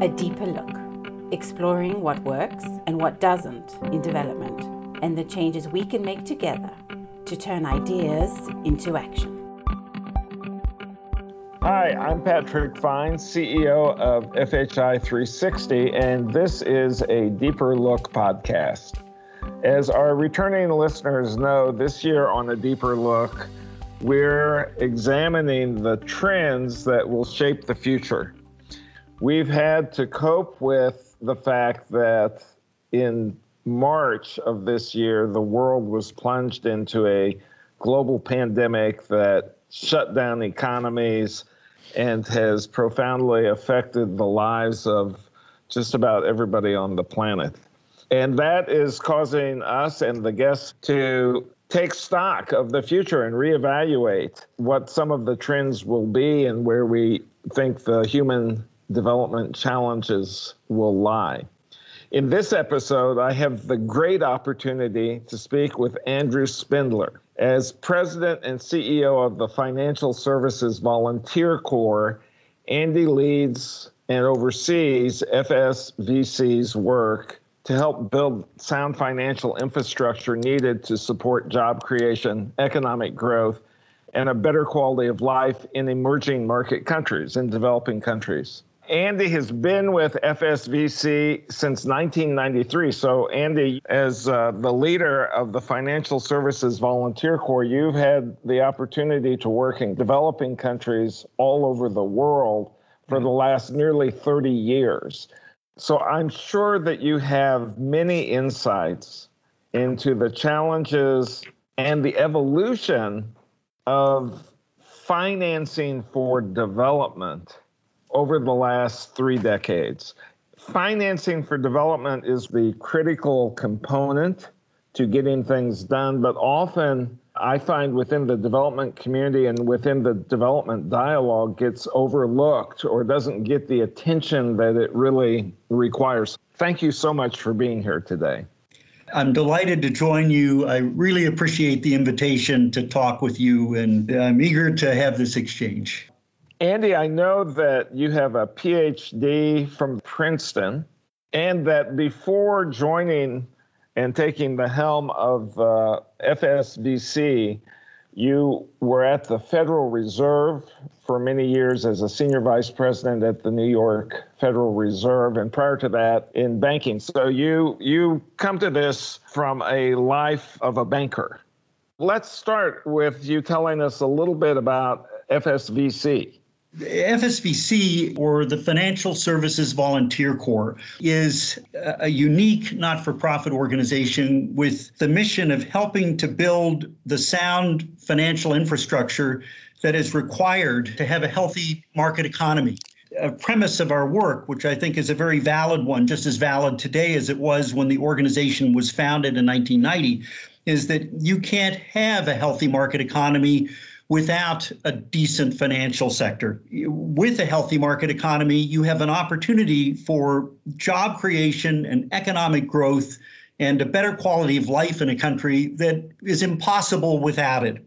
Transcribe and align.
A 0.00 0.06
deeper 0.06 0.46
look, 0.46 0.70
exploring 1.32 2.00
what 2.00 2.22
works 2.22 2.64
and 2.86 3.00
what 3.00 3.18
doesn't 3.18 3.76
in 3.92 4.00
development, 4.00 4.96
and 5.02 5.18
the 5.18 5.24
changes 5.24 5.66
we 5.66 5.84
can 5.84 6.02
make 6.02 6.24
together 6.24 6.70
to 7.24 7.36
turn 7.36 7.66
ideas 7.66 8.30
into 8.64 8.96
action. 8.96 9.34
Hi, 11.62 11.96
I'm 11.98 12.22
Patrick 12.22 12.76
Fine, 12.76 13.14
CEO 13.14 13.98
of 13.98 14.26
FHI 14.34 15.02
360, 15.02 15.92
and 15.94 16.32
this 16.32 16.62
is 16.62 17.02
a 17.08 17.30
Deeper 17.30 17.76
Look 17.76 18.12
podcast. 18.12 19.02
As 19.64 19.90
our 19.90 20.14
returning 20.14 20.70
listeners 20.70 21.36
know, 21.36 21.72
this 21.72 22.04
year 22.04 22.28
on 22.28 22.50
A 22.50 22.56
Deeper 22.56 22.94
Look, 22.94 23.48
we're 24.00 24.72
examining 24.78 25.82
the 25.82 25.96
trends 25.96 26.84
that 26.84 27.08
will 27.08 27.24
shape 27.24 27.64
the 27.64 27.74
future. 27.74 28.32
We've 29.20 29.48
had 29.48 29.92
to 29.94 30.06
cope 30.06 30.60
with 30.60 31.16
the 31.20 31.34
fact 31.34 31.90
that 31.90 32.44
in 32.92 33.36
March 33.64 34.38
of 34.38 34.64
this 34.64 34.94
year, 34.94 35.26
the 35.26 35.40
world 35.40 35.88
was 35.88 36.12
plunged 36.12 36.66
into 36.66 37.06
a 37.06 37.36
global 37.80 38.20
pandemic 38.20 39.08
that 39.08 39.56
shut 39.70 40.14
down 40.14 40.42
economies 40.42 41.44
and 41.96 42.26
has 42.28 42.66
profoundly 42.66 43.48
affected 43.48 44.16
the 44.16 44.26
lives 44.26 44.86
of 44.86 45.18
just 45.68 45.94
about 45.94 46.24
everybody 46.24 46.74
on 46.74 46.94
the 46.94 47.04
planet. 47.04 47.56
And 48.10 48.38
that 48.38 48.70
is 48.70 48.98
causing 48.98 49.62
us 49.62 50.00
and 50.00 50.24
the 50.24 50.32
guests 50.32 50.74
to 50.82 51.46
take 51.68 51.92
stock 51.92 52.52
of 52.52 52.70
the 52.70 52.82
future 52.82 53.24
and 53.24 53.34
reevaluate 53.34 54.46
what 54.56 54.88
some 54.88 55.10
of 55.10 55.26
the 55.26 55.36
trends 55.36 55.84
will 55.84 56.06
be 56.06 56.46
and 56.46 56.64
where 56.64 56.86
we 56.86 57.22
think 57.52 57.84
the 57.84 58.06
human 58.06 58.64
development 58.90 59.54
challenges 59.54 60.54
will 60.68 60.98
lie. 61.00 61.44
In 62.10 62.30
this 62.30 62.54
episode, 62.54 63.18
I 63.18 63.32
have 63.32 63.66
the 63.66 63.76
great 63.76 64.22
opportunity 64.22 65.20
to 65.26 65.36
speak 65.36 65.78
with 65.78 65.98
Andrew 66.06 66.46
Spindler. 66.46 67.20
As 67.36 67.70
president 67.70 68.40
and 68.44 68.58
CEO 68.58 69.24
of 69.24 69.36
the 69.36 69.48
Financial 69.48 70.14
Services 70.14 70.78
Volunteer 70.78 71.58
Corps, 71.58 72.20
Andy 72.66 73.06
leads 73.06 73.90
and 74.08 74.24
oversees 74.24 75.22
FSVC's 75.32 76.74
work 76.74 77.40
to 77.64 77.74
help 77.74 78.10
build 78.10 78.48
sound 78.56 78.96
financial 78.96 79.56
infrastructure 79.56 80.34
needed 80.34 80.82
to 80.84 80.96
support 80.96 81.50
job 81.50 81.82
creation, 81.82 82.50
economic 82.58 83.14
growth, 83.14 83.60
and 84.14 84.30
a 84.30 84.34
better 84.34 84.64
quality 84.64 85.08
of 85.08 85.20
life 85.20 85.66
in 85.74 85.88
emerging 85.88 86.46
market 86.46 86.86
countries, 86.86 87.36
in 87.36 87.50
developing 87.50 88.00
countries. 88.00 88.62
Andy 88.88 89.28
has 89.28 89.52
been 89.52 89.92
with 89.92 90.14
FSVC 90.22 91.52
since 91.52 91.84
1993. 91.84 92.90
So, 92.92 93.28
Andy, 93.28 93.82
as 93.86 94.26
uh, 94.28 94.52
the 94.54 94.72
leader 94.72 95.26
of 95.26 95.52
the 95.52 95.60
Financial 95.60 96.18
Services 96.18 96.78
Volunteer 96.78 97.36
Corps, 97.36 97.64
you've 97.64 97.94
had 97.94 98.36
the 98.46 98.62
opportunity 98.62 99.36
to 99.36 99.48
work 99.50 99.82
in 99.82 99.94
developing 99.94 100.56
countries 100.56 101.26
all 101.36 101.66
over 101.66 101.90
the 101.90 102.02
world 102.02 102.72
for 103.08 103.20
the 103.20 103.28
last 103.28 103.72
nearly 103.72 104.10
30 104.10 104.50
years. 104.50 105.28
So, 105.76 105.98
I'm 105.98 106.30
sure 106.30 106.78
that 106.78 107.00
you 107.00 107.18
have 107.18 107.76
many 107.76 108.22
insights 108.22 109.28
into 109.74 110.14
the 110.14 110.30
challenges 110.30 111.42
and 111.76 112.02
the 112.02 112.16
evolution 112.16 113.34
of 113.86 114.42
financing 114.80 116.02
for 116.10 116.40
development 116.40 117.58
over 118.10 118.38
the 118.38 118.54
last 118.54 119.14
three 119.14 119.38
decades. 119.38 120.14
Financing 120.58 121.42
for 121.42 121.56
development 121.56 122.26
is 122.26 122.46
the 122.48 122.74
critical 122.78 123.52
component 123.52 124.50
to 124.94 125.06
getting 125.06 125.44
things 125.44 125.84
done, 125.84 126.20
but 126.20 126.34
often 126.36 127.18
I 127.36 127.58
find 127.58 127.94
within 127.94 128.26
the 128.26 128.36
development 128.36 128.96
community 128.96 129.46
and 129.46 129.66
within 129.66 130.02
the 130.02 130.14
development 130.14 130.90
dialogue 130.90 131.58
gets 131.58 131.86
overlooked 131.94 132.84
or 132.84 133.04
doesn't 133.04 133.44
get 133.44 133.68
the 133.68 133.82
attention 133.82 134.56
that 134.56 134.76
it 134.76 134.92
really 134.94 135.54
requires. 135.68 136.36
Thank 136.54 136.82
you 136.82 136.90
so 136.90 137.14
much 137.14 137.40
for 137.40 137.54
being 137.54 137.82
here 137.82 138.00
today. 138.00 138.44
I'm 139.14 139.32
delighted 139.32 139.80
to 139.82 139.90
join 139.90 140.30
you. 140.30 140.66
I 140.66 140.78
really 140.78 141.26
appreciate 141.26 141.82
the 141.82 141.94
invitation 141.94 142.70
to 142.72 142.86
talk 142.86 143.22
with 143.22 143.40
you, 143.40 143.74
and 143.74 144.10
I'm 144.10 144.42
eager 144.42 144.74
to 144.74 144.94
have 144.94 145.16
this 145.16 145.36
exchange. 145.36 146.07
Andy, 146.60 146.96
I 146.96 147.06
know 147.06 147.44
that 147.44 147.94
you 147.94 148.10
have 148.10 148.34
a 148.34 148.46
PhD 148.46 149.70
from 149.70 150.00
Princeton, 150.00 150.84
and 151.32 151.64
that 151.68 151.96
before 151.96 152.64
joining 152.64 153.46
and 153.94 154.14
taking 154.14 154.56
the 154.56 154.68
helm 154.68 155.10
of 155.10 155.56
uh, 155.58 156.00
FSVC, 156.20 157.60
you 158.12 158.68
were 158.80 159.04
at 159.04 159.24
the 159.24 159.38
Federal 159.38 159.88
Reserve 159.88 160.64
for 161.06 161.20
many 161.20 161.46
years 161.46 161.86
as 161.86 162.02
a 162.02 162.08
senior 162.08 162.40
vice 162.40 162.70
president 162.70 163.22
at 163.22 163.44
the 163.44 163.52
New 163.52 163.68
York 163.68 164.24
Federal 164.40 164.74
Reserve, 164.74 165.36
and 165.36 165.52
prior 165.52 165.76
to 165.76 165.88
that 165.90 166.28
in 166.34 166.58
banking. 166.58 166.98
So 166.98 167.28
you 167.28 167.76
you 167.78 168.20
come 168.36 168.58
to 168.58 168.70
this 168.70 169.20
from 169.32 169.62
a 169.62 169.94
life 169.94 170.58
of 170.60 170.76
a 170.76 170.84
banker. 170.84 171.40
Let's 171.98 172.30
start 172.30 172.82
with 172.84 173.24
you 173.24 173.42
telling 173.42 173.80
us 173.80 174.00
a 174.00 174.06
little 174.06 174.34
bit 174.34 174.56
about 174.56 175.06
FSVC. 175.30 176.38
FSVC, 176.76 178.18
or 178.18 178.44
the 178.44 178.58
Financial 178.58 179.14
Services 179.14 179.72
Volunteer 179.72 180.34
Corps, 180.34 180.76
is 181.00 181.58
a 181.74 182.08
unique 182.08 182.74
not 182.74 183.04
for 183.04 183.14
profit 183.14 183.52
organization 183.52 184.54
with 184.54 184.96
the 184.98 185.08
mission 185.08 185.50
of 185.50 185.64
helping 185.64 186.18
to 186.18 186.28
build 186.28 186.92
the 187.06 187.18
sound 187.18 187.96
financial 187.98 188.52
infrastructure 188.52 189.42
that 189.82 189.94
is 189.94 190.14
required 190.14 190.96
to 190.98 191.06
have 191.06 191.22
a 191.22 191.28
healthy 191.28 191.84
market 191.96 192.26
economy. 192.26 192.76
A 193.18 193.32
premise 193.32 193.80
of 193.80 193.90
our 193.90 194.06
work, 194.06 194.48
which 194.48 194.66
I 194.66 194.74
think 194.74 194.98
is 194.98 195.08
a 195.08 195.14
very 195.14 195.38
valid 195.38 195.84
one, 195.84 196.06
just 196.06 196.26
as 196.26 196.36
valid 196.36 196.78
today 196.78 197.14
as 197.14 197.30
it 197.30 197.38
was 197.38 197.72
when 197.72 197.88
the 197.88 197.98
organization 197.98 198.74
was 198.74 198.90
founded 198.90 199.36
in 199.36 199.46
1990, 199.46 200.26
is 200.66 200.88
that 200.88 201.22
you 201.22 201.40
can't 201.40 201.76
have 201.76 202.28
a 202.28 202.34
healthy 202.34 202.68
market 202.68 203.00
economy 203.00 203.70
without 204.08 204.70
a 204.84 204.92
decent 204.92 205.54
financial 205.54 206.08
sector. 206.10 206.62
With 206.70 207.40
a 207.40 207.44
healthy 207.44 207.78
market 207.78 208.10
economy, 208.10 208.56
you 208.56 208.82
have 208.84 209.02
an 209.02 209.10
opportunity 209.10 209.94
for 209.94 210.50
job 210.76 211.18
creation 211.18 211.84
and 211.84 212.12
economic 212.12 212.66
growth 212.66 213.18
and 213.58 213.82
a 213.82 213.86
better 213.86 214.14
quality 214.14 214.56
of 214.56 214.68
life 214.68 215.02
in 215.02 215.10
a 215.10 215.16
country 215.16 215.66
that 215.76 216.10
is 216.22 216.42
impossible 216.42 217.18
without 217.18 217.66
it. 217.66 217.84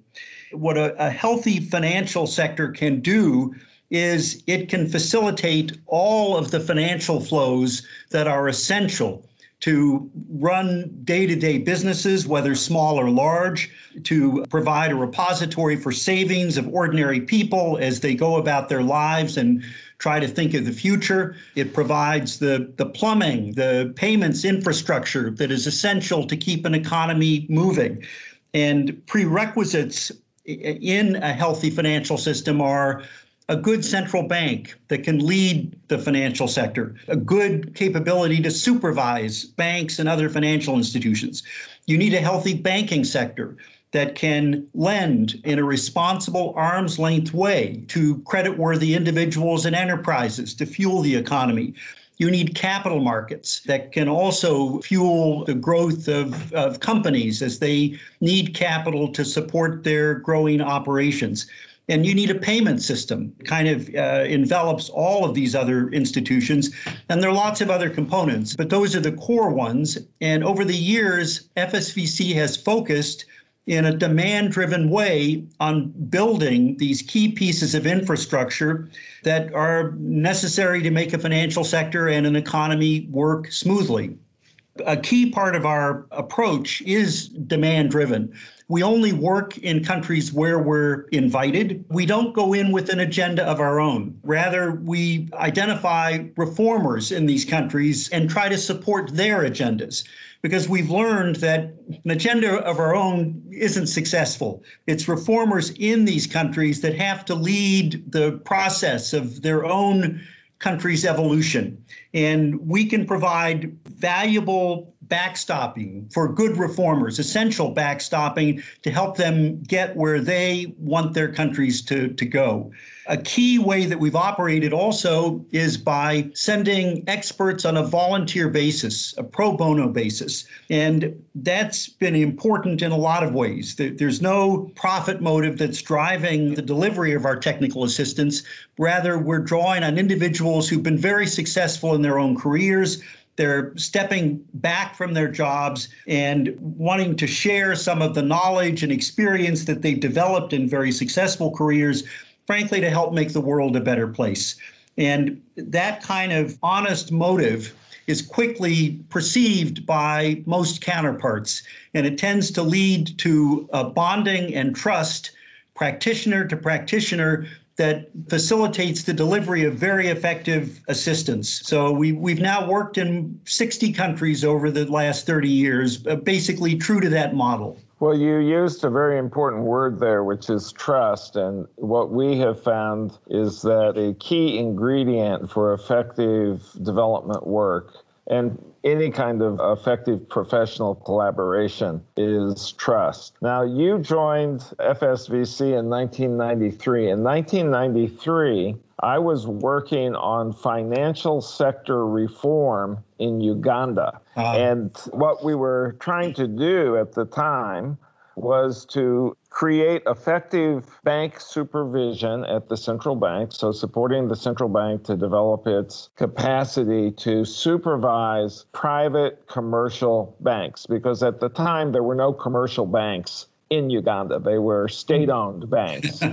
What 0.51 0.77
a, 0.77 1.07
a 1.07 1.09
healthy 1.09 1.59
financial 1.59 2.27
sector 2.27 2.71
can 2.71 2.99
do 2.99 3.55
is 3.89 4.43
it 4.47 4.69
can 4.69 4.89
facilitate 4.89 5.77
all 5.85 6.37
of 6.37 6.51
the 6.51 6.59
financial 6.59 7.19
flows 7.19 7.87
that 8.11 8.27
are 8.27 8.47
essential 8.47 9.27
to 9.61 10.09
run 10.27 11.01
day 11.03 11.27
to 11.27 11.35
day 11.35 11.59
businesses, 11.59 12.27
whether 12.27 12.55
small 12.55 12.99
or 12.99 13.09
large, 13.09 13.69
to 14.03 14.43
provide 14.49 14.91
a 14.91 14.95
repository 14.95 15.75
for 15.75 15.91
savings 15.91 16.57
of 16.57 16.67
ordinary 16.67 17.21
people 17.21 17.77
as 17.79 17.99
they 17.99 18.15
go 18.15 18.37
about 18.37 18.69
their 18.69 18.81
lives 18.81 19.37
and 19.37 19.63
try 19.99 20.19
to 20.19 20.27
think 20.27 20.55
of 20.55 20.65
the 20.65 20.71
future. 20.71 21.35
It 21.55 21.73
provides 21.73 22.39
the, 22.39 22.73
the 22.75 22.87
plumbing, 22.87 23.53
the 23.53 23.93
payments 23.95 24.45
infrastructure 24.45 25.29
that 25.29 25.51
is 25.51 25.67
essential 25.67 26.25
to 26.27 26.37
keep 26.37 26.65
an 26.65 26.73
economy 26.73 27.45
moving. 27.47 28.05
And 28.53 29.05
prerequisites 29.05 30.11
in 30.43 31.15
a 31.17 31.33
healthy 31.33 31.69
financial 31.69 32.17
system 32.17 32.61
are 32.61 33.03
a 33.51 33.55
good 33.57 33.83
central 33.83 34.23
bank 34.23 34.75
that 34.87 35.03
can 35.03 35.19
lead 35.19 35.77
the 35.89 35.99
financial 35.99 36.47
sector, 36.47 36.95
a 37.09 37.17
good 37.17 37.75
capability 37.75 38.41
to 38.43 38.49
supervise 38.49 39.43
banks 39.43 39.99
and 39.99 40.07
other 40.07 40.29
financial 40.29 40.75
institutions. 40.75 41.43
You 41.85 41.97
need 41.97 42.13
a 42.13 42.21
healthy 42.21 42.53
banking 42.53 43.03
sector 43.03 43.57
that 43.91 44.15
can 44.15 44.67
lend 44.73 45.41
in 45.43 45.59
a 45.59 45.65
responsible 45.65 46.53
arm's 46.55 46.97
length 46.97 47.33
way 47.33 47.83
to 47.89 48.19
creditworthy 48.19 48.95
individuals 48.95 49.65
and 49.65 49.75
enterprises 49.75 50.53
to 50.55 50.65
fuel 50.65 51.01
the 51.01 51.17
economy. 51.17 51.73
You 52.17 52.31
need 52.31 52.55
capital 52.55 53.01
markets 53.01 53.59
that 53.65 53.91
can 53.91 54.07
also 54.07 54.79
fuel 54.79 55.43
the 55.43 55.55
growth 55.55 56.07
of, 56.07 56.53
of 56.53 56.79
companies 56.79 57.41
as 57.41 57.59
they 57.59 57.99
need 58.21 58.53
capital 58.53 59.11
to 59.13 59.25
support 59.25 59.83
their 59.83 60.15
growing 60.15 60.61
operations. 60.61 61.47
And 61.91 62.05
you 62.05 62.15
need 62.15 62.31
a 62.31 62.35
payment 62.35 62.81
system, 62.81 63.35
kind 63.43 63.67
of 63.67 63.93
uh, 63.93 64.23
envelops 64.25 64.89
all 64.89 65.25
of 65.25 65.35
these 65.35 65.55
other 65.55 65.89
institutions. 65.89 66.73
And 67.09 67.21
there 67.21 67.29
are 67.29 67.33
lots 67.33 67.59
of 67.59 67.69
other 67.69 67.89
components, 67.89 68.55
but 68.55 68.69
those 68.69 68.95
are 68.95 69.01
the 69.01 69.11
core 69.11 69.49
ones. 69.49 69.97
And 70.21 70.45
over 70.45 70.63
the 70.63 70.73
years, 70.73 71.49
FSVC 71.57 72.35
has 72.35 72.55
focused 72.55 73.25
in 73.67 73.83
a 73.83 73.93
demand 73.93 74.53
driven 74.53 74.89
way 74.89 75.47
on 75.59 75.89
building 75.89 76.77
these 76.77 77.01
key 77.01 77.33
pieces 77.33 77.75
of 77.75 77.85
infrastructure 77.85 78.89
that 79.23 79.53
are 79.53 79.91
necessary 79.97 80.83
to 80.83 80.91
make 80.91 81.11
a 81.11 81.19
financial 81.19 81.65
sector 81.65 82.07
and 82.07 82.25
an 82.25 82.37
economy 82.37 83.05
work 83.11 83.51
smoothly. 83.51 84.17
A 84.85 84.95
key 84.95 85.31
part 85.31 85.57
of 85.57 85.65
our 85.65 86.07
approach 86.09 86.81
is 86.83 87.27
demand 87.27 87.91
driven. 87.91 88.33
We 88.71 88.83
only 88.83 89.11
work 89.11 89.57
in 89.57 89.83
countries 89.83 90.31
where 90.31 90.57
we're 90.57 91.01
invited. 91.11 91.83
We 91.89 92.05
don't 92.05 92.31
go 92.33 92.53
in 92.53 92.71
with 92.71 92.87
an 92.87 93.01
agenda 93.01 93.43
of 93.43 93.59
our 93.59 93.81
own. 93.81 94.21
Rather, 94.23 94.71
we 94.71 95.27
identify 95.33 96.19
reformers 96.37 97.11
in 97.11 97.25
these 97.25 97.43
countries 97.43 98.07
and 98.07 98.29
try 98.29 98.47
to 98.47 98.57
support 98.57 99.13
their 99.13 99.39
agendas 99.39 100.07
because 100.41 100.69
we've 100.69 100.89
learned 100.89 101.35
that 101.47 101.73
an 102.05 102.11
agenda 102.11 102.53
of 102.53 102.79
our 102.79 102.95
own 102.95 103.49
isn't 103.51 103.87
successful. 103.87 104.63
It's 104.87 105.09
reformers 105.09 105.69
in 105.69 106.05
these 106.05 106.27
countries 106.27 106.79
that 106.83 106.95
have 106.95 107.25
to 107.25 107.35
lead 107.35 108.09
the 108.09 108.37
process 108.37 109.11
of 109.11 109.41
their 109.41 109.65
own 109.65 110.21
country's 110.59 111.03
evolution. 111.03 111.83
And 112.13 112.69
we 112.69 112.85
can 112.85 113.05
provide 113.05 113.79
valuable 113.85 114.90
backstopping 115.11 116.11
for 116.11 116.29
good 116.29 116.57
reformers, 116.57 117.19
essential 117.19 117.75
backstopping 117.75 118.63
to 118.83 118.89
help 118.89 119.17
them 119.17 119.61
get 119.61 119.95
where 119.95 120.21
they 120.21 120.73
want 120.77 121.13
their 121.13 121.33
countries 121.33 121.83
to, 121.83 122.13
to 122.13 122.25
go. 122.25 122.71
A 123.07 123.17
key 123.17 123.59
way 123.59 123.87
that 123.87 123.99
we've 123.99 124.15
operated 124.15 124.73
also 124.73 125.45
is 125.51 125.77
by 125.77 126.29
sending 126.33 127.05
experts 127.07 127.65
on 127.65 127.75
a 127.75 127.83
volunteer 127.83 128.47
basis, 128.47 129.15
a 129.17 129.23
pro 129.23 129.57
bono 129.57 129.89
basis. 129.89 130.45
And 130.69 131.25
that's 131.33 131.89
been 131.89 132.15
important 132.15 132.83
in 132.83 132.91
a 132.91 132.97
lot 132.97 133.23
of 133.23 133.33
ways. 133.33 133.75
There's 133.75 134.21
no 134.21 134.71
profit 134.75 135.19
motive 135.19 135.57
that's 135.57 135.81
driving 135.81 136.53
the 136.53 136.61
delivery 136.61 137.13
of 137.13 137.25
our 137.25 137.37
technical 137.37 137.83
assistance. 137.83 138.43
Rather, 138.77 139.17
we're 139.17 139.39
drawing 139.39 139.83
on 139.83 139.97
individuals 139.97 140.69
who've 140.69 140.83
been 140.83 140.97
very 140.97 141.27
successful 141.27 141.95
in 141.95 142.03
their 142.03 142.19
own 142.19 142.37
careers 142.37 143.01
they're 143.41 143.75
stepping 143.75 144.45
back 144.53 144.95
from 144.95 145.15
their 145.15 145.27
jobs 145.27 145.89
and 146.05 146.55
wanting 146.59 147.15
to 147.15 147.25
share 147.25 147.75
some 147.75 147.99
of 148.03 148.13
the 148.13 148.21
knowledge 148.21 148.83
and 148.83 148.91
experience 148.91 149.65
that 149.65 149.81
they've 149.81 149.99
developed 149.99 150.53
in 150.53 150.69
very 150.69 150.91
successful 150.91 151.49
careers, 151.49 152.03
frankly, 152.45 152.81
to 152.81 152.89
help 152.91 153.13
make 153.13 153.33
the 153.33 153.41
world 153.41 153.75
a 153.75 153.81
better 153.81 154.07
place. 154.07 154.57
And 154.95 155.41
that 155.55 156.03
kind 156.03 156.31
of 156.31 156.55
honest 156.61 157.11
motive 157.11 157.75
is 158.05 158.21
quickly 158.21 159.03
perceived 159.09 159.87
by 159.87 160.43
most 160.45 160.81
counterparts, 160.81 161.63
and 161.95 162.05
it 162.05 162.19
tends 162.19 162.51
to 162.51 162.61
lead 162.61 163.17
to 163.19 163.67
a 163.73 163.85
bonding 163.85 164.53
and 164.53 164.75
trust 164.75 165.31
practitioner 165.73 166.45
to 166.45 166.57
practitioner 166.57 167.47
that 167.77 168.09
facilitates 168.27 169.03
the 169.03 169.13
delivery 169.13 169.65
of 169.65 169.75
very 169.75 170.07
effective 170.07 170.81
assistance. 170.87 171.49
So 171.49 171.91
we, 171.91 172.11
we've 172.11 172.41
now 172.41 172.67
worked 172.67 172.97
in 172.97 173.41
60 173.45 173.93
countries 173.93 174.43
over 174.43 174.69
the 174.69 174.85
last 174.85 175.25
30 175.25 175.49
years, 175.49 176.05
uh, 176.05 176.15
basically 176.15 176.77
true 176.77 176.99
to 177.01 177.09
that 177.09 177.33
model. 177.33 177.79
Well, 177.99 178.17
you 178.17 178.37
used 178.37 178.83
a 178.83 178.89
very 178.89 179.19
important 179.19 179.63
word 179.63 179.99
there, 179.99 180.23
which 180.23 180.49
is 180.49 180.71
trust. 180.71 181.35
And 181.35 181.67
what 181.75 182.09
we 182.09 182.39
have 182.39 182.63
found 182.63 183.17
is 183.27 183.61
that 183.61 183.95
a 183.95 184.15
key 184.15 184.57
ingredient 184.57 185.51
for 185.51 185.73
effective 185.73 186.63
development 186.81 187.45
work 187.45 187.93
and 188.27 188.57
any 188.83 189.11
kind 189.11 189.41
of 189.41 189.59
effective 189.77 190.27
professional 190.27 190.95
collaboration 190.95 192.03
is 192.17 192.71
trust. 192.73 193.35
Now, 193.41 193.63
you 193.63 193.99
joined 193.99 194.61
FSVC 194.79 195.77
in 195.79 195.89
1993. 195.89 197.09
In 197.09 197.23
1993, 197.23 198.75
I 199.03 199.19
was 199.19 199.47
working 199.47 200.15
on 200.15 200.53
financial 200.53 201.41
sector 201.41 202.07
reform 202.07 203.03
in 203.19 203.41
Uganda. 203.41 204.19
Uh-huh. 204.35 204.57
And 204.57 204.95
what 205.11 205.43
we 205.43 205.55
were 205.55 205.95
trying 205.99 206.33
to 206.35 206.47
do 206.47 206.97
at 206.97 207.13
the 207.13 207.25
time 207.25 207.97
was 208.35 208.85
to 208.85 209.35
create 209.49 210.03
effective 210.07 210.85
bank 211.03 211.39
supervision 211.39 212.45
at 212.45 212.69
the 212.69 212.77
central 212.77 213.15
bank, 213.15 213.51
so 213.51 213.71
supporting 213.71 214.27
the 214.27 214.35
central 214.35 214.69
bank 214.69 215.03
to 215.03 215.15
develop 215.15 215.67
its 215.67 216.09
capacity 216.15 217.11
to 217.11 217.43
supervise 217.43 218.65
private 218.71 219.45
commercial 219.47 220.35
banks, 220.39 220.85
because 220.85 221.21
at 221.23 221.39
the 221.39 221.49
time 221.49 221.91
there 221.91 222.03
were 222.03 222.15
no 222.15 222.31
commercial 222.31 222.85
banks 222.85 223.47
in 223.69 223.89
Uganda, 223.89 224.39
they 224.39 224.57
were 224.57 224.87
state 224.87 225.29
owned 225.29 225.69
banks. 225.69 226.21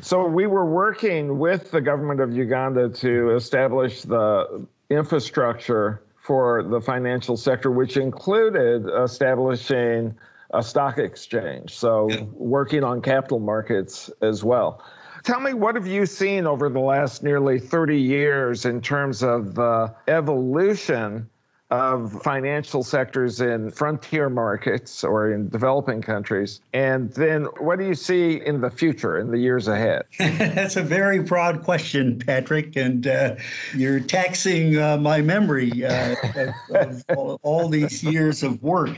So 0.00 0.26
we 0.26 0.46
were 0.46 0.66
working 0.66 1.38
with 1.38 1.70
the 1.70 1.80
government 1.80 2.20
of 2.20 2.34
Uganda 2.34 2.88
to 2.88 3.30
establish 3.30 4.02
the 4.02 4.66
infrastructure 4.90 6.02
for 6.16 6.62
the 6.62 6.80
financial 6.80 7.36
sector, 7.36 7.70
which 7.70 7.96
included 7.96 8.86
establishing 9.02 10.14
a 10.54 10.62
stock 10.62 10.98
exchange. 10.98 11.74
So 11.74 12.08
yeah. 12.08 12.22
working 12.32 12.84
on 12.84 13.02
capital 13.02 13.40
markets 13.40 14.10
as 14.22 14.42
well. 14.42 14.82
Tell 15.24 15.40
me, 15.40 15.54
what 15.54 15.74
have 15.74 15.86
you 15.86 16.06
seen 16.06 16.46
over 16.46 16.68
the 16.68 16.80
last 16.80 17.22
nearly 17.22 17.58
30 17.58 17.98
years 17.98 18.64
in 18.64 18.80
terms 18.80 19.22
of 19.22 19.54
the 19.54 19.94
evolution 20.06 21.30
of 21.74 22.22
financial 22.22 22.84
sectors 22.84 23.40
in 23.40 23.68
frontier 23.72 24.30
markets 24.30 25.02
or 25.02 25.32
in 25.32 25.48
developing 25.48 26.02
countries? 26.02 26.60
And 26.72 27.12
then 27.12 27.46
what 27.58 27.80
do 27.80 27.86
you 27.86 27.96
see 27.96 28.34
in 28.34 28.60
the 28.60 28.70
future, 28.70 29.18
in 29.18 29.32
the 29.32 29.38
years 29.38 29.66
ahead? 29.66 30.04
That's 30.18 30.76
a 30.76 30.82
very 30.82 31.18
broad 31.18 31.64
question, 31.64 32.20
Patrick, 32.20 32.76
and 32.76 33.04
uh, 33.06 33.36
you're 33.74 33.98
taxing 33.98 34.78
uh, 34.78 34.98
my 34.98 35.20
memory 35.20 35.84
uh, 35.84 36.14
of, 36.70 37.04
of 37.08 37.38
all 37.42 37.68
these 37.68 38.04
years 38.04 38.44
of 38.44 38.62
work. 38.62 38.96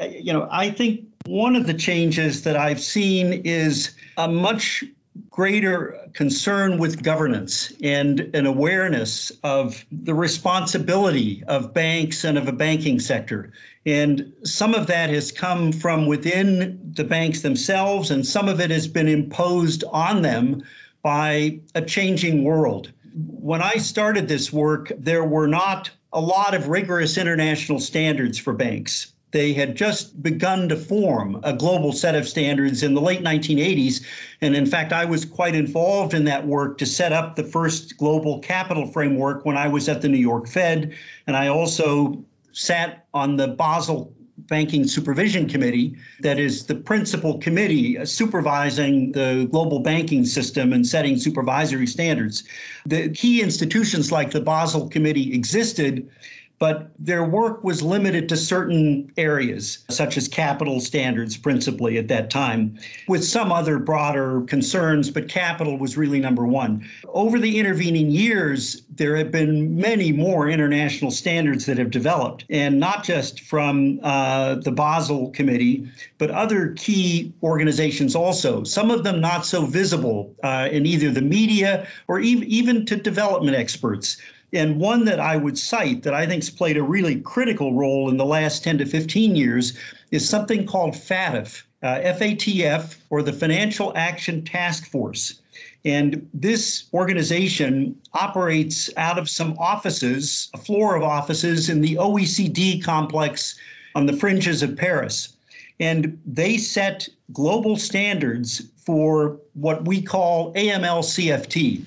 You 0.00 0.32
know, 0.32 0.48
I 0.50 0.70
think 0.70 1.06
one 1.26 1.54
of 1.54 1.66
the 1.66 1.74
changes 1.74 2.42
that 2.42 2.56
I've 2.56 2.80
seen 2.80 3.42
is 3.44 3.94
a 4.16 4.26
much 4.26 4.82
greater 5.30 6.08
concern 6.12 6.78
with 6.78 7.02
governance 7.02 7.72
and 7.82 8.20
an 8.34 8.46
awareness 8.46 9.32
of 9.42 9.84
the 9.90 10.14
responsibility 10.14 11.44
of 11.46 11.74
banks 11.74 12.24
and 12.24 12.38
of 12.38 12.48
a 12.48 12.52
banking 12.52 13.00
sector. 13.00 13.52
And 13.84 14.32
some 14.44 14.74
of 14.74 14.88
that 14.88 15.10
has 15.10 15.32
come 15.32 15.72
from 15.72 16.06
within 16.06 16.92
the 16.94 17.04
banks 17.04 17.42
themselves, 17.42 18.10
and 18.10 18.26
some 18.26 18.48
of 18.48 18.60
it 18.60 18.70
has 18.70 18.88
been 18.88 19.08
imposed 19.08 19.84
on 19.84 20.22
them 20.22 20.64
by 21.02 21.60
a 21.74 21.82
changing 21.82 22.42
world. 22.44 22.92
When 23.14 23.62
I 23.62 23.76
started 23.76 24.28
this 24.28 24.52
work, 24.52 24.92
there 24.98 25.24
were 25.24 25.46
not 25.46 25.90
a 26.12 26.20
lot 26.20 26.54
of 26.54 26.68
rigorous 26.68 27.18
international 27.18 27.78
standards 27.78 28.38
for 28.38 28.52
banks. 28.52 29.12
They 29.36 29.52
had 29.52 29.76
just 29.76 30.22
begun 30.22 30.70
to 30.70 30.76
form 30.76 31.40
a 31.42 31.52
global 31.52 31.92
set 31.92 32.14
of 32.14 32.26
standards 32.26 32.82
in 32.82 32.94
the 32.94 33.02
late 33.02 33.22
1980s. 33.22 34.02
And 34.40 34.56
in 34.56 34.64
fact, 34.64 34.94
I 34.94 35.04
was 35.04 35.26
quite 35.26 35.54
involved 35.54 36.14
in 36.14 36.24
that 36.24 36.46
work 36.46 36.78
to 36.78 36.86
set 36.86 37.12
up 37.12 37.36
the 37.36 37.44
first 37.44 37.98
global 37.98 38.38
capital 38.38 38.86
framework 38.86 39.44
when 39.44 39.58
I 39.58 39.68
was 39.68 39.90
at 39.90 40.00
the 40.00 40.08
New 40.08 40.16
York 40.16 40.48
Fed. 40.48 40.94
And 41.26 41.36
I 41.36 41.48
also 41.48 42.24
sat 42.52 43.04
on 43.12 43.36
the 43.36 43.48
Basel 43.48 44.14
Banking 44.38 44.86
Supervision 44.86 45.50
Committee, 45.50 45.96
that 46.20 46.38
is 46.38 46.64
the 46.64 46.74
principal 46.74 47.36
committee 47.36 48.06
supervising 48.06 49.12
the 49.12 49.46
global 49.50 49.80
banking 49.80 50.24
system 50.24 50.72
and 50.72 50.86
setting 50.86 51.18
supervisory 51.18 51.86
standards. 51.86 52.44
The 52.86 53.10
key 53.10 53.42
institutions 53.42 54.10
like 54.10 54.30
the 54.30 54.40
Basel 54.40 54.88
Committee 54.88 55.34
existed 55.34 56.08
but 56.58 56.90
their 56.98 57.24
work 57.24 57.62
was 57.62 57.82
limited 57.82 58.30
to 58.30 58.36
certain 58.36 59.12
areas, 59.16 59.84
such 59.90 60.16
as 60.16 60.28
capital 60.28 60.80
standards, 60.80 61.36
principally 61.36 61.98
at 61.98 62.08
that 62.08 62.30
time, 62.30 62.78
with 63.06 63.24
some 63.24 63.52
other 63.52 63.78
broader 63.78 64.42
concerns, 64.42 65.10
but 65.10 65.28
capital 65.28 65.76
was 65.78 65.96
really 65.96 66.20
number 66.20 66.46
one. 66.46 66.88
Over 67.04 67.38
the 67.38 67.58
intervening 67.58 68.10
years, 68.10 68.82
there 68.90 69.16
have 69.16 69.30
been 69.30 69.76
many 69.76 70.12
more 70.12 70.48
international 70.48 71.10
standards 71.10 71.66
that 71.66 71.78
have 71.78 71.90
developed, 71.90 72.46
and 72.48 72.80
not 72.80 73.04
just 73.04 73.40
from 73.40 74.00
uh, 74.02 74.56
the 74.56 74.72
Basel 74.72 75.30
Committee, 75.30 75.90
but 76.18 76.30
other 76.30 76.72
key 76.72 77.34
organizations 77.42 78.16
also, 78.16 78.64
some 78.64 78.90
of 78.90 79.04
them 79.04 79.20
not 79.20 79.44
so 79.44 79.66
visible 79.66 80.34
uh, 80.42 80.68
in 80.70 80.86
either 80.86 81.10
the 81.10 81.22
media 81.22 81.86
or 82.08 82.18
even, 82.18 82.44
even 82.44 82.86
to 82.86 82.96
development 82.96 83.56
experts. 83.56 84.16
And 84.52 84.78
one 84.78 85.06
that 85.06 85.20
I 85.20 85.36
would 85.36 85.58
cite 85.58 86.04
that 86.04 86.14
I 86.14 86.26
think 86.26 86.42
has 86.42 86.50
played 86.50 86.76
a 86.76 86.82
really 86.82 87.20
critical 87.20 87.74
role 87.74 88.08
in 88.08 88.16
the 88.16 88.24
last 88.24 88.62
10 88.62 88.78
to 88.78 88.86
15 88.86 89.34
years 89.34 89.76
is 90.10 90.28
something 90.28 90.66
called 90.66 90.94
FATF, 90.94 91.62
uh, 91.82 91.98
FATF, 92.18 92.96
or 93.10 93.22
the 93.22 93.32
Financial 93.32 93.92
Action 93.96 94.44
Task 94.44 94.86
Force. 94.86 95.40
And 95.84 96.28
this 96.34 96.84
organization 96.92 98.00
operates 98.12 98.90
out 98.96 99.18
of 99.18 99.28
some 99.28 99.56
offices, 99.58 100.48
a 100.54 100.58
floor 100.58 100.96
of 100.96 101.02
offices 101.02 101.68
in 101.68 101.80
the 101.80 101.96
OECD 101.96 102.82
complex 102.82 103.58
on 103.94 104.06
the 104.06 104.12
fringes 104.12 104.62
of 104.62 104.76
Paris. 104.76 105.36
And 105.78 106.20
they 106.26 106.58
set 106.58 107.08
global 107.32 107.76
standards 107.76 108.62
for 108.84 109.38
what 109.54 109.84
we 109.84 110.02
call 110.02 110.54
AML 110.54 111.02
CFT 111.02 111.84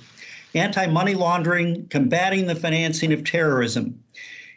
anti 0.53 0.87
money 0.87 1.15
laundering, 1.15 1.87
combating 1.87 2.47
the 2.47 2.55
financing 2.55 3.13
of 3.13 3.23
terrorism. 3.23 4.03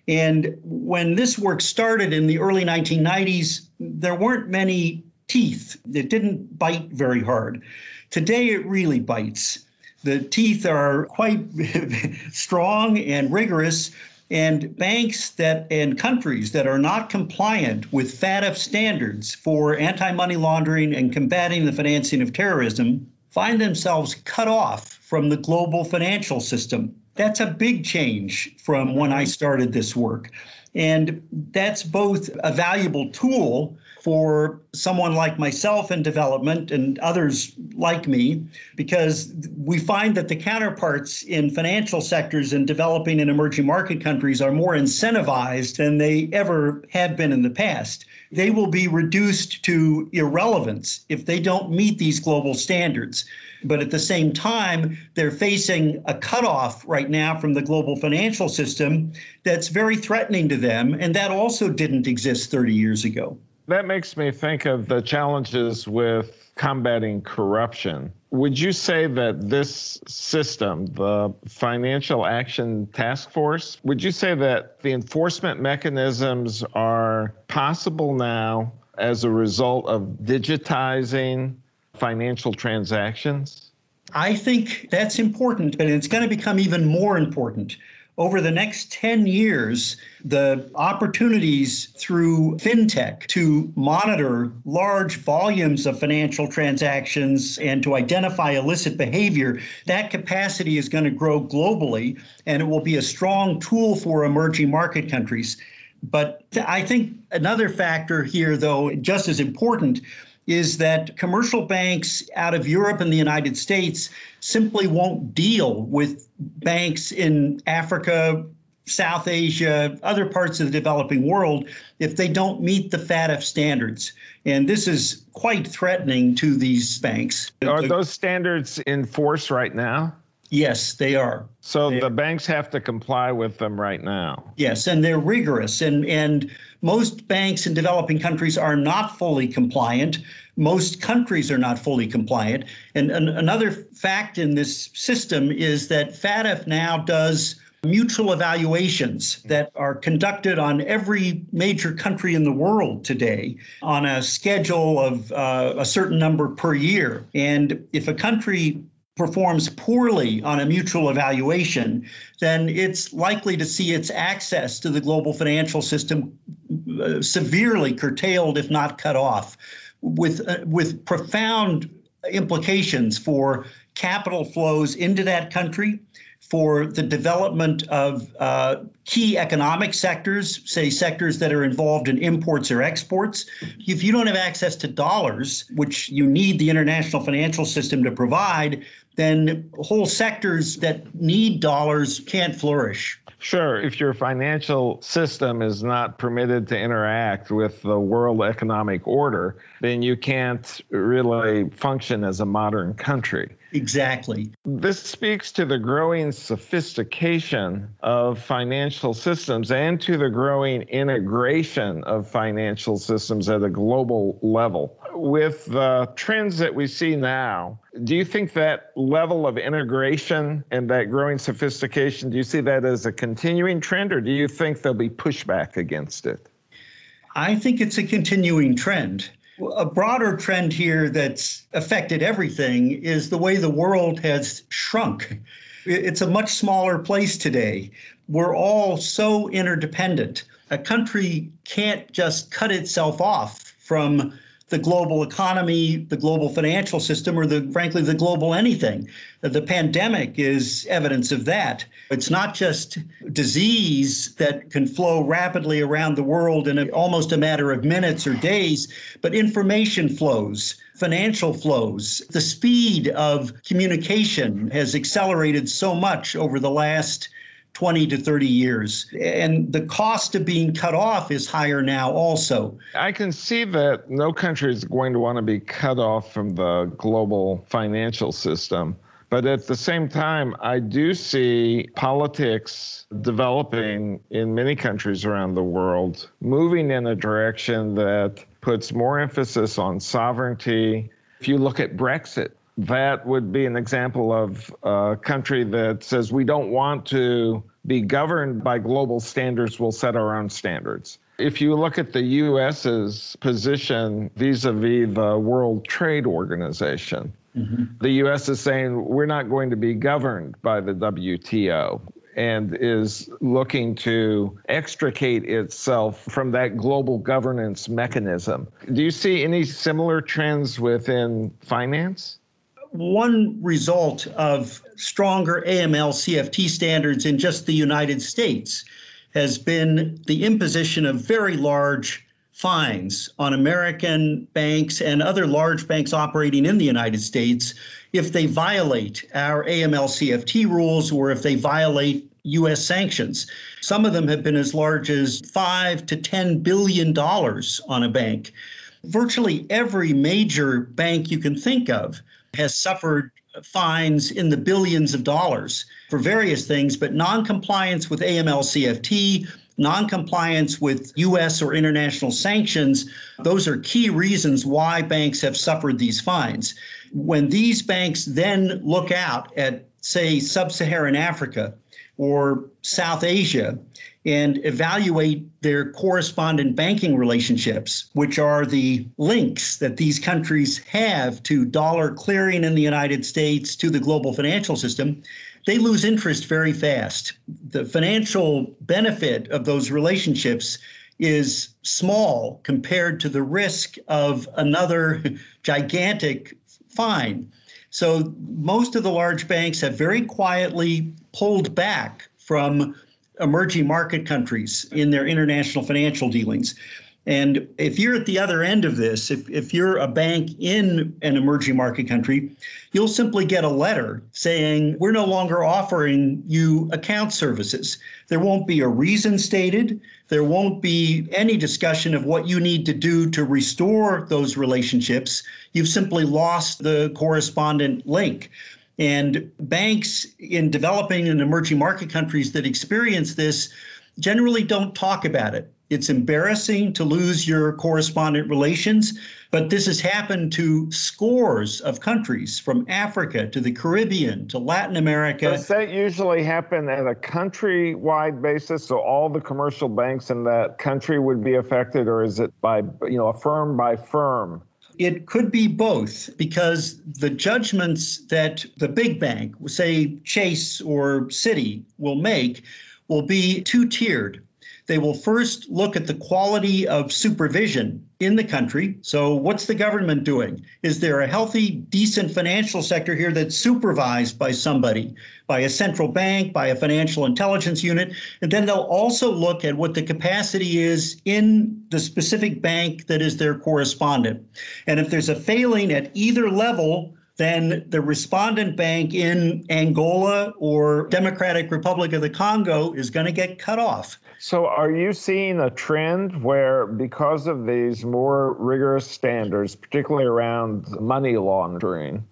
And 0.08 0.58
when 0.64 1.14
this 1.14 1.38
work 1.38 1.60
started 1.60 2.12
in 2.12 2.26
the 2.26 2.40
early 2.40 2.64
1990s, 2.64 3.68
there 3.78 4.14
weren't 4.14 4.48
many 4.48 5.04
teeth. 5.28 5.80
It 5.92 6.10
didn't 6.10 6.58
bite 6.58 6.90
very 6.90 7.22
hard. 7.22 7.62
Today, 8.10 8.48
it 8.48 8.66
really 8.66 9.00
bites. 9.00 9.64
The 10.02 10.18
teeth 10.20 10.66
are 10.66 11.06
quite 11.06 11.46
strong 12.32 12.98
and 12.98 13.32
rigorous, 13.32 13.92
and 14.30 14.76
banks 14.76 15.30
that 15.32 15.68
and 15.70 15.98
countries 15.98 16.52
that 16.52 16.66
are 16.66 16.78
not 16.78 17.10
compliant 17.10 17.92
with 17.92 18.18
FATF 18.18 18.56
standards 18.56 19.34
for 19.34 19.76
anti-money 19.76 20.36
laundering 20.36 20.94
and 20.94 21.12
combating 21.12 21.66
the 21.66 21.72
financing 21.72 22.22
of 22.22 22.32
terrorism 22.32 23.11
find 23.32 23.60
themselves 23.60 24.14
cut 24.14 24.48
off 24.48 24.92
from 24.92 25.28
the 25.28 25.36
global 25.36 25.84
financial 25.84 26.40
system. 26.40 26.96
That's 27.14 27.40
a 27.40 27.46
big 27.46 27.84
change 27.84 28.56
from 28.62 28.94
when 28.94 29.12
I 29.12 29.24
started 29.24 29.72
this 29.72 29.96
work. 29.96 30.30
And 30.74 31.28
that's 31.30 31.82
both 31.82 32.30
a 32.42 32.52
valuable 32.52 33.10
tool 33.10 33.76
for 34.02 34.62
someone 34.74 35.14
like 35.14 35.38
myself 35.38 35.92
in 35.92 36.02
development 36.02 36.70
and 36.72 36.98
others 36.98 37.52
like 37.74 38.08
me, 38.08 38.46
because 38.74 39.32
we 39.56 39.78
find 39.78 40.16
that 40.16 40.28
the 40.28 40.36
counterparts 40.36 41.22
in 41.22 41.50
financial 41.50 42.00
sectors 42.00 42.52
in 42.52 42.66
developing 42.66 43.20
and 43.20 43.30
emerging 43.30 43.66
market 43.66 44.02
countries 44.02 44.42
are 44.42 44.50
more 44.50 44.74
incentivized 44.74 45.76
than 45.76 45.98
they 45.98 46.28
ever 46.32 46.82
have 46.90 47.16
been 47.16 47.32
in 47.32 47.42
the 47.42 47.50
past. 47.50 48.06
They 48.32 48.50
will 48.50 48.68
be 48.68 48.88
reduced 48.88 49.64
to 49.66 50.08
irrelevance 50.10 51.04
if 51.08 51.26
they 51.26 51.38
don't 51.38 51.70
meet 51.70 51.98
these 51.98 52.20
global 52.20 52.54
standards. 52.54 53.26
But 53.62 53.80
at 53.80 53.90
the 53.90 53.98
same 53.98 54.32
time, 54.32 54.98
they're 55.14 55.30
facing 55.30 56.02
a 56.06 56.14
cutoff 56.14 56.82
right 56.88 57.08
now 57.08 57.38
from 57.38 57.52
the 57.52 57.62
global 57.62 57.96
financial 57.96 58.48
system 58.48 59.12
that's 59.44 59.68
very 59.68 59.96
threatening 59.96 60.48
to 60.48 60.56
them. 60.56 60.94
And 60.98 61.14
that 61.14 61.30
also 61.30 61.68
didn't 61.68 62.06
exist 62.06 62.50
30 62.50 62.74
years 62.74 63.04
ago. 63.04 63.38
That 63.68 63.86
makes 63.86 64.16
me 64.16 64.32
think 64.32 64.64
of 64.64 64.88
the 64.88 65.02
challenges 65.02 65.86
with 65.86 66.52
combating 66.56 67.20
corruption. 67.20 68.12
Would 68.32 68.58
you 68.58 68.72
say 68.72 69.06
that 69.08 69.50
this 69.50 70.00
system, 70.08 70.86
the 70.86 71.34
Financial 71.46 72.24
Action 72.24 72.86
Task 72.86 73.30
Force, 73.30 73.76
would 73.84 74.02
you 74.02 74.10
say 74.10 74.34
that 74.34 74.80
the 74.80 74.92
enforcement 74.92 75.60
mechanisms 75.60 76.64
are 76.72 77.34
possible 77.48 78.14
now 78.14 78.72
as 78.96 79.24
a 79.24 79.30
result 79.30 79.84
of 79.86 80.16
digitizing 80.22 81.56
financial 81.92 82.54
transactions? 82.54 83.70
I 84.14 84.34
think 84.34 84.88
that's 84.90 85.18
important, 85.18 85.76
and 85.78 85.90
it's 85.90 86.08
going 86.08 86.22
to 86.22 86.34
become 86.34 86.58
even 86.58 86.86
more 86.86 87.18
important. 87.18 87.76
Over 88.18 88.42
the 88.42 88.50
next 88.50 88.92
10 88.92 89.26
years, 89.26 89.96
the 90.22 90.70
opportunities 90.74 91.86
through 91.86 92.58
fintech 92.58 93.26
to 93.28 93.72
monitor 93.74 94.52
large 94.66 95.16
volumes 95.16 95.86
of 95.86 95.98
financial 95.98 96.46
transactions 96.46 97.56
and 97.56 97.82
to 97.84 97.94
identify 97.94 98.52
illicit 98.52 98.98
behavior, 98.98 99.60
that 99.86 100.10
capacity 100.10 100.76
is 100.76 100.90
going 100.90 101.04
to 101.04 101.10
grow 101.10 101.40
globally, 101.40 102.20
and 102.44 102.60
it 102.60 102.66
will 102.66 102.82
be 102.82 102.96
a 102.96 103.02
strong 103.02 103.60
tool 103.60 103.96
for 103.96 104.24
emerging 104.24 104.70
market 104.70 105.10
countries. 105.10 105.56
But 106.02 106.42
I 106.54 106.82
think 106.82 107.16
another 107.30 107.70
factor 107.70 108.22
here, 108.24 108.58
though, 108.58 108.94
just 108.94 109.28
as 109.28 109.40
important, 109.40 110.02
is 110.46 110.78
that 110.78 111.16
commercial 111.16 111.66
banks 111.66 112.28
out 112.34 112.54
of 112.54 112.66
Europe 112.66 113.00
and 113.00 113.12
the 113.12 113.16
United 113.16 113.56
States 113.56 114.10
simply 114.40 114.86
won't 114.86 115.34
deal 115.34 115.82
with 115.82 116.28
banks 116.38 117.12
in 117.12 117.60
Africa, 117.66 118.46
South 118.84 119.28
Asia, 119.28 119.98
other 120.02 120.26
parts 120.26 120.60
of 120.60 120.66
the 120.66 120.72
developing 120.72 121.26
world 121.26 121.68
if 121.98 122.16
they 122.16 122.28
don't 122.28 122.60
meet 122.60 122.90
the 122.90 122.98
FATF 122.98 123.42
standards. 123.42 124.12
And 124.44 124.68
this 124.68 124.88
is 124.88 125.24
quite 125.32 125.68
threatening 125.68 126.34
to 126.36 126.56
these 126.56 126.98
banks. 126.98 127.52
Are 127.64 127.82
those 127.82 128.10
standards 128.10 128.80
in 128.80 129.04
force 129.04 129.50
right 129.50 129.72
now? 129.72 130.16
Yes, 130.52 130.94
they 130.96 131.14
are. 131.14 131.48
So 131.62 131.88
they 131.88 132.00
the 132.00 132.10
banks 132.10 132.44
have 132.44 132.68
to 132.70 132.80
comply 132.80 133.32
with 133.32 133.56
them 133.56 133.80
right 133.80 134.00
now. 134.00 134.52
Yes, 134.54 134.86
and 134.86 135.02
they're 135.02 135.18
rigorous. 135.18 135.80
And 135.80 136.04
and 136.04 136.50
most 136.82 137.26
banks 137.26 137.66
in 137.66 137.72
developing 137.72 138.20
countries 138.20 138.58
are 138.58 138.76
not 138.76 139.16
fully 139.16 139.48
compliant. 139.48 140.18
Most 140.54 141.00
countries 141.00 141.50
are 141.50 141.56
not 141.56 141.78
fully 141.78 142.06
compliant. 142.06 142.66
And 142.94 143.10
an, 143.10 143.28
another 143.28 143.70
fact 143.70 144.36
in 144.36 144.54
this 144.54 144.90
system 144.92 145.50
is 145.50 145.88
that 145.88 146.10
FATF 146.10 146.66
now 146.66 146.98
does 146.98 147.58
mutual 147.82 148.34
evaluations 148.34 149.42
that 149.44 149.72
are 149.74 149.94
conducted 149.94 150.58
on 150.58 150.82
every 150.82 151.46
major 151.50 151.94
country 151.94 152.34
in 152.34 152.44
the 152.44 152.52
world 152.52 153.06
today 153.06 153.56
on 153.82 154.04
a 154.04 154.22
schedule 154.22 155.00
of 155.00 155.32
uh, 155.32 155.74
a 155.78 155.84
certain 155.86 156.18
number 156.18 156.48
per 156.50 156.74
year. 156.74 157.24
And 157.34 157.88
if 157.92 158.06
a 158.06 158.14
country 158.14 158.84
performs 159.16 159.68
poorly 159.68 160.42
on 160.42 160.60
a 160.60 160.66
mutual 160.66 161.10
evaluation, 161.10 162.08
then 162.40 162.68
it's 162.68 163.12
likely 163.12 163.56
to 163.58 163.64
see 163.64 163.92
its 163.92 164.10
access 164.10 164.80
to 164.80 164.90
the 164.90 165.00
global 165.00 165.34
financial 165.34 165.82
system 165.82 166.38
uh, 167.00 167.20
severely 167.20 167.94
curtailed, 167.94 168.56
if 168.56 168.70
not 168.70 168.98
cut 168.98 169.16
off, 169.16 169.56
with 170.00 170.48
uh, 170.48 170.58
with 170.64 171.04
profound 171.04 171.90
implications 172.30 173.18
for 173.18 173.66
capital 173.94 174.44
flows 174.44 174.94
into 174.94 175.24
that 175.24 175.52
country, 175.52 176.00
for 176.52 176.86
the 176.86 177.02
development 177.02 177.88
of 177.88 178.28
uh, 178.38 178.76
key 179.06 179.38
economic 179.38 179.94
sectors, 179.94 180.70
say 180.70 180.90
sectors 180.90 181.38
that 181.38 181.50
are 181.50 181.64
involved 181.64 182.08
in 182.08 182.18
imports 182.18 182.70
or 182.70 182.82
exports. 182.82 183.46
If 183.86 184.02
you 184.02 184.12
don't 184.12 184.26
have 184.26 184.36
access 184.36 184.76
to 184.76 184.88
dollars, 184.88 185.64
which 185.74 186.10
you 186.10 186.26
need 186.26 186.58
the 186.58 186.68
international 186.68 187.24
financial 187.24 187.64
system 187.64 188.04
to 188.04 188.10
provide, 188.10 188.84
then 189.16 189.70
whole 189.78 190.06
sectors 190.06 190.78
that 190.78 191.14
need 191.14 191.60
dollars 191.60 192.20
can't 192.20 192.54
flourish. 192.56 193.20
Sure. 193.38 193.80
If 193.80 193.98
your 193.98 194.14
financial 194.14 195.02
system 195.02 195.62
is 195.62 195.82
not 195.82 196.16
permitted 196.16 196.68
to 196.68 196.78
interact 196.78 197.50
with 197.50 197.82
the 197.82 197.98
world 197.98 198.40
economic 198.42 199.06
order, 199.06 199.56
then 199.80 200.00
you 200.00 200.16
can't 200.16 200.80
really 200.90 201.68
function 201.70 202.22
as 202.22 202.38
a 202.38 202.46
modern 202.46 202.94
country. 202.94 203.56
Exactly. 203.72 204.52
This 204.64 205.02
speaks 205.02 205.50
to 205.52 205.64
the 205.64 205.78
growing 205.78 206.30
sophistication 206.30 207.96
of 208.00 208.38
financial 208.38 209.14
systems 209.14 209.72
and 209.72 210.00
to 210.02 210.16
the 210.18 210.28
growing 210.28 210.82
integration 210.82 212.04
of 212.04 212.30
financial 212.30 212.96
systems 212.98 213.48
at 213.48 213.62
a 213.64 213.70
global 213.70 214.38
level. 214.42 214.98
With 215.14 215.66
the 215.66 216.10
trends 216.16 216.58
that 216.58 216.74
we 216.74 216.86
see 216.86 217.16
now, 217.16 217.80
do 218.02 218.16
you 218.16 218.24
think 218.24 218.54
that 218.54 218.92
level 218.96 219.46
of 219.46 219.58
integration 219.58 220.64
and 220.70 220.88
that 220.90 221.04
growing 221.04 221.38
sophistication, 221.38 222.30
do 222.30 222.36
you 222.36 222.42
see 222.42 222.60
that 222.62 222.84
as 222.84 223.04
a 223.04 223.12
continuing 223.12 223.80
trend 223.80 224.12
or 224.12 224.20
do 224.20 224.30
you 224.30 224.48
think 224.48 224.80
there'll 224.82 224.96
be 224.96 225.10
pushback 225.10 225.76
against 225.76 226.26
it? 226.26 226.48
I 227.34 227.56
think 227.56 227.80
it's 227.80 227.98
a 227.98 228.04
continuing 228.04 228.76
trend. 228.76 229.28
A 229.76 229.84
broader 229.84 230.36
trend 230.36 230.72
here 230.72 231.10
that's 231.10 231.64
affected 231.72 232.22
everything 232.22 232.90
is 232.90 233.30
the 233.30 233.38
way 233.38 233.56
the 233.56 233.70
world 233.70 234.20
has 234.20 234.62
shrunk. 234.68 235.40
It's 235.84 236.20
a 236.20 236.28
much 236.28 236.54
smaller 236.54 236.98
place 236.98 237.38
today. 237.38 237.92
We're 238.28 238.56
all 238.56 238.96
so 238.96 239.48
interdependent. 239.48 240.44
A 240.70 240.78
country 240.78 241.52
can't 241.64 242.10
just 242.12 242.50
cut 242.50 242.72
itself 242.72 243.20
off 243.20 243.74
from 243.78 244.38
the 244.72 244.78
global 244.78 245.22
economy, 245.22 245.96
the 245.96 246.16
global 246.16 246.48
financial 246.48 246.98
system, 246.98 247.38
or 247.38 247.44
the 247.44 247.70
frankly 247.72 248.00
the 248.00 248.14
global 248.14 248.54
anything. 248.54 249.06
The 249.42 249.60
pandemic 249.60 250.38
is 250.38 250.86
evidence 250.88 251.30
of 251.30 251.44
that. 251.44 251.84
It's 252.10 252.30
not 252.30 252.54
just 252.54 252.96
disease 253.30 254.34
that 254.36 254.70
can 254.70 254.86
flow 254.86 255.24
rapidly 255.24 255.82
around 255.82 256.14
the 256.14 256.22
world 256.22 256.68
in 256.68 256.78
a, 256.78 256.88
almost 256.88 257.32
a 257.32 257.36
matter 257.36 257.70
of 257.70 257.84
minutes 257.84 258.26
or 258.26 258.32
days, 258.32 258.90
but 259.20 259.34
information 259.34 260.08
flows, 260.08 260.76
financial 260.94 261.52
flows. 261.52 262.22
The 262.30 262.40
speed 262.40 263.08
of 263.08 263.62
communication 263.64 264.70
has 264.70 264.94
accelerated 264.94 265.68
so 265.68 265.94
much 265.94 266.34
over 266.34 266.58
the 266.58 266.70
last 266.70 267.28
20 267.74 268.06
to 268.08 268.16
30 268.18 268.46
years. 268.46 269.06
And 269.18 269.72
the 269.72 269.82
cost 269.82 270.34
of 270.34 270.44
being 270.44 270.74
cut 270.74 270.94
off 270.94 271.30
is 271.30 271.48
higher 271.48 271.82
now, 271.82 272.12
also. 272.12 272.78
I 272.94 273.12
can 273.12 273.32
see 273.32 273.64
that 273.64 274.10
no 274.10 274.32
country 274.32 274.72
is 274.72 274.84
going 274.84 275.12
to 275.14 275.18
want 275.18 275.36
to 275.36 275.42
be 275.42 275.60
cut 275.60 275.98
off 275.98 276.32
from 276.32 276.50
the 276.50 276.92
global 276.96 277.64
financial 277.68 278.32
system. 278.32 278.96
But 279.30 279.46
at 279.46 279.66
the 279.66 279.76
same 279.76 280.10
time, 280.10 280.54
I 280.60 280.78
do 280.78 281.14
see 281.14 281.88
politics 281.96 283.06
developing 283.22 284.20
in 284.28 284.54
many 284.54 284.76
countries 284.76 285.24
around 285.24 285.54
the 285.54 285.62
world, 285.62 286.28
moving 286.42 286.90
in 286.90 287.06
a 287.06 287.14
direction 287.14 287.94
that 287.94 288.44
puts 288.60 288.92
more 288.92 289.18
emphasis 289.18 289.78
on 289.78 290.00
sovereignty. 290.00 291.10
If 291.40 291.48
you 291.48 291.56
look 291.56 291.80
at 291.80 291.96
Brexit, 291.96 292.50
that 292.78 293.26
would 293.26 293.52
be 293.52 293.66
an 293.66 293.76
example 293.76 294.32
of 294.32 294.74
a 294.82 295.16
country 295.20 295.64
that 295.64 296.02
says 296.02 296.32
we 296.32 296.44
don't 296.44 296.70
want 296.70 297.06
to 297.06 297.62
be 297.86 298.00
governed 298.00 298.62
by 298.62 298.78
global 298.78 299.20
standards, 299.20 299.78
we'll 299.78 299.92
set 299.92 300.16
our 300.16 300.36
own 300.36 300.48
standards. 300.48 301.18
If 301.38 301.60
you 301.60 301.74
look 301.74 301.98
at 301.98 302.12
the 302.12 302.22
US's 302.22 303.36
position 303.40 304.30
vis 304.36 304.64
a 304.64 304.72
vis 304.72 305.12
the 305.12 305.38
World 305.38 305.84
Trade 305.86 306.26
Organization, 306.26 307.32
mm-hmm. 307.56 307.84
the 308.00 308.10
US 308.24 308.48
is 308.48 308.60
saying 308.60 309.04
we're 309.04 309.26
not 309.26 309.48
going 309.48 309.70
to 309.70 309.76
be 309.76 309.94
governed 309.94 310.60
by 310.62 310.80
the 310.80 310.92
WTO 310.92 312.00
and 312.36 312.76
is 312.80 313.28
looking 313.40 313.94
to 313.94 314.58
extricate 314.68 315.44
itself 315.44 316.22
from 316.22 316.52
that 316.52 316.76
global 316.76 317.18
governance 317.18 317.88
mechanism. 317.88 318.68
Do 318.90 319.02
you 319.02 319.10
see 319.10 319.44
any 319.44 319.64
similar 319.64 320.20
trends 320.20 320.80
within 320.80 321.52
finance? 321.60 322.38
One 322.92 323.62
result 323.62 324.26
of 324.26 324.82
stronger 324.96 325.64
AML 325.66 326.12
CFT 326.12 326.68
standards 326.68 327.24
in 327.24 327.38
just 327.38 327.64
the 327.64 327.72
United 327.72 328.20
States 328.20 328.84
has 329.32 329.56
been 329.56 330.20
the 330.26 330.44
imposition 330.44 331.06
of 331.06 331.16
very 331.16 331.56
large 331.56 332.26
fines 332.52 333.30
on 333.38 333.54
American 333.54 334.46
banks 334.52 335.00
and 335.00 335.22
other 335.22 335.46
large 335.46 335.88
banks 335.88 336.12
operating 336.12 336.66
in 336.66 336.76
the 336.76 336.84
United 336.84 337.22
States 337.22 337.72
if 338.12 338.30
they 338.30 338.44
violate 338.44 339.24
our 339.34 339.64
AML 339.64 340.08
CFT 340.08 340.68
rules 340.68 341.10
or 341.10 341.30
if 341.30 341.42
they 341.42 341.54
violate 341.54 342.30
U.S. 342.42 342.84
sanctions. 342.84 343.50
Some 343.80 344.04
of 344.04 344.12
them 344.12 344.28
have 344.28 344.42
been 344.42 344.56
as 344.56 344.74
large 344.74 345.08
as 345.08 345.40
five 345.40 346.04
to 346.06 346.16
ten 346.16 346.58
billion 346.58 347.14
dollars 347.14 347.80
on 347.88 348.02
a 348.02 348.10
bank. 348.10 348.52
Virtually 349.02 349.66
every 349.70 350.12
major 350.12 350.80
bank 350.80 351.30
you 351.30 351.38
can 351.38 351.56
think 351.56 351.88
of 351.88 352.20
has 352.54 352.76
suffered 352.76 353.30
fines 353.64 354.30
in 354.30 354.48
the 354.50 354.56
billions 354.56 355.14
of 355.14 355.24
dollars 355.24 355.86
for 356.10 356.18
various 356.18 356.66
things, 356.66 356.96
but 356.96 357.14
noncompliance 357.14 358.10
with 358.10 358.20
AML 358.20 358.62
CFT, 358.62 359.48
noncompliance 359.78 360.80
with 360.80 361.12
US 361.16 361.62
or 361.62 361.74
international 361.74 362.30
sanctions, 362.30 363.10
those 363.38 363.68
are 363.68 363.78
key 363.78 364.10
reasons 364.10 364.66
why 364.66 365.02
banks 365.02 365.40
have 365.40 365.56
suffered 365.56 365.98
these 365.98 366.20
fines. 366.20 366.74
When 367.12 367.48
these 367.48 367.82
banks 367.82 368.24
then 368.24 368.82
look 368.84 369.10
out 369.10 369.56
at, 369.56 369.88
say, 370.02 370.40
sub 370.40 370.70
Saharan 370.70 371.16
Africa 371.16 371.74
or 372.18 372.70
South 372.82 373.24
Asia 373.24 373.78
and 374.24 374.64
evaluate 374.64 375.62
their 375.62 375.90
correspondent 375.90 376.76
banking 376.76 377.16
relationships, 377.16 378.10
which 378.12 378.38
are 378.38 378.64
the 378.64 379.08
links 379.18 379.78
that 379.78 379.96
these 379.96 380.20
countries 380.20 380.78
have 380.84 381.42
to 381.44 381.64
dollar 381.64 382.12
clearing 382.14 382.62
in 382.62 382.74
the 382.74 382.82
United 382.82 383.26
States, 383.26 383.76
to 383.76 383.90
the 383.90 383.98
global 383.98 384.32
financial 384.32 384.76
system, 384.76 385.22
they 385.66 385.78
lose 385.78 386.04
interest 386.04 386.46
very 386.46 386.72
fast. 386.72 387.32
The 387.48 387.84
financial 387.84 388.76
benefit 388.80 389.50
of 389.50 389.64
those 389.64 389.90
relationships 389.90 390.78
is 391.18 391.68
small 391.82 392.60
compared 392.62 393.20
to 393.20 393.28
the 393.28 393.42
risk 393.42 393.96
of 394.08 394.48
another 394.56 395.22
gigantic 395.62 396.56
fine. 396.88 397.52
So 397.92 398.34
most 398.48 398.96
of 398.96 399.02
the 399.02 399.10
large 399.10 399.46
banks 399.46 399.82
have 399.82 399.98
very 399.98 400.22
quietly 400.22 401.12
pulled 401.34 401.74
back 401.74 402.26
from 402.38 402.96
emerging 403.38 403.86
market 403.86 404.26
countries 404.26 404.86
in 404.92 405.10
their 405.10 405.26
international 405.26 405.84
financial 405.84 406.30
dealings. 406.30 406.74
And 407.26 407.68
if 407.76 407.98
you're 407.98 408.16
at 408.16 408.24
the 408.24 408.38
other 408.38 408.62
end 408.62 408.86
of 408.86 408.96
this, 408.96 409.30
if, 409.30 409.48
if 409.50 409.74
you're 409.74 409.98
a 409.98 410.08
bank 410.08 410.52
in 410.58 411.14
an 411.20 411.36
emerging 411.36 411.76
market 411.76 412.08
country, 412.08 412.56
you'll 412.92 413.08
simply 413.08 413.44
get 413.44 413.62
a 413.62 413.68
letter 413.68 414.22
saying, 414.32 414.96
We're 414.98 415.12
no 415.12 415.26
longer 415.26 415.62
offering 415.62 416.44
you 416.46 416.88
account 416.92 417.34
services. 417.34 417.98
There 418.28 418.40
won't 418.40 418.66
be 418.66 418.80
a 418.80 418.88
reason 418.88 419.38
stated. 419.38 420.00
There 420.32 420.42
won't 420.42 420.80
be 420.80 421.28
any 421.32 421.58
discussion 421.58 422.14
of 422.14 422.24
what 422.24 422.48
you 422.48 422.58
need 422.58 422.86
to 422.86 422.94
do 422.94 423.28
to 423.32 423.44
restore 423.44 424.24
those 424.30 424.56
relationships. 424.56 425.42
You've 425.74 425.88
simply 425.88 426.24
lost 426.24 426.82
the 426.82 427.12
correspondent 427.14 428.06
link. 428.06 428.50
And 428.98 429.52
banks 429.60 430.26
in 430.38 430.70
developing 430.70 431.28
and 431.28 431.42
emerging 431.42 431.76
market 431.76 432.08
countries 432.08 432.52
that 432.52 432.64
experience 432.64 433.34
this 433.34 433.74
generally 434.18 434.64
don't 434.64 434.94
talk 434.94 435.26
about 435.26 435.54
it. 435.54 435.70
It's 435.92 436.08
embarrassing 436.08 436.94
to 436.94 437.04
lose 437.04 437.46
your 437.46 437.74
correspondent 437.74 438.48
relations, 438.48 439.20
but 439.50 439.68
this 439.68 439.84
has 439.84 440.00
happened 440.00 440.54
to 440.54 440.90
scores 440.90 441.82
of 441.82 442.00
countries 442.00 442.58
from 442.58 442.86
Africa 442.88 443.46
to 443.48 443.60
the 443.60 443.72
Caribbean 443.72 444.48
to 444.48 444.58
Latin 444.58 444.96
America. 444.96 445.50
Does 445.50 445.68
that 445.68 445.90
usually 445.90 446.44
happen 446.44 446.88
at 446.88 447.06
a 447.06 447.14
country 447.14 447.94
wide 447.94 448.40
basis? 448.40 448.86
So 448.86 449.00
all 449.00 449.28
the 449.28 449.42
commercial 449.42 449.90
banks 449.90 450.30
in 450.30 450.44
that 450.44 450.78
country 450.78 451.18
would 451.18 451.44
be 451.44 451.56
affected, 451.56 452.08
or 452.08 452.24
is 452.24 452.40
it 452.40 452.58
by, 452.62 452.78
you 453.02 453.18
know, 453.18 453.26
a 453.26 453.38
firm 453.38 453.76
by 453.76 453.96
firm? 453.96 454.62
It 454.96 455.26
could 455.26 455.52
be 455.52 455.66
both 455.68 456.34
because 456.38 457.02
the 457.04 457.28
judgments 457.28 458.26
that 458.28 458.64
the 458.78 458.88
big 458.88 459.20
bank, 459.20 459.56
say 459.66 460.16
Chase 460.24 460.80
or 460.80 461.26
Citi, 461.26 461.82
will 461.98 462.14
make 462.14 462.64
will 463.08 463.26
be 463.26 463.60
two 463.60 463.88
tiered. 463.88 464.42
They 464.86 464.98
will 464.98 465.14
first 465.14 465.70
look 465.70 465.94
at 465.94 466.06
the 466.06 466.14
quality 466.14 466.88
of 466.88 467.12
supervision 467.12 468.08
in 468.18 468.34
the 468.36 468.44
country. 468.44 468.98
So, 469.02 469.36
what's 469.36 469.66
the 469.66 469.74
government 469.74 470.24
doing? 470.24 470.66
Is 470.82 470.98
there 470.98 471.20
a 471.20 471.26
healthy, 471.26 471.70
decent 471.70 472.32
financial 472.32 472.82
sector 472.82 473.14
here 473.14 473.30
that's 473.30 473.56
supervised 473.56 474.38
by 474.38 474.52
somebody, 474.52 475.14
by 475.46 475.60
a 475.60 475.70
central 475.70 476.08
bank, 476.08 476.52
by 476.52 476.68
a 476.68 476.76
financial 476.76 477.26
intelligence 477.26 477.84
unit? 477.84 478.14
And 478.40 478.50
then 478.50 478.66
they'll 478.66 478.76
also 478.76 479.30
look 479.32 479.64
at 479.64 479.76
what 479.76 479.94
the 479.94 480.02
capacity 480.02 480.78
is 480.78 481.20
in 481.24 481.84
the 481.90 482.00
specific 482.00 482.60
bank 482.60 483.06
that 483.06 483.22
is 483.22 483.36
their 483.36 483.58
correspondent. 483.58 484.48
And 484.86 484.98
if 484.98 485.10
there's 485.10 485.28
a 485.28 485.36
failing 485.36 485.92
at 485.92 486.10
either 486.14 486.50
level, 486.50 487.14
then 487.36 487.86
the 487.88 488.00
respondent 488.00 488.76
bank 488.76 489.14
in 489.14 489.64
Angola 489.70 490.52
or 490.58 491.08
Democratic 491.08 491.70
Republic 491.70 492.12
of 492.12 492.20
the 492.20 492.30
Congo 492.30 492.92
is 492.92 493.10
going 493.10 493.26
to 493.26 493.32
get 493.32 493.58
cut 493.58 493.78
off. 493.78 494.18
So, 494.44 494.66
are 494.66 494.90
you 494.90 495.12
seeing 495.12 495.60
a 495.60 495.70
trend 495.70 496.42
where, 496.42 496.84
because 496.84 497.46
of 497.46 497.64
these 497.64 498.04
more 498.04 498.54
rigorous 498.54 499.08
standards, 499.08 499.76
particularly 499.76 500.26
around 500.26 500.88
money 501.00 501.36
laundering, 501.36 502.26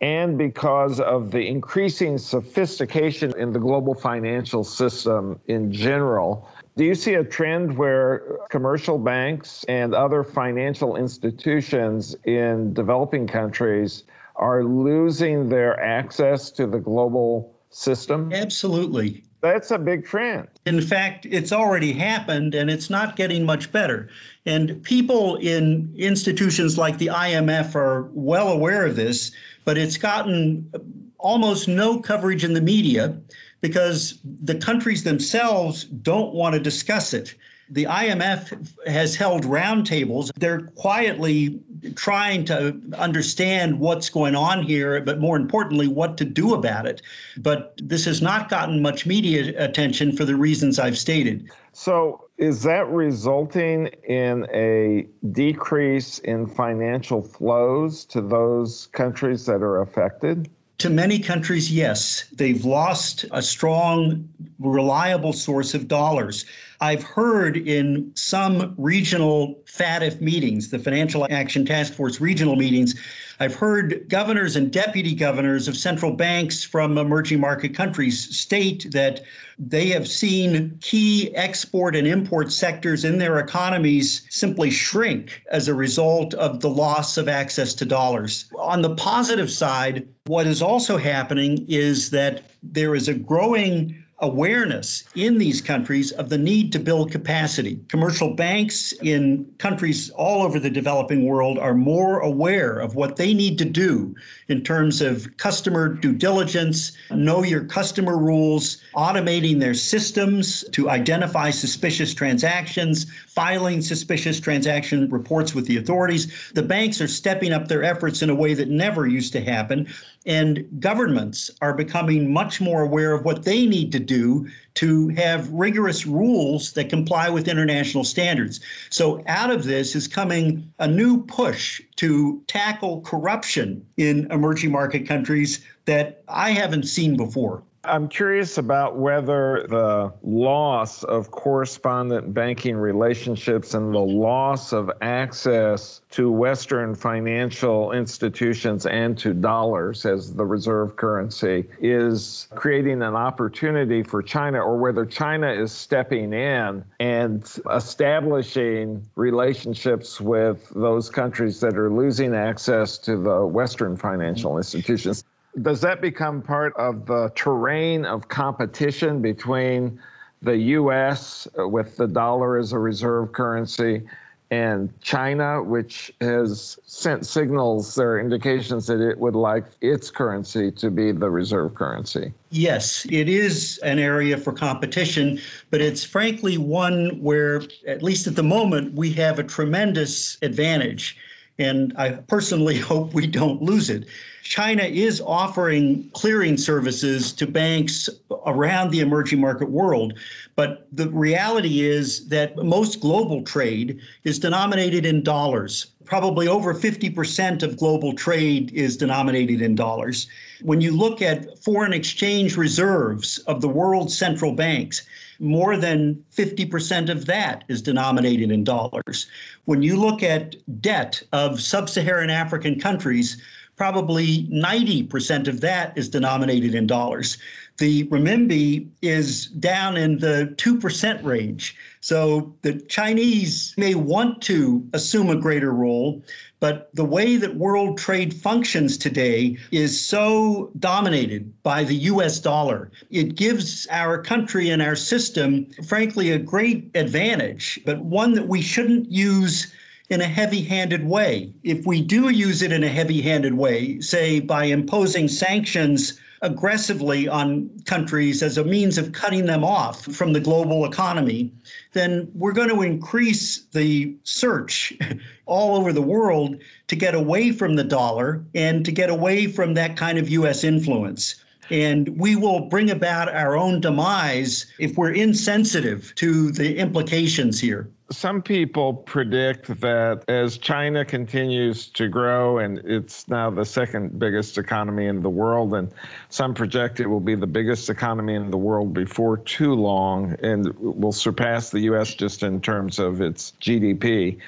and 0.00 0.38
because 0.38 1.00
of 1.00 1.30
the 1.32 1.46
increasing 1.46 2.16
sophistication 2.16 3.34
in 3.36 3.52
the 3.52 3.58
global 3.58 3.94
financial 3.94 4.64
system 4.64 5.38
in 5.46 5.70
general, 5.70 6.48
do 6.78 6.84
you 6.84 6.94
see 6.94 7.12
a 7.12 7.24
trend 7.24 7.76
where 7.76 8.38
commercial 8.48 8.96
banks 8.96 9.66
and 9.68 9.94
other 9.94 10.24
financial 10.24 10.96
institutions 10.96 12.16
in 12.24 12.72
developing 12.72 13.26
countries 13.26 14.04
are 14.34 14.64
losing 14.64 15.50
their 15.50 15.78
access 15.78 16.50
to 16.52 16.66
the 16.66 16.78
global 16.78 17.54
system? 17.68 18.32
Absolutely. 18.32 19.24
That's 19.44 19.70
a 19.70 19.78
big 19.78 20.06
trend. 20.06 20.48
In 20.64 20.80
fact, 20.80 21.26
it's 21.26 21.52
already 21.52 21.92
happened 21.92 22.54
and 22.54 22.70
it's 22.70 22.88
not 22.88 23.14
getting 23.14 23.44
much 23.44 23.70
better. 23.70 24.08
And 24.46 24.82
people 24.82 25.36
in 25.36 25.96
institutions 25.98 26.78
like 26.78 26.96
the 26.96 27.08
IMF 27.08 27.74
are 27.74 28.08
well 28.14 28.48
aware 28.48 28.86
of 28.86 28.96
this, 28.96 29.32
but 29.66 29.76
it's 29.76 29.98
gotten 29.98 30.72
almost 31.18 31.68
no 31.68 32.00
coverage 32.00 32.42
in 32.42 32.54
the 32.54 32.62
media 32.62 33.18
because 33.60 34.18
the 34.24 34.54
countries 34.54 35.04
themselves 35.04 35.84
don't 35.84 36.32
want 36.32 36.54
to 36.54 36.60
discuss 36.60 37.12
it. 37.12 37.34
The 37.70 37.84
IMF 37.84 38.86
has 38.86 39.16
held 39.16 39.44
roundtables. 39.44 40.30
They're 40.36 40.62
quietly 40.62 41.60
trying 41.94 42.44
to 42.46 42.80
understand 42.96 43.78
what's 43.78 44.10
going 44.10 44.34
on 44.34 44.62
here, 44.62 45.00
but 45.00 45.18
more 45.18 45.36
importantly, 45.36 45.88
what 45.88 46.18
to 46.18 46.24
do 46.24 46.54
about 46.54 46.86
it. 46.86 47.02
But 47.36 47.80
this 47.82 48.04
has 48.04 48.20
not 48.20 48.48
gotten 48.48 48.82
much 48.82 49.06
media 49.06 49.54
attention 49.62 50.16
for 50.16 50.24
the 50.24 50.36
reasons 50.36 50.78
I've 50.78 50.98
stated. 50.98 51.50
So, 51.72 52.24
is 52.36 52.62
that 52.64 52.88
resulting 52.88 53.86
in 54.02 54.46
a 54.52 55.06
decrease 55.30 56.18
in 56.18 56.46
financial 56.46 57.22
flows 57.22 58.04
to 58.06 58.20
those 58.20 58.88
countries 58.88 59.46
that 59.46 59.62
are 59.62 59.80
affected? 59.80 60.50
To 60.78 60.90
many 60.90 61.20
countries, 61.20 61.70
yes. 61.70 62.24
They've 62.32 62.64
lost 62.64 63.24
a 63.30 63.42
strong, 63.42 64.30
reliable 64.58 65.32
source 65.32 65.74
of 65.74 65.88
dollars. 65.88 66.44
I've 66.80 67.02
heard 67.02 67.56
in 67.56 68.12
some 68.16 68.74
regional 68.76 69.62
FATF 69.66 70.20
meetings, 70.20 70.70
the 70.70 70.78
Financial 70.78 71.26
Action 71.30 71.64
Task 71.64 71.94
Force 71.94 72.20
regional 72.20 72.56
meetings, 72.56 72.96
I've 73.40 73.54
heard 73.54 74.08
governors 74.08 74.54
and 74.54 74.72
deputy 74.72 75.14
governors 75.14 75.66
of 75.66 75.76
central 75.76 76.12
banks 76.12 76.62
from 76.62 76.98
emerging 76.98 77.40
market 77.40 77.74
countries 77.74 78.36
state 78.36 78.92
that 78.92 79.22
they 79.58 79.88
have 79.88 80.06
seen 80.06 80.78
key 80.80 81.34
export 81.34 81.96
and 81.96 82.06
import 82.06 82.52
sectors 82.52 83.04
in 83.04 83.18
their 83.18 83.38
economies 83.38 84.24
simply 84.30 84.70
shrink 84.70 85.42
as 85.50 85.66
a 85.68 85.74
result 85.74 86.34
of 86.34 86.60
the 86.60 86.70
loss 86.70 87.18
of 87.18 87.28
access 87.28 87.74
to 87.74 87.84
dollars. 87.84 88.48
On 88.56 88.82
the 88.82 88.94
positive 88.94 89.50
side, 89.50 90.08
what 90.26 90.46
is 90.46 90.62
also 90.62 90.96
happening 90.96 91.66
is 91.68 92.08
that 92.10 92.44
there 92.62 92.94
is 92.94 93.08
a 93.08 93.14
growing 93.14 94.04
awareness 94.18 95.04
in 95.14 95.38
these 95.38 95.60
countries 95.60 96.12
of 96.12 96.28
the 96.28 96.38
need 96.38 96.72
to 96.72 96.78
build 96.78 97.10
capacity. 97.10 97.80
Commercial 97.88 98.34
banks 98.34 98.92
in 98.92 99.54
countries 99.58 100.08
all 100.10 100.42
over 100.42 100.60
the 100.60 100.70
developing 100.70 101.26
world 101.26 101.58
are 101.58 101.74
more 101.74 102.20
aware 102.20 102.78
of 102.78 102.94
what 102.94 103.16
they 103.16 103.34
need 103.34 103.58
to 103.58 103.64
do 103.64 104.14
in 104.48 104.62
terms 104.62 105.02
of 105.02 105.36
customer 105.36 105.88
due 105.88 106.14
diligence, 106.14 106.92
know 107.10 107.42
your 107.42 107.64
customer 107.64 108.16
rules, 108.16 108.78
automating 108.94 109.58
their 109.58 109.74
systems 109.74 110.64
to 110.72 110.88
identify 110.88 111.50
suspicious 111.50 112.14
transactions, 112.14 113.06
filing 113.28 113.82
suspicious 113.82 114.38
transaction 114.38 115.10
reports 115.10 115.54
with 115.54 115.66
the 115.66 115.76
authorities. 115.76 116.50
The 116.54 116.62
banks 116.62 117.00
are 117.00 117.08
stepping 117.08 117.52
up 117.52 117.66
their 117.66 117.82
efforts 117.82 118.22
in 118.22 118.30
a 118.30 118.34
way 118.34 118.54
that 118.54 118.68
never 118.68 119.06
used 119.06 119.32
to 119.32 119.40
happen. 119.40 119.88
And 120.26 120.80
governments 120.80 121.50
are 121.60 121.74
becoming 121.74 122.32
much 122.32 122.60
more 122.60 122.82
aware 122.82 123.12
of 123.12 123.24
what 123.24 123.44
they 123.44 123.66
need 123.66 123.92
to 123.92 123.98
do 123.98 124.48
to 124.74 125.08
have 125.08 125.50
rigorous 125.50 126.06
rules 126.06 126.72
that 126.72 126.88
comply 126.88 127.28
with 127.28 127.46
international 127.46 128.04
standards. 128.04 128.60
So, 128.90 129.22
out 129.26 129.50
of 129.50 129.64
this 129.64 129.94
is 129.94 130.08
coming 130.08 130.72
a 130.78 130.88
new 130.88 131.24
push 131.24 131.82
to 131.96 132.42
tackle 132.46 133.02
corruption 133.02 133.86
in 133.96 134.32
emerging 134.32 134.72
market 134.72 135.06
countries 135.06 135.64
that 135.84 136.22
I 136.26 136.50
haven't 136.50 136.84
seen 136.84 137.16
before. 137.16 137.62
I'm 137.86 138.08
curious 138.08 138.56
about 138.56 138.96
whether 138.96 139.66
the 139.68 140.12
loss 140.22 141.04
of 141.04 141.30
correspondent 141.30 142.32
banking 142.32 142.76
relationships 142.76 143.74
and 143.74 143.92
the 143.94 143.98
loss 143.98 144.72
of 144.72 144.90
access 145.02 146.00
to 146.12 146.30
Western 146.30 146.94
financial 146.94 147.92
institutions 147.92 148.86
and 148.86 149.18
to 149.18 149.34
dollars 149.34 150.06
as 150.06 150.32
the 150.32 150.46
reserve 150.46 150.96
currency 150.96 151.68
is 151.80 152.48
creating 152.54 153.02
an 153.02 153.14
opportunity 153.14 154.02
for 154.02 154.22
China, 154.22 154.60
or 154.60 154.78
whether 154.78 155.04
China 155.04 155.52
is 155.52 155.70
stepping 155.70 156.32
in 156.32 156.84
and 157.00 157.58
establishing 157.70 159.04
relationships 159.14 160.20
with 160.20 160.70
those 160.74 161.10
countries 161.10 161.60
that 161.60 161.76
are 161.76 161.90
losing 161.90 162.34
access 162.34 162.98
to 162.98 163.16
the 163.16 163.44
Western 163.44 163.96
financial 163.96 164.56
institutions 164.56 165.24
does 165.62 165.80
that 165.80 166.00
become 166.00 166.42
part 166.42 166.74
of 166.76 167.06
the 167.06 167.30
terrain 167.34 168.04
of 168.04 168.28
competition 168.28 169.22
between 169.22 170.00
the 170.42 170.56
U.S. 170.56 171.48
with 171.56 171.96
the 171.96 172.06
dollar 172.06 172.58
as 172.58 172.72
a 172.72 172.78
reserve 172.78 173.32
currency 173.32 174.02
and 174.50 174.92
China, 175.00 175.62
which 175.62 176.12
has 176.20 176.78
sent 176.86 177.26
signals, 177.26 177.98
are 177.98 178.20
indications 178.20 178.86
that 178.86 179.00
it 179.00 179.18
would 179.18 179.34
like 179.34 179.64
its 179.80 180.10
currency 180.10 180.70
to 180.70 180.90
be 180.90 181.12
the 181.12 181.30
reserve 181.30 181.74
currency. 181.74 182.32
Yes, 182.50 183.06
it 183.10 183.28
is 183.28 183.78
an 183.78 183.98
area 183.98 184.36
for 184.36 184.52
competition, 184.52 185.40
but 185.70 185.80
it's 185.80 186.04
frankly 186.04 186.58
one 186.58 187.20
where, 187.20 187.62
at 187.86 188.02
least 188.02 188.26
at 188.26 188.36
the 188.36 188.42
moment, 188.42 188.94
we 188.94 189.12
have 189.14 189.38
a 189.38 189.44
tremendous 189.44 190.36
advantage. 190.42 191.16
And 191.58 191.94
I 191.96 192.10
personally 192.10 192.78
hope 192.90 193.14
we 193.14 193.26
don't 193.26 193.62
lose 193.62 193.90
it. 193.90 194.06
China 194.42 194.82
is 194.82 195.22
offering 195.22 196.10
clearing 196.10 196.58
services 196.58 197.32
to 197.32 197.46
banks 197.46 198.10
around 198.46 198.90
the 198.90 199.00
emerging 199.00 199.40
market 199.40 199.70
world. 199.70 200.18
But 200.54 200.86
the 200.92 201.08
reality 201.08 201.80
is 201.80 202.28
that 202.28 202.56
most 202.56 203.00
global 203.00 203.42
trade 203.42 204.00
is 204.22 204.38
denominated 204.38 205.06
in 205.06 205.22
dollars. 205.22 205.86
Probably 206.04 206.48
over 206.48 206.74
50% 206.74 207.62
of 207.62 207.78
global 207.78 208.12
trade 208.12 208.72
is 208.72 208.96
denominated 208.96 209.62
in 209.62 209.74
dollars. 209.74 210.26
When 210.62 210.80
you 210.80 210.96
look 210.96 211.22
at 211.22 211.58
foreign 211.64 211.92
exchange 211.92 212.56
reserves 212.56 213.38
of 213.38 213.60
the 213.60 213.68
world's 213.68 214.16
central 214.16 214.52
banks, 214.52 215.06
more 215.38 215.76
than 215.76 216.24
50% 216.36 217.08
of 217.08 217.26
that 217.26 217.64
is 217.68 217.82
denominated 217.82 218.50
in 218.50 218.64
dollars. 218.64 219.26
When 219.64 219.82
you 219.82 219.96
look 219.96 220.22
at 220.22 220.56
debt 220.80 221.22
of 221.32 221.60
sub 221.60 221.88
Saharan 221.88 222.30
African 222.30 222.78
countries, 222.78 223.42
probably 223.76 224.46
90% 224.46 225.48
of 225.48 225.62
that 225.62 225.96
is 225.98 226.08
denominated 226.08 226.74
in 226.74 226.86
dollars. 226.86 227.38
The 227.76 228.04
renminbi 228.04 228.90
is 229.02 229.46
down 229.46 229.96
in 229.96 230.18
the 230.18 230.54
2% 230.56 231.24
range. 231.24 231.76
So 232.00 232.54
the 232.62 232.74
Chinese 232.74 233.74
may 233.76 233.96
want 233.96 234.42
to 234.42 234.88
assume 234.92 235.28
a 235.28 235.40
greater 235.40 235.72
role, 235.72 236.22
but 236.60 236.90
the 236.94 237.04
way 237.04 237.36
that 237.36 237.56
world 237.56 237.98
trade 237.98 238.32
functions 238.32 238.98
today 238.98 239.58
is 239.72 240.06
so 240.06 240.70
dominated 240.78 241.62
by 241.64 241.82
the 241.82 241.96
US 241.96 242.38
dollar. 242.38 242.92
It 243.10 243.34
gives 243.34 243.88
our 243.90 244.22
country 244.22 244.70
and 244.70 244.80
our 244.80 244.96
system, 244.96 245.66
frankly, 245.86 246.30
a 246.30 246.38
great 246.38 246.92
advantage, 246.94 247.80
but 247.84 247.98
one 247.98 248.34
that 248.34 248.46
we 248.46 248.62
shouldn't 248.62 249.10
use 249.10 249.72
in 250.08 250.20
a 250.20 250.28
heavy 250.28 250.62
handed 250.62 251.04
way. 251.04 251.54
If 251.64 251.86
we 251.86 252.02
do 252.02 252.28
use 252.28 252.62
it 252.62 252.70
in 252.70 252.84
a 252.84 252.88
heavy 252.88 253.20
handed 253.22 253.54
way, 253.54 254.00
say 254.00 254.38
by 254.38 254.66
imposing 254.66 255.28
sanctions 255.28 256.20
aggressively 256.44 257.26
on 257.26 257.70
countries 257.86 258.42
as 258.42 258.58
a 258.58 258.64
means 258.64 258.98
of 258.98 259.12
cutting 259.12 259.46
them 259.46 259.64
off 259.64 260.04
from 260.04 260.34
the 260.34 260.40
global 260.40 260.84
economy, 260.84 261.50
then 261.94 262.30
we're 262.34 262.52
going 262.52 262.68
to 262.68 262.82
increase 262.82 263.64
the 263.72 264.16
search 264.24 264.92
all 265.46 265.76
over 265.76 265.92
the 265.92 266.02
world 266.02 266.60
to 266.88 266.96
get 266.96 267.14
away 267.14 267.50
from 267.50 267.76
the 267.76 267.82
dollar 267.82 268.44
and 268.54 268.84
to 268.84 268.92
get 268.92 269.08
away 269.08 269.46
from 269.46 269.74
that 269.74 269.96
kind 269.96 270.18
of 270.18 270.28
U.S. 270.28 270.64
influence. 270.64 271.42
And 271.70 272.18
we 272.18 272.36
will 272.36 272.60
bring 272.68 272.90
about 272.90 273.34
our 273.34 273.56
own 273.56 273.80
demise 273.80 274.66
if 274.78 274.96
we're 274.96 275.12
insensitive 275.12 276.12
to 276.16 276.50
the 276.52 276.78
implications 276.78 277.60
here. 277.60 277.90
Some 278.10 278.42
people 278.42 278.92
predict 278.92 279.80
that 279.80 280.24
as 280.28 280.58
China 280.58 281.06
continues 281.06 281.86
to 281.92 282.08
grow, 282.08 282.58
and 282.58 282.78
it's 282.78 283.26
now 283.28 283.48
the 283.50 283.64
second 283.64 284.18
biggest 284.18 284.58
economy 284.58 285.06
in 285.06 285.22
the 285.22 285.30
world, 285.30 285.72
and 285.74 285.90
some 286.28 286.52
project 286.52 287.00
it 287.00 287.06
will 287.06 287.20
be 287.20 287.34
the 287.34 287.46
biggest 287.46 287.88
economy 287.88 288.34
in 288.34 288.50
the 288.50 288.58
world 288.58 288.92
before 288.92 289.38
too 289.38 289.72
long 289.72 290.36
and 290.42 290.78
will 290.78 291.12
surpass 291.12 291.70
the 291.70 291.80
U.S. 291.80 292.14
just 292.14 292.42
in 292.42 292.60
terms 292.60 292.98
of 292.98 293.22
its 293.22 293.54
GDP 293.58 294.40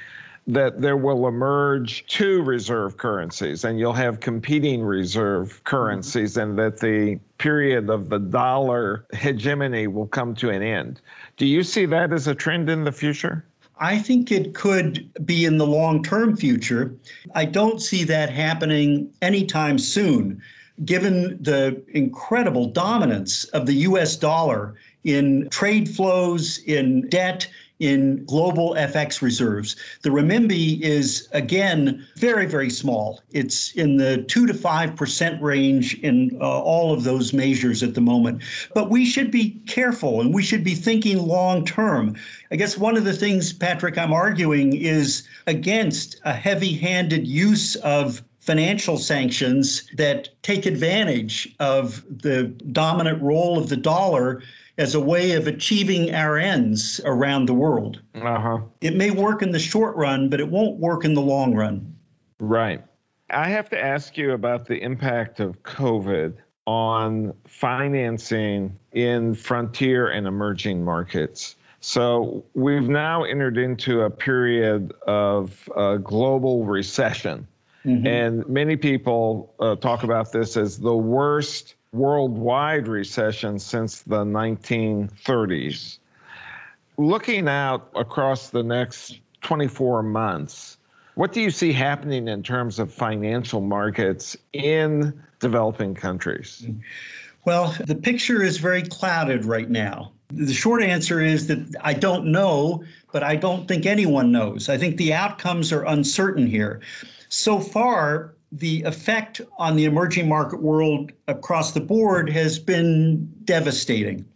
that 0.46 0.80
there 0.80 0.96
will 0.96 1.26
emerge 1.26 2.06
two 2.06 2.42
reserve 2.42 2.96
currencies 2.96 3.64
and 3.64 3.78
you'll 3.78 3.92
have 3.92 4.20
competing 4.20 4.82
reserve 4.82 5.48
mm-hmm. 5.48 5.64
currencies 5.64 6.36
and 6.36 6.58
that 6.58 6.78
the 6.78 7.18
period 7.38 7.90
of 7.90 8.08
the 8.08 8.18
dollar 8.18 9.06
hegemony 9.12 9.86
will 9.86 10.06
come 10.06 10.34
to 10.36 10.50
an 10.50 10.62
end. 10.62 11.00
Do 11.36 11.46
you 11.46 11.62
see 11.62 11.86
that 11.86 12.12
as 12.12 12.28
a 12.28 12.34
trend 12.34 12.70
in 12.70 12.84
the 12.84 12.92
future? 12.92 13.44
I 13.78 13.98
think 13.98 14.32
it 14.32 14.54
could 14.54 15.10
be 15.26 15.44
in 15.44 15.58
the 15.58 15.66
long 15.66 16.02
term 16.02 16.36
future. 16.36 16.94
I 17.34 17.44
don't 17.44 17.80
see 17.82 18.04
that 18.04 18.30
happening 18.30 19.12
anytime 19.20 19.78
soon, 19.78 20.42
given 20.82 21.42
the 21.42 21.82
incredible 21.88 22.66
dominance 22.66 23.44
of 23.44 23.66
the 23.66 23.74
US 23.74 24.16
dollar 24.16 24.76
in 25.04 25.48
trade 25.50 25.88
flows, 25.88 26.58
in 26.58 27.08
debt, 27.08 27.48
in 27.78 28.24
global 28.24 28.74
FX 28.74 29.20
reserves. 29.20 29.76
The 30.02 30.10
renminbi 30.10 30.80
is, 30.80 31.28
again, 31.32 32.06
very, 32.16 32.46
very 32.46 32.70
small. 32.70 33.20
It's 33.30 33.72
in 33.72 33.96
the 33.96 34.22
2 34.22 34.46
to 34.46 34.54
5% 34.54 35.40
range 35.42 35.94
in 35.94 36.38
uh, 36.40 36.44
all 36.44 36.94
of 36.94 37.04
those 37.04 37.32
measures 37.32 37.82
at 37.82 37.94
the 37.94 38.00
moment. 38.00 38.42
But 38.74 38.90
we 38.90 39.04
should 39.04 39.30
be 39.30 39.50
careful 39.66 40.20
and 40.20 40.32
we 40.32 40.42
should 40.42 40.64
be 40.64 40.74
thinking 40.74 41.18
long 41.18 41.64
term. 41.64 42.16
I 42.50 42.56
guess 42.56 42.78
one 42.78 42.96
of 42.96 43.04
the 43.04 43.12
things, 43.12 43.52
Patrick, 43.52 43.98
I'm 43.98 44.12
arguing 44.12 44.74
is 44.74 45.28
against 45.46 46.20
a 46.24 46.32
heavy 46.32 46.74
handed 46.74 47.26
use 47.26 47.76
of 47.76 48.22
financial 48.46 48.96
sanctions 48.96 49.90
that 49.96 50.28
take 50.42 50.66
advantage 50.66 51.54
of 51.58 52.04
the 52.08 52.44
dominant 52.44 53.20
role 53.20 53.58
of 53.58 53.68
the 53.68 53.76
dollar 53.76 54.40
as 54.78 54.94
a 54.94 55.00
way 55.00 55.32
of 55.32 55.46
achieving 55.46 56.14
our 56.14 56.36
ends 56.36 57.00
around 57.04 57.46
the 57.46 57.54
world. 57.54 58.02
Uh-huh. 58.14 58.60
It 58.80 58.94
may 58.94 59.10
work 59.10 59.42
in 59.42 59.50
the 59.50 59.58
short 59.58 59.96
run, 59.96 60.28
but 60.28 60.40
it 60.40 60.48
won't 60.48 60.78
work 60.78 61.04
in 61.04 61.14
the 61.14 61.22
long 61.22 61.54
run. 61.54 61.96
Right. 62.38 62.82
I 63.30 63.48
have 63.48 63.70
to 63.70 63.82
ask 63.82 64.16
you 64.16 64.32
about 64.32 64.66
the 64.66 64.80
impact 64.80 65.40
of 65.40 65.62
COVID 65.62 66.36
on 66.66 67.32
financing 67.46 68.78
in 68.92 69.34
frontier 69.34 70.08
and 70.08 70.26
emerging 70.26 70.84
markets. 70.84 71.56
So 71.80 72.44
we've 72.54 72.88
now 72.88 73.24
entered 73.24 73.58
into 73.58 74.02
a 74.02 74.10
period 74.10 74.92
of 75.06 75.68
uh, 75.76 75.96
global 75.96 76.64
recession. 76.64 77.46
Mm-hmm. 77.84 78.06
And 78.06 78.48
many 78.48 78.76
people 78.76 79.54
uh, 79.60 79.76
talk 79.76 80.02
about 80.02 80.32
this 80.32 80.56
as 80.56 80.78
the 80.78 80.96
worst 80.96 81.75
worldwide 81.96 82.88
recession 82.88 83.58
since 83.58 84.02
the 84.02 84.24
1930s. 84.24 85.98
Looking 86.98 87.48
out 87.48 87.90
across 87.94 88.50
the 88.50 88.62
next 88.62 89.18
24 89.42 90.02
months, 90.02 90.76
what 91.14 91.32
do 91.32 91.40
you 91.40 91.50
see 91.50 91.72
happening 91.72 92.28
in 92.28 92.42
terms 92.42 92.78
of 92.78 92.92
financial 92.92 93.60
markets 93.60 94.36
in 94.52 95.22
developing 95.40 95.94
countries? 95.94 96.66
Well, 97.44 97.74
the 97.78 97.94
picture 97.94 98.42
is 98.42 98.58
very 98.58 98.82
clouded 98.82 99.44
right 99.44 99.68
now. 99.68 100.12
The 100.30 100.52
short 100.52 100.82
answer 100.82 101.20
is 101.20 101.46
that 101.46 101.76
I 101.80 101.94
don't 101.94 102.32
know, 102.32 102.84
but 103.12 103.22
I 103.22 103.36
don't 103.36 103.66
think 103.68 103.86
anyone 103.86 104.32
knows. 104.32 104.68
I 104.68 104.76
think 104.78 104.96
the 104.96 105.14
outcomes 105.14 105.72
are 105.72 105.84
uncertain 105.84 106.46
here. 106.46 106.80
So 107.28 107.60
far, 107.60 108.34
the 108.58 108.82
effect 108.84 109.40
on 109.58 109.76
the 109.76 109.84
emerging 109.84 110.28
market 110.28 110.62
world 110.62 111.12
across 111.28 111.72
the 111.72 111.80
board 111.80 112.30
has 112.30 112.58
been 112.58 113.32
devastating. 113.44 114.26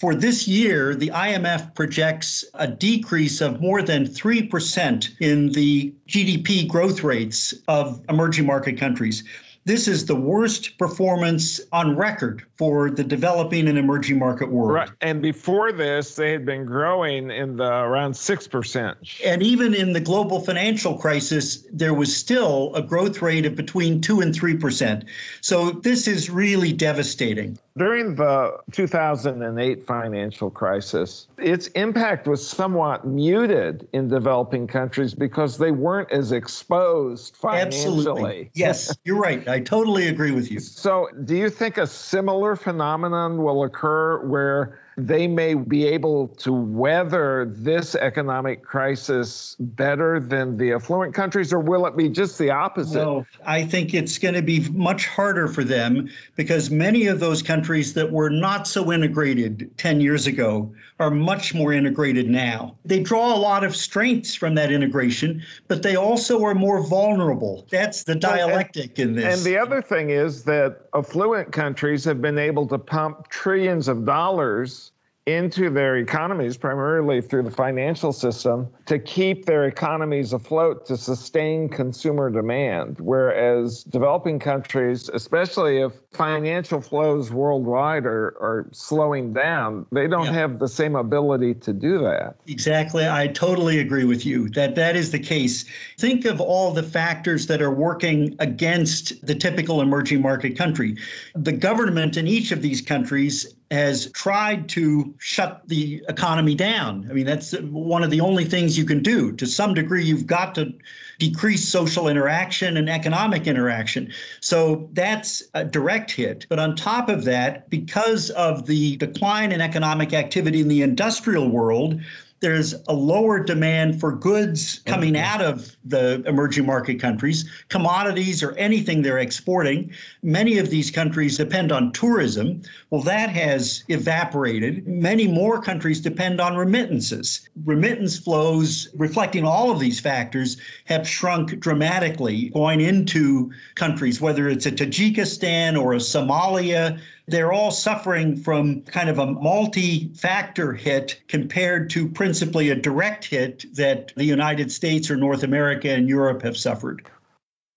For 0.00 0.14
this 0.14 0.48
year, 0.48 0.94
the 0.94 1.08
IMF 1.08 1.74
projects 1.74 2.44
a 2.54 2.66
decrease 2.66 3.40
of 3.40 3.60
more 3.60 3.82
than 3.82 4.06
3% 4.06 5.10
in 5.20 5.52
the 5.52 5.94
GDP 6.08 6.66
growth 6.66 7.02
rates 7.02 7.54
of 7.68 8.02
emerging 8.08 8.46
market 8.46 8.78
countries. 8.78 9.24
This 9.64 9.88
is 9.88 10.06
the 10.06 10.16
worst 10.16 10.78
performance 10.78 11.60
on 11.70 11.96
record 11.96 12.44
for 12.56 12.90
the 12.90 13.04
developing 13.04 13.68
and 13.68 13.76
emerging 13.76 14.18
market 14.18 14.50
world. 14.50 14.72
Right. 14.72 14.90
And 15.00 15.20
before 15.20 15.72
this, 15.72 16.16
they 16.16 16.32
had 16.32 16.46
been 16.46 16.64
growing 16.64 17.30
in 17.30 17.56
the 17.56 17.70
around 17.70 18.12
6%. 18.14 19.24
And 19.24 19.42
even 19.42 19.74
in 19.74 19.92
the 19.92 20.00
global 20.00 20.40
financial 20.40 20.96
crisis, 20.96 21.66
there 21.72 21.92
was 21.92 22.16
still 22.16 22.74
a 22.74 22.82
growth 22.82 23.20
rate 23.20 23.44
of 23.44 23.54
between 23.54 24.00
2 24.00 24.20
and 24.20 24.34
3%. 24.34 25.04
So 25.42 25.70
this 25.72 26.08
is 26.08 26.30
really 26.30 26.72
devastating. 26.72 27.58
During 27.76 28.14
the 28.16 28.58
2008 28.72 29.86
financial 29.86 30.50
crisis, 30.50 31.28
its 31.38 31.68
impact 31.68 32.26
was 32.26 32.46
somewhat 32.46 33.06
muted 33.06 33.88
in 33.92 34.08
developing 34.08 34.66
countries 34.66 35.14
because 35.14 35.56
they 35.56 35.70
weren't 35.70 36.10
as 36.10 36.32
exposed 36.32 37.36
financially. 37.36 37.98
Absolutely. 37.98 38.50
Yes, 38.54 38.96
you're 39.04 39.20
right. 39.20 39.46
I 39.50 39.60
totally 39.60 40.08
agree 40.08 40.30
with 40.30 40.50
you. 40.50 40.60
So, 40.60 41.08
do 41.24 41.36
you 41.36 41.50
think 41.50 41.76
a 41.78 41.86
similar 41.86 42.56
phenomenon 42.56 43.42
will 43.42 43.64
occur 43.64 44.24
where 44.26 44.78
they 44.96 45.26
may 45.26 45.54
be 45.54 45.86
able 45.86 46.28
to 46.28 46.52
weather 46.52 47.46
this 47.50 47.94
economic 47.94 48.62
crisis 48.62 49.56
better 49.58 50.20
than 50.20 50.56
the 50.56 50.72
affluent 50.72 51.14
countries, 51.14 51.52
or 51.52 51.58
will 51.58 51.86
it 51.86 51.96
be 51.96 52.08
just 52.08 52.38
the 52.38 52.50
opposite? 52.50 52.96
No, 52.96 53.26
I 53.44 53.64
think 53.64 53.94
it's 53.94 54.18
going 54.18 54.34
to 54.34 54.42
be 54.42 54.68
much 54.68 55.06
harder 55.06 55.48
for 55.48 55.64
them 55.64 56.10
because 56.36 56.70
many 56.70 57.06
of 57.06 57.20
those 57.20 57.42
countries 57.42 57.94
that 57.94 58.12
were 58.12 58.30
not 58.30 58.66
so 58.66 58.92
integrated 58.92 59.70
10 59.78 60.00
years 60.00 60.26
ago 60.26 60.72
are 61.00 61.10
much 61.10 61.54
more 61.54 61.72
integrated 61.72 62.28
now. 62.28 62.76
They 62.84 63.00
draw 63.02 63.34
a 63.34 63.38
lot 63.38 63.64
of 63.64 63.74
strengths 63.74 64.34
from 64.34 64.54
that 64.56 64.70
integration, 64.70 65.42
but 65.66 65.82
they 65.82 65.96
also 65.96 66.44
are 66.44 66.54
more 66.54 66.86
vulnerable. 66.86 67.66
That's 67.70 68.04
the 68.04 68.14
dialectic 68.14 68.98
and, 68.98 69.10
in 69.10 69.16
this. 69.16 69.38
And 69.38 69.46
the 69.46 69.58
other 69.58 69.80
thing 69.80 70.10
is 70.10 70.44
that 70.44 70.82
affluent 70.94 71.52
countries 71.52 72.04
have 72.04 72.20
been 72.20 72.38
able 72.38 72.66
to 72.68 72.78
pump 72.78 73.28
trillions 73.28 73.88
of 73.88 74.04
dollars 74.04 74.92
into 75.34 75.70
their 75.70 75.96
economies, 75.96 76.56
primarily 76.56 77.20
through 77.20 77.42
the 77.42 77.50
financial 77.50 78.12
system, 78.12 78.68
to 78.86 78.98
keep 78.98 79.44
their 79.44 79.64
economies 79.64 80.32
afloat 80.32 80.86
to 80.86 80.96
sustain 80.96 81.68
consumer 81.68 82.30
demand. 82.30 82.98
Whereas 83.00 83.84
developing 83.84 84.38
countries, 84.38 85.08
especially 85.08 85.78
if 85.78 85.92
financial 86.12 86.80
flows 86.80 87.30
worldwide 87.30 88.06
are, 88.06 88.36
are 88.40 88.68
slowing 88.72 89.32
down, 89.32 89.86
they 89.92 90.06
don't 90.06 90.26
yeah. 90.26 90.32
have 90.32 90.58
the 90.58 90.68
same 90.68 90.96
ability 90.96 91.54
to 91.54 91.72
do 91.72 91.98
that. 92.00 92.36
Exactly. 92.46 93.08
I 93.08 93.28
totally 93.28 93.78
agree 93.78 94.04
with 94.04 94.26
you 94.26 94.48
that 94.50 94.74
that 94.74 94.96
is 94.96 95.10
the 95.10 95.18
case. 95.18 95.64
Think 95.98 96.24
of 96.24 96.40
all 96.40 96.72
the 96.72 96.82
factors 96.82 97.46
that 97.46 97.62
are 97.62 97.70
working 97.70 98.36
against 98.38 99.24
the 99.24 99.34
typical 99.34 99.80
emerging 99.80 100.22
market 100.22 100.56
country. 100.56 100.96
The 101.34 101.52
government 101.52 102.16
in 102.16 102.26
each 102.26 102.52
of 102.52 102.62
these 102.62 102.80
countries 102.80 103.54
has 103.70 104.10
tried 104.10 104.68
to 104.70 105.14
shut 105.18 105.62
the 105.66 106.02
economy 106.08 106.56
down. 106.56 107.06
I 107.08 107.12
mean, 107.12 107.26
that's 107.26 107.52
one 107.52 108.02
of 108.02 108.10
the 108.10 108.22
only 108.22 108.44
things 108.44 108.76
you 108.76 108.84
can 108.84 109.02
do. 109.02 109.32
To 109.32 109.46
some 109.46 109.74
degree, 109.74 110.04
you've 110.04 110.26
got 110.26 110.56
to 110.56 110.74
decrease 111.20 111.68
social 111.68 112.08
interaction 112.08 112.76
and 112.76 112.90
economic 112.90 113.46
interaction. 113.46 114.12
So 114.40 114.88
that's 114.92 115.44
a 115.54 115.64
direct 115.64 116.10
hit. 116.10 116.46
But 116.48 116.58
on 116.58 116.74
top 116.74 117.08
of 117.08 117.24
that, 117.24 117.70
because 117.70 118.30
of 118.30 118.66
the 118.66 118.96
decline 118.96 119.52
in 119.52 119.60
economic 119.60 120.14
activity 120.14 120.60
in 120.60 120.68
the 120.68 120.82
industrial 120.82 121.48
world, 121.48 122.00
there's 122.40 122.74
a 122.88 122.92
lower 122.92 123.40
demand 123.40 124.00
for 124.00 124.12
goods 124.12 124.80
coming 124.86 125.16
out 125.16 125.42
of 125.42 125.76
the 125.84 126.22
emerging 126.26 126.64
market 126.64 126.98
countries, 126.98 127.48
commodities 127.68 128.42
or 128.42 128.52
anything 128.52 129.02
they're 129.02 129.18
exporting. 129.18 129.92
Many 130.22 130.58
of 130.58 130.70
these 130.70 130.90
countries 130.90 131.36
depend 131.36 131.70
on 131.70 131.92
tourism. 131.92 132.62
Well, 132.88 133.02
that 133.02 133.28
has 133.30 133.84
evaporated. 133.88 134.86
Many 134.88 135.28
more 135.28 135.60
countries 135.60 136.00
depend 136.00 136.40
on 136.40 136.56
remittances. 136.56 137.48
Remittance 137.64 138.18
flows, 138.18 138.88
reflecting 138.96 139.44
all 139.44 139.70
of 139.70 139.78
these 139.78 140.00
factors, 140.00 140.56
have 140.86 141.06
shrunk 141.06 141.60
dramatically 141.60 142.48
going 142.48 142.80
into 142.80 143.52
countries, 143.74 144.20
whether 144.20 144.48
it's 144.48 144.66
a 144.66 144.72
Tajikistan 144.72 145.80
or 145.80 145.92
a 145.92 145.98
Somalia 145.98 147.00
they're 147.30 147.52
all 147.52 147.70
suffering 147.70 148.36
from 148.36 148.82
kind 148.82 149.08
of 149.08 149.18
a 149.18 149.26
multi 149.26 150.12
factor 150.14 150.72
hit 150.72 151.22
compared 151.28 151.90
to 151.90 152.08
principally 152.08 152.70
a 152.70 152.74
direct 152.74 153.24
hit 153.24 153.64
that 153.76 154.12
the 154.16 154.24
United 154.24 154.72
States 154.72 155.10
or 155.10 155.16
North 155.16 155.42
America 155.42 155.90
and 155.90 156.08
Europe 156.08 156.42
have 156.42 156.56
suffered. 156.56 157.06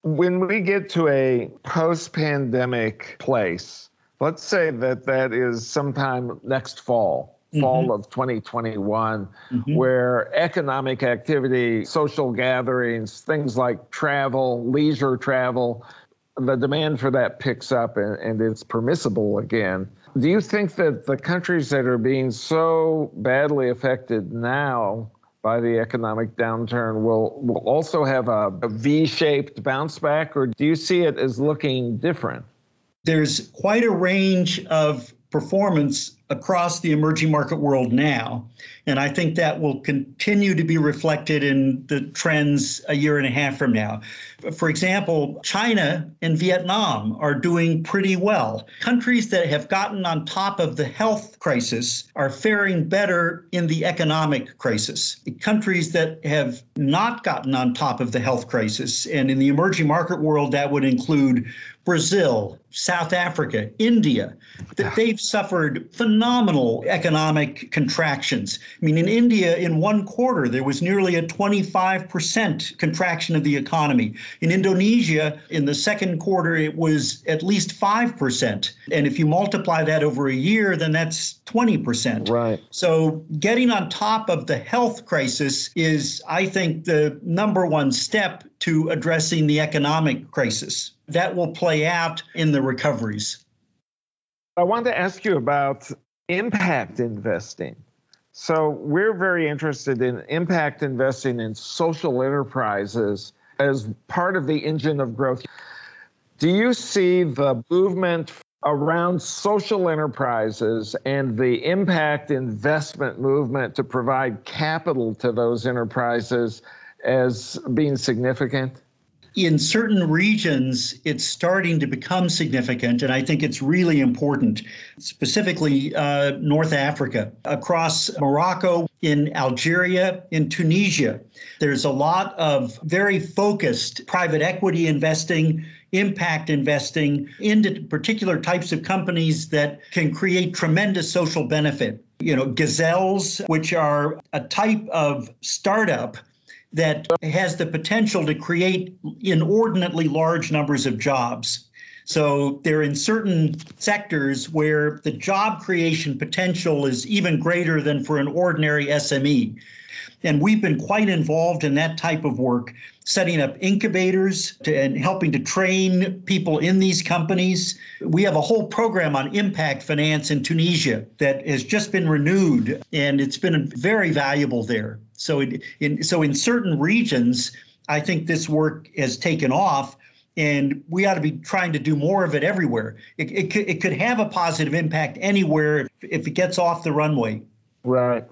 When 0.02 0.48
we 0.48 0.62
get 0.62 0.90
to 0.92 1.08
a 1.08 1.50
post 1.64 2.12
pandemic 2.14 3.16
place, 3.20 3.90
let's 4.20 4.44
say 4.44 4.72
that 4.72 5.06
that 5.06 5.34
is 5.34 5.68
sometime 5.68 6.40
next 6.44 6.82
fall, 6.82 7.40
fall 7.60 7.84
mm-hmm. 7.84 7.92
of 7.92 8.10
2021, 8.10 9.28
mm-hmm. 9.52 9.76
where 9.76 10.34
economic 10.36 11.04
activity, 11.04 11.86
social 11.86 12.32
gatherings, 12.32 13.22
things 13.22 13.58
like 13.58 13.92
travel, 13.92 14.70
leisure 14.70 15.18
travel, 15.18 15.86
the 16.38 16.56
demand 16.56 17.00
for 17.00 17.12
that 17.12 17.40
picks 17.40 17.72
up 17.72 17.98
and, 17.98 18.20
and 18.20 18.42
it's 18.42 18.64
permissible 18.64 19.38
again. 19.38 19.90
Do 20.18 20.30
you 20.30 20.42
think 20.42 20.76
that 20.76 21.06
the 21.06 21.18
countries 21.18 21.70
that 21.70 21.86
are 21.86 21.98
being 21.98 22.32
so 22.32 23.12
badly 23.16 23.70
affected 23.70 24.32
now 24.32 25.12
by 25.42 25.60
the 25.60 25.80
economic 25.80 26.36
downturn 26.36 27.04
will, 27.04 27.40
will 27.42 27.64
also 27.66 28.06
have 28.06 28.30
a 28.30 28.52
a 28.62 28.70
V-shaped 28.70 29.62
bounce 29.62 30.00
back, 30.00 30.38
or 30.38 30.48
do 30.48 30.66
you 30.66 30.76
see 30.76 31.02
it 31.02 31.18
as 31.18 31.40
looking 31.40 31.98
different? 31.98 32.46
There's 33.04 33.50
quite 33.50 33.84
a 33.84 33.92
range 33.92 34.66
of 34.66 35.14
performance 35.30 36.16
across 36.30 36.80
the 36.80 36.92
emerging 36.92 37.32
market 37.32 37.58
world 37.58 37.92
now. 37.92 38.50
And 38.86 39.00
I 39.00 39.10
think 39.10 39.36
that 39.36 39.62
will 39.62 39.80
continue 39.82 40.56
to 40.56 40.64
be 40.64 40.78
reflected 40.78 41.44
in 41.44 41.86
the 41.88 42.02
trends 42.02 42.82
a 42.88 42.96
year 42.96 43.18
and 43.18 43.28
a 43.28 43.30
half 43.30 43.58
from 43.58 43.72
now. 43.72 44.02
For 44.58 44.70
example, 44.70 45.40
China 45.44 46.12
and 46.22 46.38
Vietnam 46.38 47.18
are 47.20 47.34
doing 47.34 47.84
pretty 47.84 48.16
well. 48.16 48.68
Countries 48.82 49.30
that 49.30 49.48
have 49.48 49.70
gotten 49.70 50.06
on 50.06 50.26
top 50.26 50.60
of 50.60 50.76
the 50.76 50.86
health 50.86 51.40
crisis 51.40 52.06
are 52.16 52.30
faring 52.30 52.90
better 52.90 53.48
in 53.52 53.68
the 53.68 53.86
economic 53.86 54.58
crisis. 54.58 55.18
Countries 55.40 55.94
that 55.94 56.26
have 56.26 56.62
not 56.76 57.24
gotten 57.24 57.56
on 57.56 57.74
top 57.74 58.02
of 58.02 58.12
the 58.12 58.20
health 58.20 58.48
crisis, 58.48 59.06
and 59.06 59.32
in 59.32 59.40
the 59.40 59.48
emerging 59.48 59.88
market 59.88 60.20
world, 60.20 60.54
that 60.54 60.72
would 60.72 60.84
include 60.84 61.48
Brazil, 61.86 62.60
South 62.70 63.14
Africa, 63.14 63.72
India, 63.78 64.36
that 64.76 64.96
they've 64.96 65.20
suffered 65.20 65.90
phenomenal 65.94 66.13
phenomenal 66.14 66.84
economic 66.86 67.72
contractions. 67.72 68.60
I 68.80 68.86
mean, 68.86 69.00
in 69.00 69.08
India, 69.08 69.58
in 69.58 69.80
one 69.80 70.06
quarter, 70.06 70.48
there 70.48 70.64
was 70.64 70.80
nearly 70.80 71.16
a 71.16 71.24
25% 71.24 72.78
contraction 72.78 73.36
of 73.36 73.44
the 73.44 73.58
economy. 73.58 74.14
In 74.40 74.52
Indonesia, 74.52 75.42
in 75.50 75.66
the 75.66 75.74
second 75.74 76.20
quarter, 76.20 76.56
it 76.56 76.78
was 76.78 77.24
at 77.26 77.42
least 77.42 77.80
5%. 77.80 78.74
And 78.92 79.08
if 79.08 79.18
you 79.18 79.26
multiply 79.26 79.86
that 79.86 80.04
over 80.04 80.28
a 80.28 80.34
year, 80.34 80.78
then 80.78 80.92
that's 80.92 81.40
20%. 81.48 82.30
Right. 82.30 82.62
So 82.70 83.26
getting 83.40 83.72
on 83.72 83.90
top 83.90 84.30
of 84.30 84.46
the 84.46 84.58
health 84.58 85.08
crisis 85.08 85.72
is, 85.76 86.22
I 86.30 86.46
think, 86.46 86.86
the 86.86 87.20
number 87.24 87.66
one 87.66 87.92
step 87.92 88.44
to 88.60 88.90
addressing 88.90 89.48
the 89.48 89.62
economic 89.62 90.30
crisis. 90.30 90.92
That 91.08 91.36
will 91.36 91.54
play 91.54 91.88
out 91.88 92.22
in 92.36 92.52
the 92.52 92.62
recoveries. 92.62 93.44
I 94.56 94.64
want 94.64 94.86
to 94.86 94.96
ask 94.96 95.26
you 95.26 95.36
about 95.38 95.90
impact 96.28 97.00
investing. 97.00 97.76
So, 98.32 98.70
we're 98.70 99.14
very 99.14 99.48
interested 99.48 100.02
in 100.02 100.24
impact 100.28 100.82
investing 100.82 101.40
in 101.40 101.54
social 101.54 102.24
enterprises 102.24 103.34
as 103.60 103.88
part 104.08 104.36
of 104.36 104.48
the 104.48 104.58
engine 104.58 105.00
of 105.00 105.16
growth. 105.16 105.46
Do 106.40 106.50
you 106.50 106.74
see 106.74 107.24
the 107.24 107.64
movement 107.70 108.32
around 108.66 109.22
social 109.22 109.90
enterprises 109.90 110.96
and 111.06 111.38
the 111.38 111.66
impact 111.66 112.32
investment 112.32 113.20
movement 113.20 113.76
to 113.76 113.84
provide 113.84 114.46
capital 114.46 115.16
to 115.16 115.32
those 115.32 115.68
enterprises 115.68 116.62
as 117.04 117.60
being 117.74 117.98
significant? 117.98 118.82
In 119.36 119.58
certain 119.58 120.10
regions, 120.10 120.96
it's 121.04 121.24
starting 121.24 121.80
to 121.80 121.88
become 121.88 122.30
significant, 122.30 123.02
and 123.02 123.12
I 123.12 123.24
think 123.24 123.44
it's 123.44 123.62
really 123.62 124.00
important, 124.00 124.62
specifically 125.00 125.96
uh, 125.96 126.32
North 126.38 126.74
Africa, 126.74 127.34
across 127.44 128.12
Morocco, 128.20 128.88
in 129.02 129.36
Algeria, 129.36 130.24
in 130.32 130.50
Tunisia. 130.50 131.22
There's 131.60 131.86
a 131.86 131.92
lot 131.92 132.40
of 132.40 132.80
very 132.84 133.20
focused 133.20 134.08
private 134.08 134.42
equity 134.42 134.88
investing, 134.88 135.66
impact 135.92 136.50
investing 136.50 137.30
into 137.40 137.82
particular 137.82 138.40
types 138.40 138.72
of 138.72 138.84
companies 138.84 139.50
that 139.50 139.82
can 139.92 140.14
create 140.14 140.54
tremendous 140.54 141.12
social 141.12 141.48
benefit. 141.48 142.06
You 142.20 142.38
know, 142.38 142.46
gazelles, 142.46 143.40
which 143.48 143.74
are 143.74 144.22
a 144.32 144.40
type 144.40 144.88
of 144.88 145.30
startup 145.42 146.18
that 146.74 147.08
has 147.22 147.58
the 147.58 147.66
potential 147.66 148.26
to 148.26 148.36
create 148.36 148.98
inordinately 149.22 150.08
large 150.08 150.52
numbers 150.52 150.86
of 150.86 150.98
jobs. 150.98 151.70
So 152.06 152.60
they're 152.64 152.82
in 152.82 152.96
certain 152.96 153.56
sectors 153.78 154.50
where 154.50 155.00
the 155.04 155.12
job 155.12 155.62
creation 155.62 156.18
potential 156.18 156.86
is 156.86 157.08
even 157.08 157.40
greater 157.40 157.82
than 157.82 158.04
for 158.04 158.18
an 158.18 158.28
ordinary 158.28 158.88
SME. 158.88 159.60
And 160.22 160.42
we've 160.42 160.62
been 160.62 160.80
quite 160.80 161.10
involved 161.10 161.64
in 161.64 161.76
that 161.76 161.98
type 161.98 162.24
of 162.24 162.40
work, 162.40 162.74
setting 163.04 163.42
up 163.42 163.58
incubators 163.60 164.58
to, 164.64 164.74
and 164.74 164.98
helping 164.98 165.34
to 165.34 165.40
train 165.40 166.22
people 166.26 166.60
in 166.60 166.80
these 166.80 167.02
companies. 167.02 167.78
We 168.02 168.24
have 168.24 168.36
a 168.36 168.42
whole 168.42 168.68
program 168.68 169.18
on 169.18 169.36
impact 169.36 169.84
finance 169.84 170.32
in 170.32 170.44
Tunisia 170.44 171.06
that 171.18 171.46
has 171.46 171.64
just 171.64 171.92
been 171.92 172.08
renewed, 172.08 172.82
and 172.94 173.20
it's 173.20 173.38
been 173.38 173.68
very 173.68 174.12
valuable 174.12 174.64
there. 174.64 175.00
So, 175.24 175.40
in, 175.42 175.62
in 175.80 176.04
so 176.04 176.22
in 176.22 176.34
certain 176.34 176.80
regions, 176.80 177.52
I 177.88 178.00
think 178.00 178.28
this 178.28 178.48
work 178.48 178.90
has 178.98 179.18
taken 179.18 179.52
off 179.52 179.98
and 180.36 180.84
we 180.90 181.06
ought 181.06 181.14
to 181.14 181.22
be 181.22 181.32
trying 181.32 181.74
to 181.74 181.80
do 181.80 181.96
more 181.96 182.24
of 182.24 182.34
it 182.34 182.44
everywhere. 182.44 182.96
It, 183.18 183.32
it, 183.32 183.52
could, 183.52 183.70
it 183.70 183.82
could 183.82 183.94
have 183.94 184.20
a 184.20 184.26
positive 184.26 184.74
impact 184.74 185.20
anywhere 185.22 185.88
if 186.02 186.26
it 186.26 186.32
gets 186.32 186.58
off 186.58 186.84
the 186.84 186.92
runway. 186.92 187.44
Right 187.84 188.26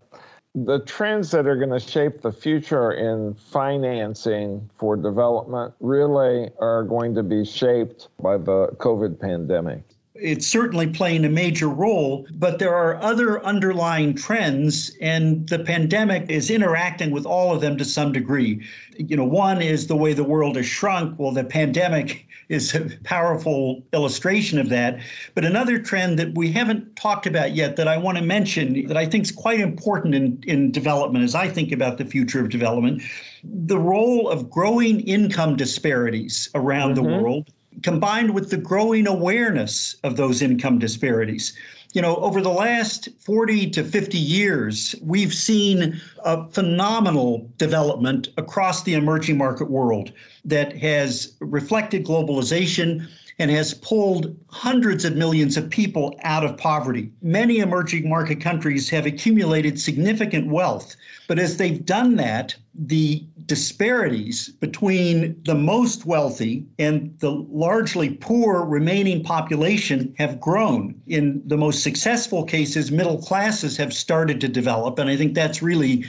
the 0.53 0.79
trends 0.79 1.31
that 1.31 1.47
are 1.47 1.55
going 1.55 1.69
to 1.69 1.79
shape 1.79 2.21
the 2.21 2.31
future 2.31 2.91
in 2.91 3.33
financing 3.35 4.69
for 4.77 4.97
development 4.97 5.73
really 5.79 6.49
are 6.59 6.83
going 6.83 7.15
to 7.15 7.23
be 7.23 7.45
shaped 7.45 8.09
by 8.21 8.37
the 8.37 8.67
COVID 8.77 9.19
pandemic. 9.19 9.83
It's 10.21 10.47
certainly 10.47 10.87
playing 10.87 11.25
a 11.25 11.29
major 11.29 11.67
role, 11.67 12.27
but 12.31 12.59
there 12.59 12.75
are 12.75 13.01
other 13.01 13.43
underlying 13.43 14.15
trends, 14.15 14.95
and 15.01 15.47
the 15.49 15.59
pandemic 15.59 16.29
is 16.29 16.51
interacting 16.51 17.11
with 17.11 17.25
all 17.25 17.53
of 17.53 17.61
them 17.61 17.77
to 17.77 17.85
some 17.85 18.11
degree. 18.11 18.67
You 18.97 19.17
know, 19.17 19.25
one 19.25 19.61
is 19.61 19.87
the 19.87 19.95
way 19.95 20.13
the 20.13 20.23
world 20.23 20.57
has 20.57 20.65
shrunk. 20.65 21.17
Well, 21.17 21.31
the 21.31 21.43
pandemic 21.43 22.27
is 22.49 22.75
a 22.75 22.89
powerful 23.03 23.83
illustration 23.93 24.59
of 24.59 24.69
that. 24.69 24.99
But 25.33 25.45
another 25.45 25.79
trend 25.79 26.19
that 26.19 26.35
we 26.35 26.51
haven't 26.51 26.95
talked 26.97 27.25
about 27.25 27.55
yet 27.55 27.77
that 27.77 27.87
I 27.87 27.97
want 27.97 28.17
to 28.17 28.23
mention 28.23 28.87
that 28.87 28.97
I 28.97 29.05
think 29.05 29.23
is 29.23 29.31
quite 29.31 29.61
important 29.61 30.15
in, 30.15 30.43
in 30.45 30.71
development 30.71 31.23
as 31.23 31.33
I 31.33 31.47
think 31.47 31.71
about 31.71 31.97
the 31.97 32.05
future 32.05 32.41
of 32.41 32.49
development 32.49 33.03
the 33.43 33.77
role 33.77 34.29
of 34.29 34.49
growing 34.49 35.01
income 35.01 35.55
disparities 35.55 36.49
around 36.53 36.95
mm-hmm. 36.95 37.05
the 37.05 37.17
world 37.17 37.51
combined 37.83 38.33
with 38.33 38.49
the 38.49 38.57
growing 38.57 39.07
awareness 39.07 39.95
of 40.03 40.17
those 40.17 40.41
income 40.41 40.79
disparities. 40.79 41.53
You 41.93 42.01
know, 42.01 42.15
over 42.15 42.41
the 42.41 42.49
last 42.49 43.09
40 43.19 43.71
to 43.71 43.83
50 43.83 44.17
years, 44.17 44.95
we've 45.01 45.33
seen 45.33 45.99
a 46.23 46.47
phenomenal 46.49 47.49
development 47.57 48.29
across 48.37 48.83
the 48.83 48.93
emerging 48.93 49.37
market 49.37 49.69
world 49.69 50.13
that 50.45 50.77
has 50.77 51.35
reflected 51.39 52.05
globalization 52.05 53.09
and 53.39 53.51
has 53.51 53.73
pulled 53.73 54.37
hundreds 54.49 55.05
of 55.05 55.15
millions 55.15 55.57
of 55.57 55.69
people 55.69 56.19
out 56.23 56.43
of 56.43 56.57
poverty. 56.57 57.11
Many 57.21 57.59
emerging 57.59 58.09
market 58.09 58.41
countries 58.41 58.89
have 58.89 59.05
accumulated 59.05 59.79
significant 59.79 60.47
wealth, 60.47 60.95
but 61.27 61.39
as 61.39 61.57
they've 61.57 61.85
done 61.85 62.17
that, 62.17 62.55
the 62.73 63.25
disparities 63.45 64.49
between 64.49 65.41
the 65.43 65.55
most 65.55 66.05
wealthy 66.05 66.67
and 66.79 67.17
the 67.19 67.31
largely 67.31 68.09
poor 68.11 68.63
remaining 68.63 69.23
population 69.23 70.15
have 70.17 70.39
grown. 70.39 71.01
In 71.07 71.43
the 71.45 71.57
most 71.57 71.83
successful 71.83 72.45
cases, 72.45 72.91
middle 72.91 73.21
classes 73.21 73.77
have 73.77 73.93
started 73.93 74.41
to 74.41 74.47
develop, 74.47 74.99
and 74.99 75.09
I 75.09 75.17
think 75.17 75.33
that's 75.33 75.61
really 75.61 76.05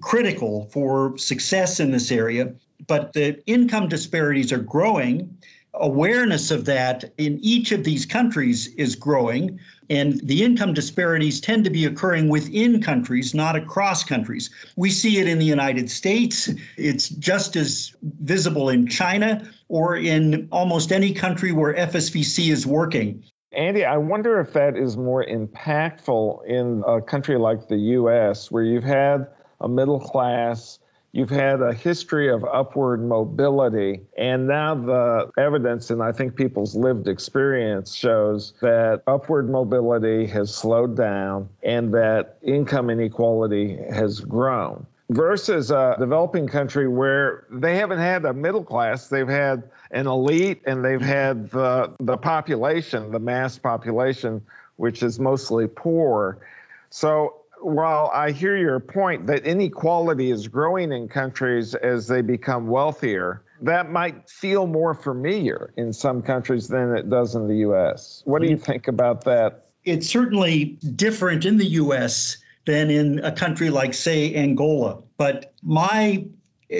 critical 0.00 0.68
for 0.72 1.18
success 1.18 1.80
in 1.80 1.90
this 1.90 2.10
area. 2.10 2.54
But 2.86 3.12
the 3.12 3.42
income 3.46 3.88
disparities 3.88 4.52
are 4.52 4.58
growing 4.58 5.38
awareness 5.78 6.50
of 6.50 6.66
that 6.66 7.04
in 7.18 7.38
each 7.42 7.72
of 7.72 7.84
these 7.84 8.06
countries 8.06 8.66
is 8.66 8.96
growing, 8.96 9.60
and 9.88 10.20
the 10.20 10.44
income 10.44 10.74
disparities 10.74 11.40
tend 11.40 11.64
to 11.64 11.70
be 11.70 11.84
occurring 11.84 12.28
within 12.28 12.82
countries, 12.82 13.34
not 13.34 13.56
across 13.56 14.04
countries. 14.04 14.50
We 14.76 14.90
see 14.90 15.18
it 15.18 15.28
in 15.28 15.38
the 15.38 15.44
United 15.44 15.90
States, 15.90 16.50
it's 16.76 17.08
just 17.08 17.56
as 17.56 17.94
visible 18.02 18.68
in 18.68 18.88
China 18.88 19.50
or 19.68 19.96
in 19.96 20.48
almost 20.50 20.92
any 20.92 21.12
country 21.12 21.52
where 21.52 21.74
FSVC 21.74 22.50
is 22.50 22.66
working. 22.66 23.24
Andy, 23.52 23.84
I 23.84 23.96
wonder 23.96 24.40
if 24.40 24.52
that 24.54 24.76
is 24.76 24.96
more 24.96 25.24
impactful 25.24 26.44
in 26.46 26.82
a 26.86 27.00
country 27.00 27.38
like 27.38 27.68
the 27.68 27.76
US, 27.76 28.50
where 28.50 28.62
you've 28.62 28.84
had 28.84 29.28
a 29.60 29.68
middle 29.68 30.00
class 30.00 30.78
You've 31.16 31.30
had 31.30 31.62
a 31.62 31.72
history 31.72 32.28
of 32.28 32.44
upward 32.44 33.02
mobility, 33.02 34.02
and 34.18 34.46
now 34.46 34.74
the 34.74 35.30
evidence, 35.38 35.88
and 35.88 36.02
I 36.02 36.12
think 36.12 36.36
people's 36.36 36.76
lived 36.76 37.08
experience 37.08 37.94
shows 37.94 38.52
that 38.60 39.02
upward 39.06 39.48
mobility 39.48 40.26
has 40.26 40.54
slowed 40.54 40.94
down 40.94 41.48
and 41.62 41.94
that 41.94 42.36
income 42.42 42.90
inequality 42.90 43.78
has 43.90 44.20
grown. 44.20 44.86
Versus 45.08 45.70
a 45.70 45.96
developing 45.98 46.48
country 46.48 46.86
where 46.86 47.46
they 47.50 47.76
haven't 47.76 48.00
had 48.00 48.26
a 48.26 48.34
middle 48.34 48.62
class, 48.62 49.08
they've 49.08 49.26
had 49.26 49.70
an 49.92 50.06
elite 50.06 50.60
and 50.66 50.84
they've 50.84 51.00
had 51.00 51.50
the, 51.50 51.94
the 51.98 52.18
population, 52.18 53.10
the 53.10 53.18
mass 53.18 53.56
population, 53.56 54.42
which 54.76 55.02
is 55.02 55.18
mostly 55.18 55.66
poor. 55.66 56.40
So 56.90 57.40
while 57.66 58.12
I 58.14 58.30
hear 58.30 58.56
your 58.56 58.78
point 58.78 59.26
that 59.26 59.44
inequality 59.44 60.30
is 60.30 60.46
growing 60.46 60.92
in 60.92 61.08
countries 61.08 61.74
as 61.74 62.06
they 62.06 62.22
become 62.22 62.68
wealthier, 62.68 63.42
that 63.62 63.90
might 63.90 64.30
feel 64.30 64.68
more 64.68 64.94
familiar 64.94 65.72
in 65.76 65.92
some 65.92 66.22
countries 66.22 66.68
than 66.68 66.94
it 66.94 67.10
does 67.10 67.34
in 67.34 67.48
the 67.48 67.56
US. 67.68 68.22
What 68.24 68.40
do 68.40 68.48
you 68.48 68.56
think 68.56 68.86
about 68.86 69.24
that? 69.24 69.66
It's 69.84 70.06
certainly 70.06 70.78
different 70.94 71.44
in 71.44 71.56
the 71.56 71.66
US 71.66 72.36
than 72.66 72.88
in 72.88 73.18
a 73.24 73.32
country 73.32 73.70
like, 73.70 73.94
say, 73.94 74.32
Angola. 74.36 75.02
But 75.16 75.52
my 75.60 76.24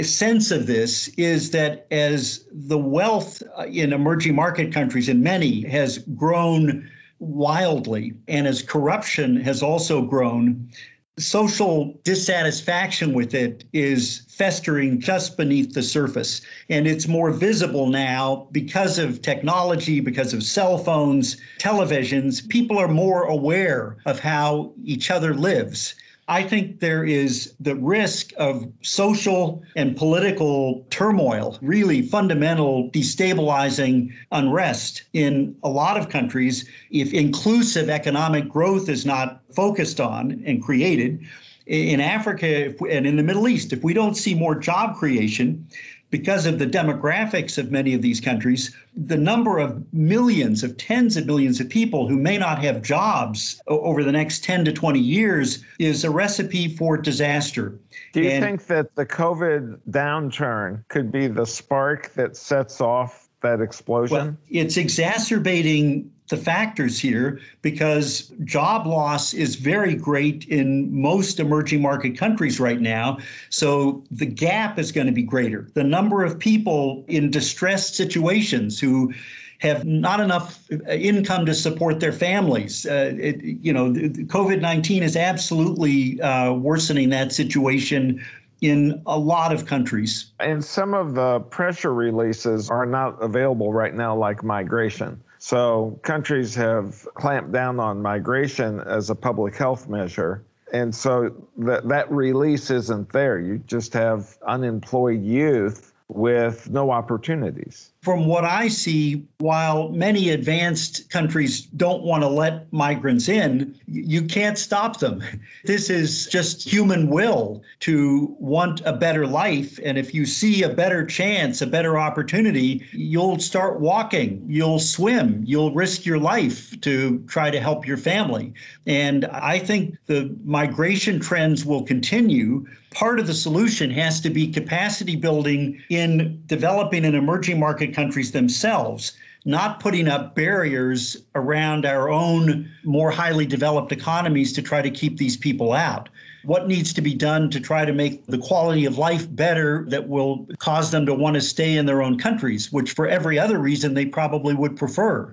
sense 0.03 0.53
of 0.53 0.69
this 0.69 1.09
is 1.09 1.51
that 1.51 1.89
as 1.91 2.45
the 2.53 2.79
wealth 2.79 3.43
uh, 3.59 3.65
in 3.65 3.93
emerging 3.93 4.37
market 4.37 4.73
countries, 4.73 5.09
in 5.09 5.25
many, 5.25 5.63
has 5.63 5.99
grown 5.99 6.91
wildly. 7.19 8.15
And 8.29 8.47
as 8.47 8.63
corruption 8.63 9.41
has 9.41 9.63
also 9.63 10.03
grown, 10.03 10.71
social 11.19 11.99
dissatisfaction 12.05 13.15
with 13.15 13.35
it 13.35 13.65
is 13.73 14.27
festering 14.29 15.01
just 15.01 15.37
beneath 15.37 15.73
the 15.73 15.83
surface. 15.83 16.43
And 16.69 16.87
it's 16.87 17.09
more 17.09 17.31
visible 17.31 17.87
now 17.87 18.49
because 18.53 18.99
of 18.99 19.23
technology, 19.23 20.01
because 20.01 20.35
of 20.35 20.43
cell 20.43 20.77
phones, 20.77 21.39
televisions. 21.59 22.47
People 22.47 22.79
are 22.79 22.89
more 22.89 23.25
aware 23.25 23.97
of 24.05 24.21
how 24.21 24.75
each 24.85 25.11
other 25.11 25.35
lives. 25.35 25.95
I 26.29 26.43
think 26.43 26.81
there 26.81 27.05
is 27.05 27.55
the 27.61 27.77
risk 27.77 28.33
of 28.37 28.73
social 28.83 29.63
and 29.77 29.97
political 29.97 30.85
turmoil, 30.91 31.57
really 31.63 32.03
fundamental 32.03 32.91
destabilizing 32.91 34.15
unrest 34.33 35.05
in 35.13 35.57
a 35.63 35.69
lot 35.69 35.97
of 35.97 36.09
countries 36.09 36.69
if 36.91 37.15
inclusive 37.15 37.89
economic 37.89 38.49
growth 38.49 38.89
is 38.89 39.07
not 39.07 39.43
focused 39.55 40.01
on 40.01 40.43
and 40.47 40.63
created. 40.63 41.27
In 41.65 42.01
Africa 42.01 42.75
and 42.89 43.07
in 43.07 43.17
the 43.17 43.25
Middle 43.25 43.49
East, 43.49 43.73
if 43.73 43.83
we 43.83 43.93
don't 43.93 44.17
see 44.17 44.35
more 44.35 44.55
job 44.55 44.97
creation, 44.97 45.69
because 46.11 46.47
of 46.47 46.59
the 46.59 46.67
demographics 46.67 47.59
of 47.59 47.71
many 47.71 47.95
of 47.95 48.03
these 48.03 48.21
countries, 48.21 48.75
the 48.97 49.17
number 49.17 49.59
of 49.59 49.93
millions, 49.93 50.63
of 50.63 50.77
tens 50.77 51.17
of 51.17 51.27
millions 51.27 51.61
of 51.61 51.69
people 51.69 52.09
who 52.09 52.17
may 52.17 52.39
not 52.39 52.63
have 52.63 52.83
jobs 52.83 53.61
over 53.67 54.05
the 54.05 54.13
next 54.13 54.45
10 54.45 54.67
to 54.67 54.73
20 54.73 55.01
years 55.01 55.65
is 55.79 56.05
a 56.05 56.11
recipe 56.11 56.77
for 56.77 56.97
disaster. 56.97 57.81
Do 58.13 58.23
you 58.23 58.31
and, 58.31 58.45
think 58.45 58.67
that 58.67 58.95
the 58.95 59.07
COVID 59.07 59.81
downturn 59.89 60.85
could 60.89 61.11
be 61.11 61.27
the 61.27 61.47
spark 61.47 62.13
that 62.15 62.37
sets 62.37 62.81
off 62.81 63.29
that 63.43 63.61
explosion? 63.61 64.17
Well, 64.17 64.37
it's 64.49 64.77
exacerbating 64.77 66.13
the 66.29 66.37
factors 66.37 66.99
here 66.99 67.41
because 67.63 68.33
job 68.45 68.87
loss 68.87 69.35
is 69.35 69.57
very 69.57 69.95
great 69.95 70.45
in 70.47 71.01
most 71.01 71.41
emerging 71.41 71.83
market 71.83 72.19
countries 72.19 72.59
right 72.59 72.81
now. 72.81 73.19
So 73.51 74.05
the 74.11 74.27
gap 74.27 74.79
is 74.79 74.93
going 74.93 75.07
to 75.07 75.13
be 75.13 75.23
greater. 75.23 75.69
The 75.75 75.85
number 75.85 76.25
of 76.25 76.39
people 76.39 77.05
in 77.09 77.31
distressed 77.31 77.95
situations 77.95 78.81
who 78.81 79.15
have 79.59 79.85
not 79.85 80.21
enough 80.21 80.71
income 80.71 81.47
to 81.47 81.55
support 81.55 81.99
their 82.01 82.13
families. 82.13 82.85
Uh, 82.85 83.15
it, 83.19 83.43
you 83.43 83.73
know, 83.73 83.91
COVID 83.91 84.61
19 84.61 85.03
is 85.03 85.17
absolutely 85.17 86.21
uh, 86.21 86.53
worsening 86.53 87.11
that 87.11 87.33
situation 87.33 88.25
in 88.61 89.03
a 89.07 89.19
lot 89.19 89.53
of 89.53 89.67
countries. 89.67 90.33
And 90.41 90.65
some 90.65 90.95
of 90.95 91.15
the 91.15 91.41
pressure 91.41 91.93
releases 91.93 92.71
are 92.71 92.87
not 92.87 93.23
available 93.23 93.73
right 93.73 93.95
now, 93.95 94.17
like 94.17 94.43
migration. 94.43 95.23
So 95.39 95.99
countries 96.03 96.55
have 96.55 97.07
clamped 97.15 97.53
down 97.53 97.81
on 97.81 98.03
migration 98.03 98.81
as 98.81 99.11
a 99.11 99.15
public 99.15 99.57
health 99.57 99.89
measure. 99.89 100.45
And 100.73 100.95
so 100.95 101.49
that, 101.59 101.89
that 101.89 102.11
release 102.11 102.71
isn't 102.71 103.13
there. 103.13 103.39
You 103.39 103.59
just 103.59 103.93
have 103.95 104.37
unemployed 104.47 105.23
youth 105.23 105.93
with 106.09 106.71
no 106.71 106.91
opportunities. 106.91 107.91
From 108.03 108.27
what 108.27 108.45
I 108.45 108.69
see, 108.69 109.27
while 109.39 109.89
many 109.89 110.31
advanced 110.31 111.11
countries 111.11 111.63
don't 111.63 112.03
want 112.05 112.23
to 112.23 112.29
let 112.29 112.73
migrants 112.73 113.29
in, 113.29 113.66
you 113.87 114.23
can't 114.23 114.59
stop 114.59 114.99
them. 114.99 115.23
This 115.65 115.91
is 115.91 116.27
just 116.27 116.63
human 116.63 117.09
will 117.09 117.65
to 117.81 118.37
want 118.39 118.83
a 118.85 118.93
better 118.93 119.27
life. 119.27 119.81
And 119.83 119.99
if 119.99 120.15
you 120.15 120.25
see 120.25 120.63
a 120.63 120.69
better 120.69 121.05
chance, 121.05 121.61
a 121.61 121.67
better 121.67 121.99
opportunity, 121.99 122.87
you'll 122.93 123.41
start 123.41 123.81
walking, 123.81 124.45
you'll 124.47 124.79
swim, 124.79 125.43
you'll 125.45 125.75
risk 125.75 126.07
your 126.07 126.19
life 126.19 126.81
to 126.83 127.25
try 127.27 127.51
to 127.51 127.61
help 127.61 127.87
your 127.87 127.97
family. 127.97 128.55
And 128.87 129.25
I 129.25 129.59
think 129.59 129.97
the 130.07 130.37
migration 130.45 131.19
trends 131.19 131.65
will 131.65 131.83
continue 131.83 132.67
part 132.97 133.21
of 133.21 133.27
the 133.27 133.35
solution 133.35 133.91
has 133.91 134.23
to 134.23 134.31
be 134.31 134.53
capacity 134.53 135.17
building 135.17 135.83
in 135.91 136.43
developing 136.47 137.05
and 137.05 137.15
emerging 137.15 137.61
market 137.61 137.95
countries 137.95 138.33
themselves, 138.33 139.13
not 139.47 139.79
putting 139.79 140.09
up 140.09 140.35
barriers 140.35 141.17
around 141.35 141.87
our 141.87 142.11
own 142.11 142.73
more 142.85 143.13
highly 143.13 143.47
developed 143.47 143.93
economies 143.93 144.55
to 144.55 144.63
try 144.63 144.83
to 144.83 144.91
keep 144.91 145.17
these 145.17 145.37
people 145.37 145.73
out. 145.73 146.09
What 146.45 146.67
needs 146.67 146.95
to 146.95 147.01
be 147.01 147.15
done 147.15 147.51
to 147.51 147.61
try 147.61 147.85
to 147.85 147.93
make 147.93 148.27
the 148.27 148.39
quality 148.39 148.87
of 148.87 148.99
life 148.99 149.27
better 149.35 149.87
that 149.89 150.09
will 150.09 150.49
cause 150.59 150.91
them 150.91 151.07
to 151.07 151.15
want 151.15 151.35
to 151.35 151.41
stay 151.41 151.77
in 151.77 151.87
their 151.87 152.03
own 152.03 152.19
countries, 152.19 152.73
which 152.73 152.93
for 152.93 153.07
every 153.07 153.39
other 153.39 153.59
reason 153.59 153.95
they 153.95 154.07
probably 154.07 154.53
would 154.53 154.77
prefer. 154.77 155.33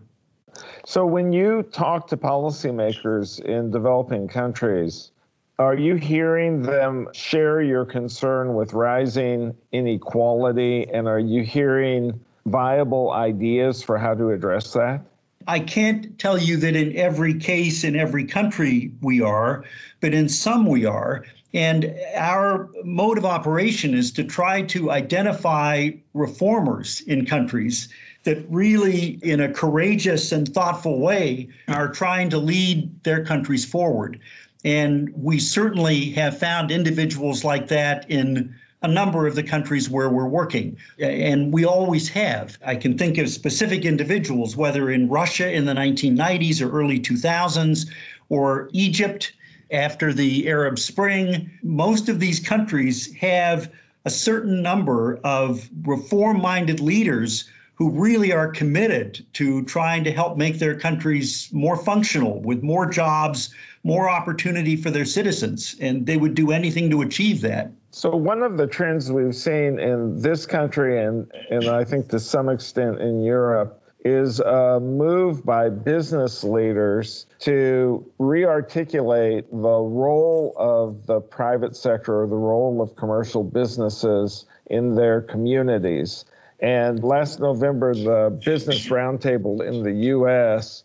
So, 0.85 1.05
when 1.05 1.33
you 1.33 1.63
talk 1.63 2.07
to 2.09 2.17
policymakers 2.17 3.39
in 3.39 3.71
developing 3.71 4.27
countries, 4.27 5.11
are 5.57 5.75
you 5.75 5.95
hearing 5.95 6.61
them 6.61 7.07
share 7.13 7.61
your 7.61 7.85
concern 7.85 8.53
with 8.53 8.73
rising 8.73 9.55
inequality? 9.71 10.87
And 10.91 11.07
are 11.07 11.19
you 11.19 11.43
hearing 11.43 12.19
viable 12.45 13.11
ideas 13.11 13.83
for 13.83 13.97
how 13.97 14.13
to 14.13 14.31
address 14.31 14.73
that? 14.73 15.05
I 15.47 15.59
can't 15.59 16.17
tell 16.17 16.37
you 16.37 16.57
that 16.57 16.75
in 16.75 16.95
every 16.95 17.39
case, 17.39 17.83
in 17.83 17.95
every 17.95 18.25
country, 18.25 18.93
we 19.01 19.21
are, 19.21 19.65
but 19.99 20.13
in 20.13 20.29
some 20.29 20.65
we 20.65 20.85
are. 20.85 21.25
And 21.53 21.95
our 22.15 22.69
mode 22.83 23.17
of 23.17 23.25
operation 23.25 23.93
is 23.93 24.13
to 24.13 24.23
try 24.23 24.63
to 24.63 24.89
identify 24.89 25.91
reformers 26.13 27.01
in 27.01 27.25
countries 27.25 27.89
that 28.23 28.45
really, 28.49 29.19
in 29.21 29.41
a 29.41 29.53
courageous 29.53 30.31
and 30.31 30.51
thoughtful 30.51 30.99
way, 30.99 31.49
are 31.67 31.89
trying 31.89 32.29
to 32.29 32.37
lead 32.37 33.03
their 33.03 33.25
countries 33.25 33.65
forward. 33.65 34.19
And 34.63 35.13
we 35.15 35.39
certainly 35.39 36.11
have 36.11 36.39
found 36.39 36.71
individuals 36.71 37.43
like 37.43 37.67
that 37.67 38.09
in 38.09 38.55
a 38.83 38.87
number 38.87 39.25
of 39.25 39.33
the 39.33 39.43
countries 39.43 39.89
where 39.89 40.09
we're 40.09 40.27
working. 40.27 40.77
And 40.99 41.53
we 41.53 41.65
always 41.65 42.09
have. 42.09 42.57
I 42.63 42.75
can 42.75 42.97
think 42.97 43.17
of 43.17 43.29
specific 43.29 43.85
individuals, 43.85 44.57
whether 44.57 44.91
in 44.91 45.09
Russia 45.09 45.51
in 45.51 45.65
the 45.65 45.73
1990s 45.73 46.61
or 46.61 46.69
early 46.69 46.99
2000s, 46.99 47.89
or 48.29 48.69
Egypt 48.73 49.33
after 49.71 50.13
the 50.13 50.49
Arab 50.49 50.77
Spring. 50.77 51.51
Most 51.63 52.09
of 52.09 52.19
these 52.19 52.41
countries 52.41 53.13
have 53.15 53.71
a 54.05 54.09
certain 54.09 54.61
number 54.61 55.17
of 55.23 55.67
reform 55.83 56.41
minded 56.41 56.81
leaders 56.81 57.49
who 57.75 57.89
really 57.89 58.33
are 58.33 58.49
committed 58.49 59.25
to 59.33 59.63
trying 59.63 60.03
to 60.03 60.11
help 60.11 60.37
make 60.37 60.59
their 60.59 60.77
countries 60.77 61.49
more 61.51 61.77
functional 61.77 62.41
with 62.41 62.61
more 62.61 62.85
jobs, 62.85 63.53
more 63.83 64.09
opportunity 64.09 64.75
for 64.75 64.89
their 64.89 65.05
citizens. 65.05 65.75
And 65.79 66.05
they 66.05 66.17
would 66.17 66.35
do 66.35 66.51
anything 66.51 66.89
to 66.91 67.01
achieve 67.01 67.41
that. 67.41 67.71
So, 67.91 68.15
one 68.15 68.41
of 68.41 68.57
the 68.57 68.67
trends 68.67 69.11
we've 69.11 69.35
seen 69.35 69.79
in 69.79 70.19
this 70.19 70.45
country 70.45 71.03
and, 71.03 71.31
and 71.49 71.67
I 71.67 71.83
think 71.83 72.09
to 72.09 72.19
some 72.19 72.49
extent 72.49 72.99
in 72.99 73.21
Europe 73.21 73.79
is 74.05 74.39
a 74.41 74.79
move 74.81 75.45
by 75.45 75.69
business 75.69 76.43
leaders 76.43 77.25
to 77.39 78.05
rearticulate 78.19 79.49
the 79.49 79.79
role 79.79 80.53
of 80.57 81.05
the 81.05 81.21
private 81.21 81.75
sector 81.75 82.23
or 82.23 82.27
the 82.27 82.35
role 82.35 82.81
of 82.81 82.95
commercial 82.95 83.43
businesses 83.43 84.45
in 84.65 84.95
their 84.95 85.21
communities. 85.21 86.25
And 86.59 87.03
last 87.03 87.39
November, 87.39 87.93
the 87.93 88.37
Business 88.43 88.87
Roundtable 88.87 89.65
in 89.65 89.83
the 89.83 89.93
US 90.15 90.83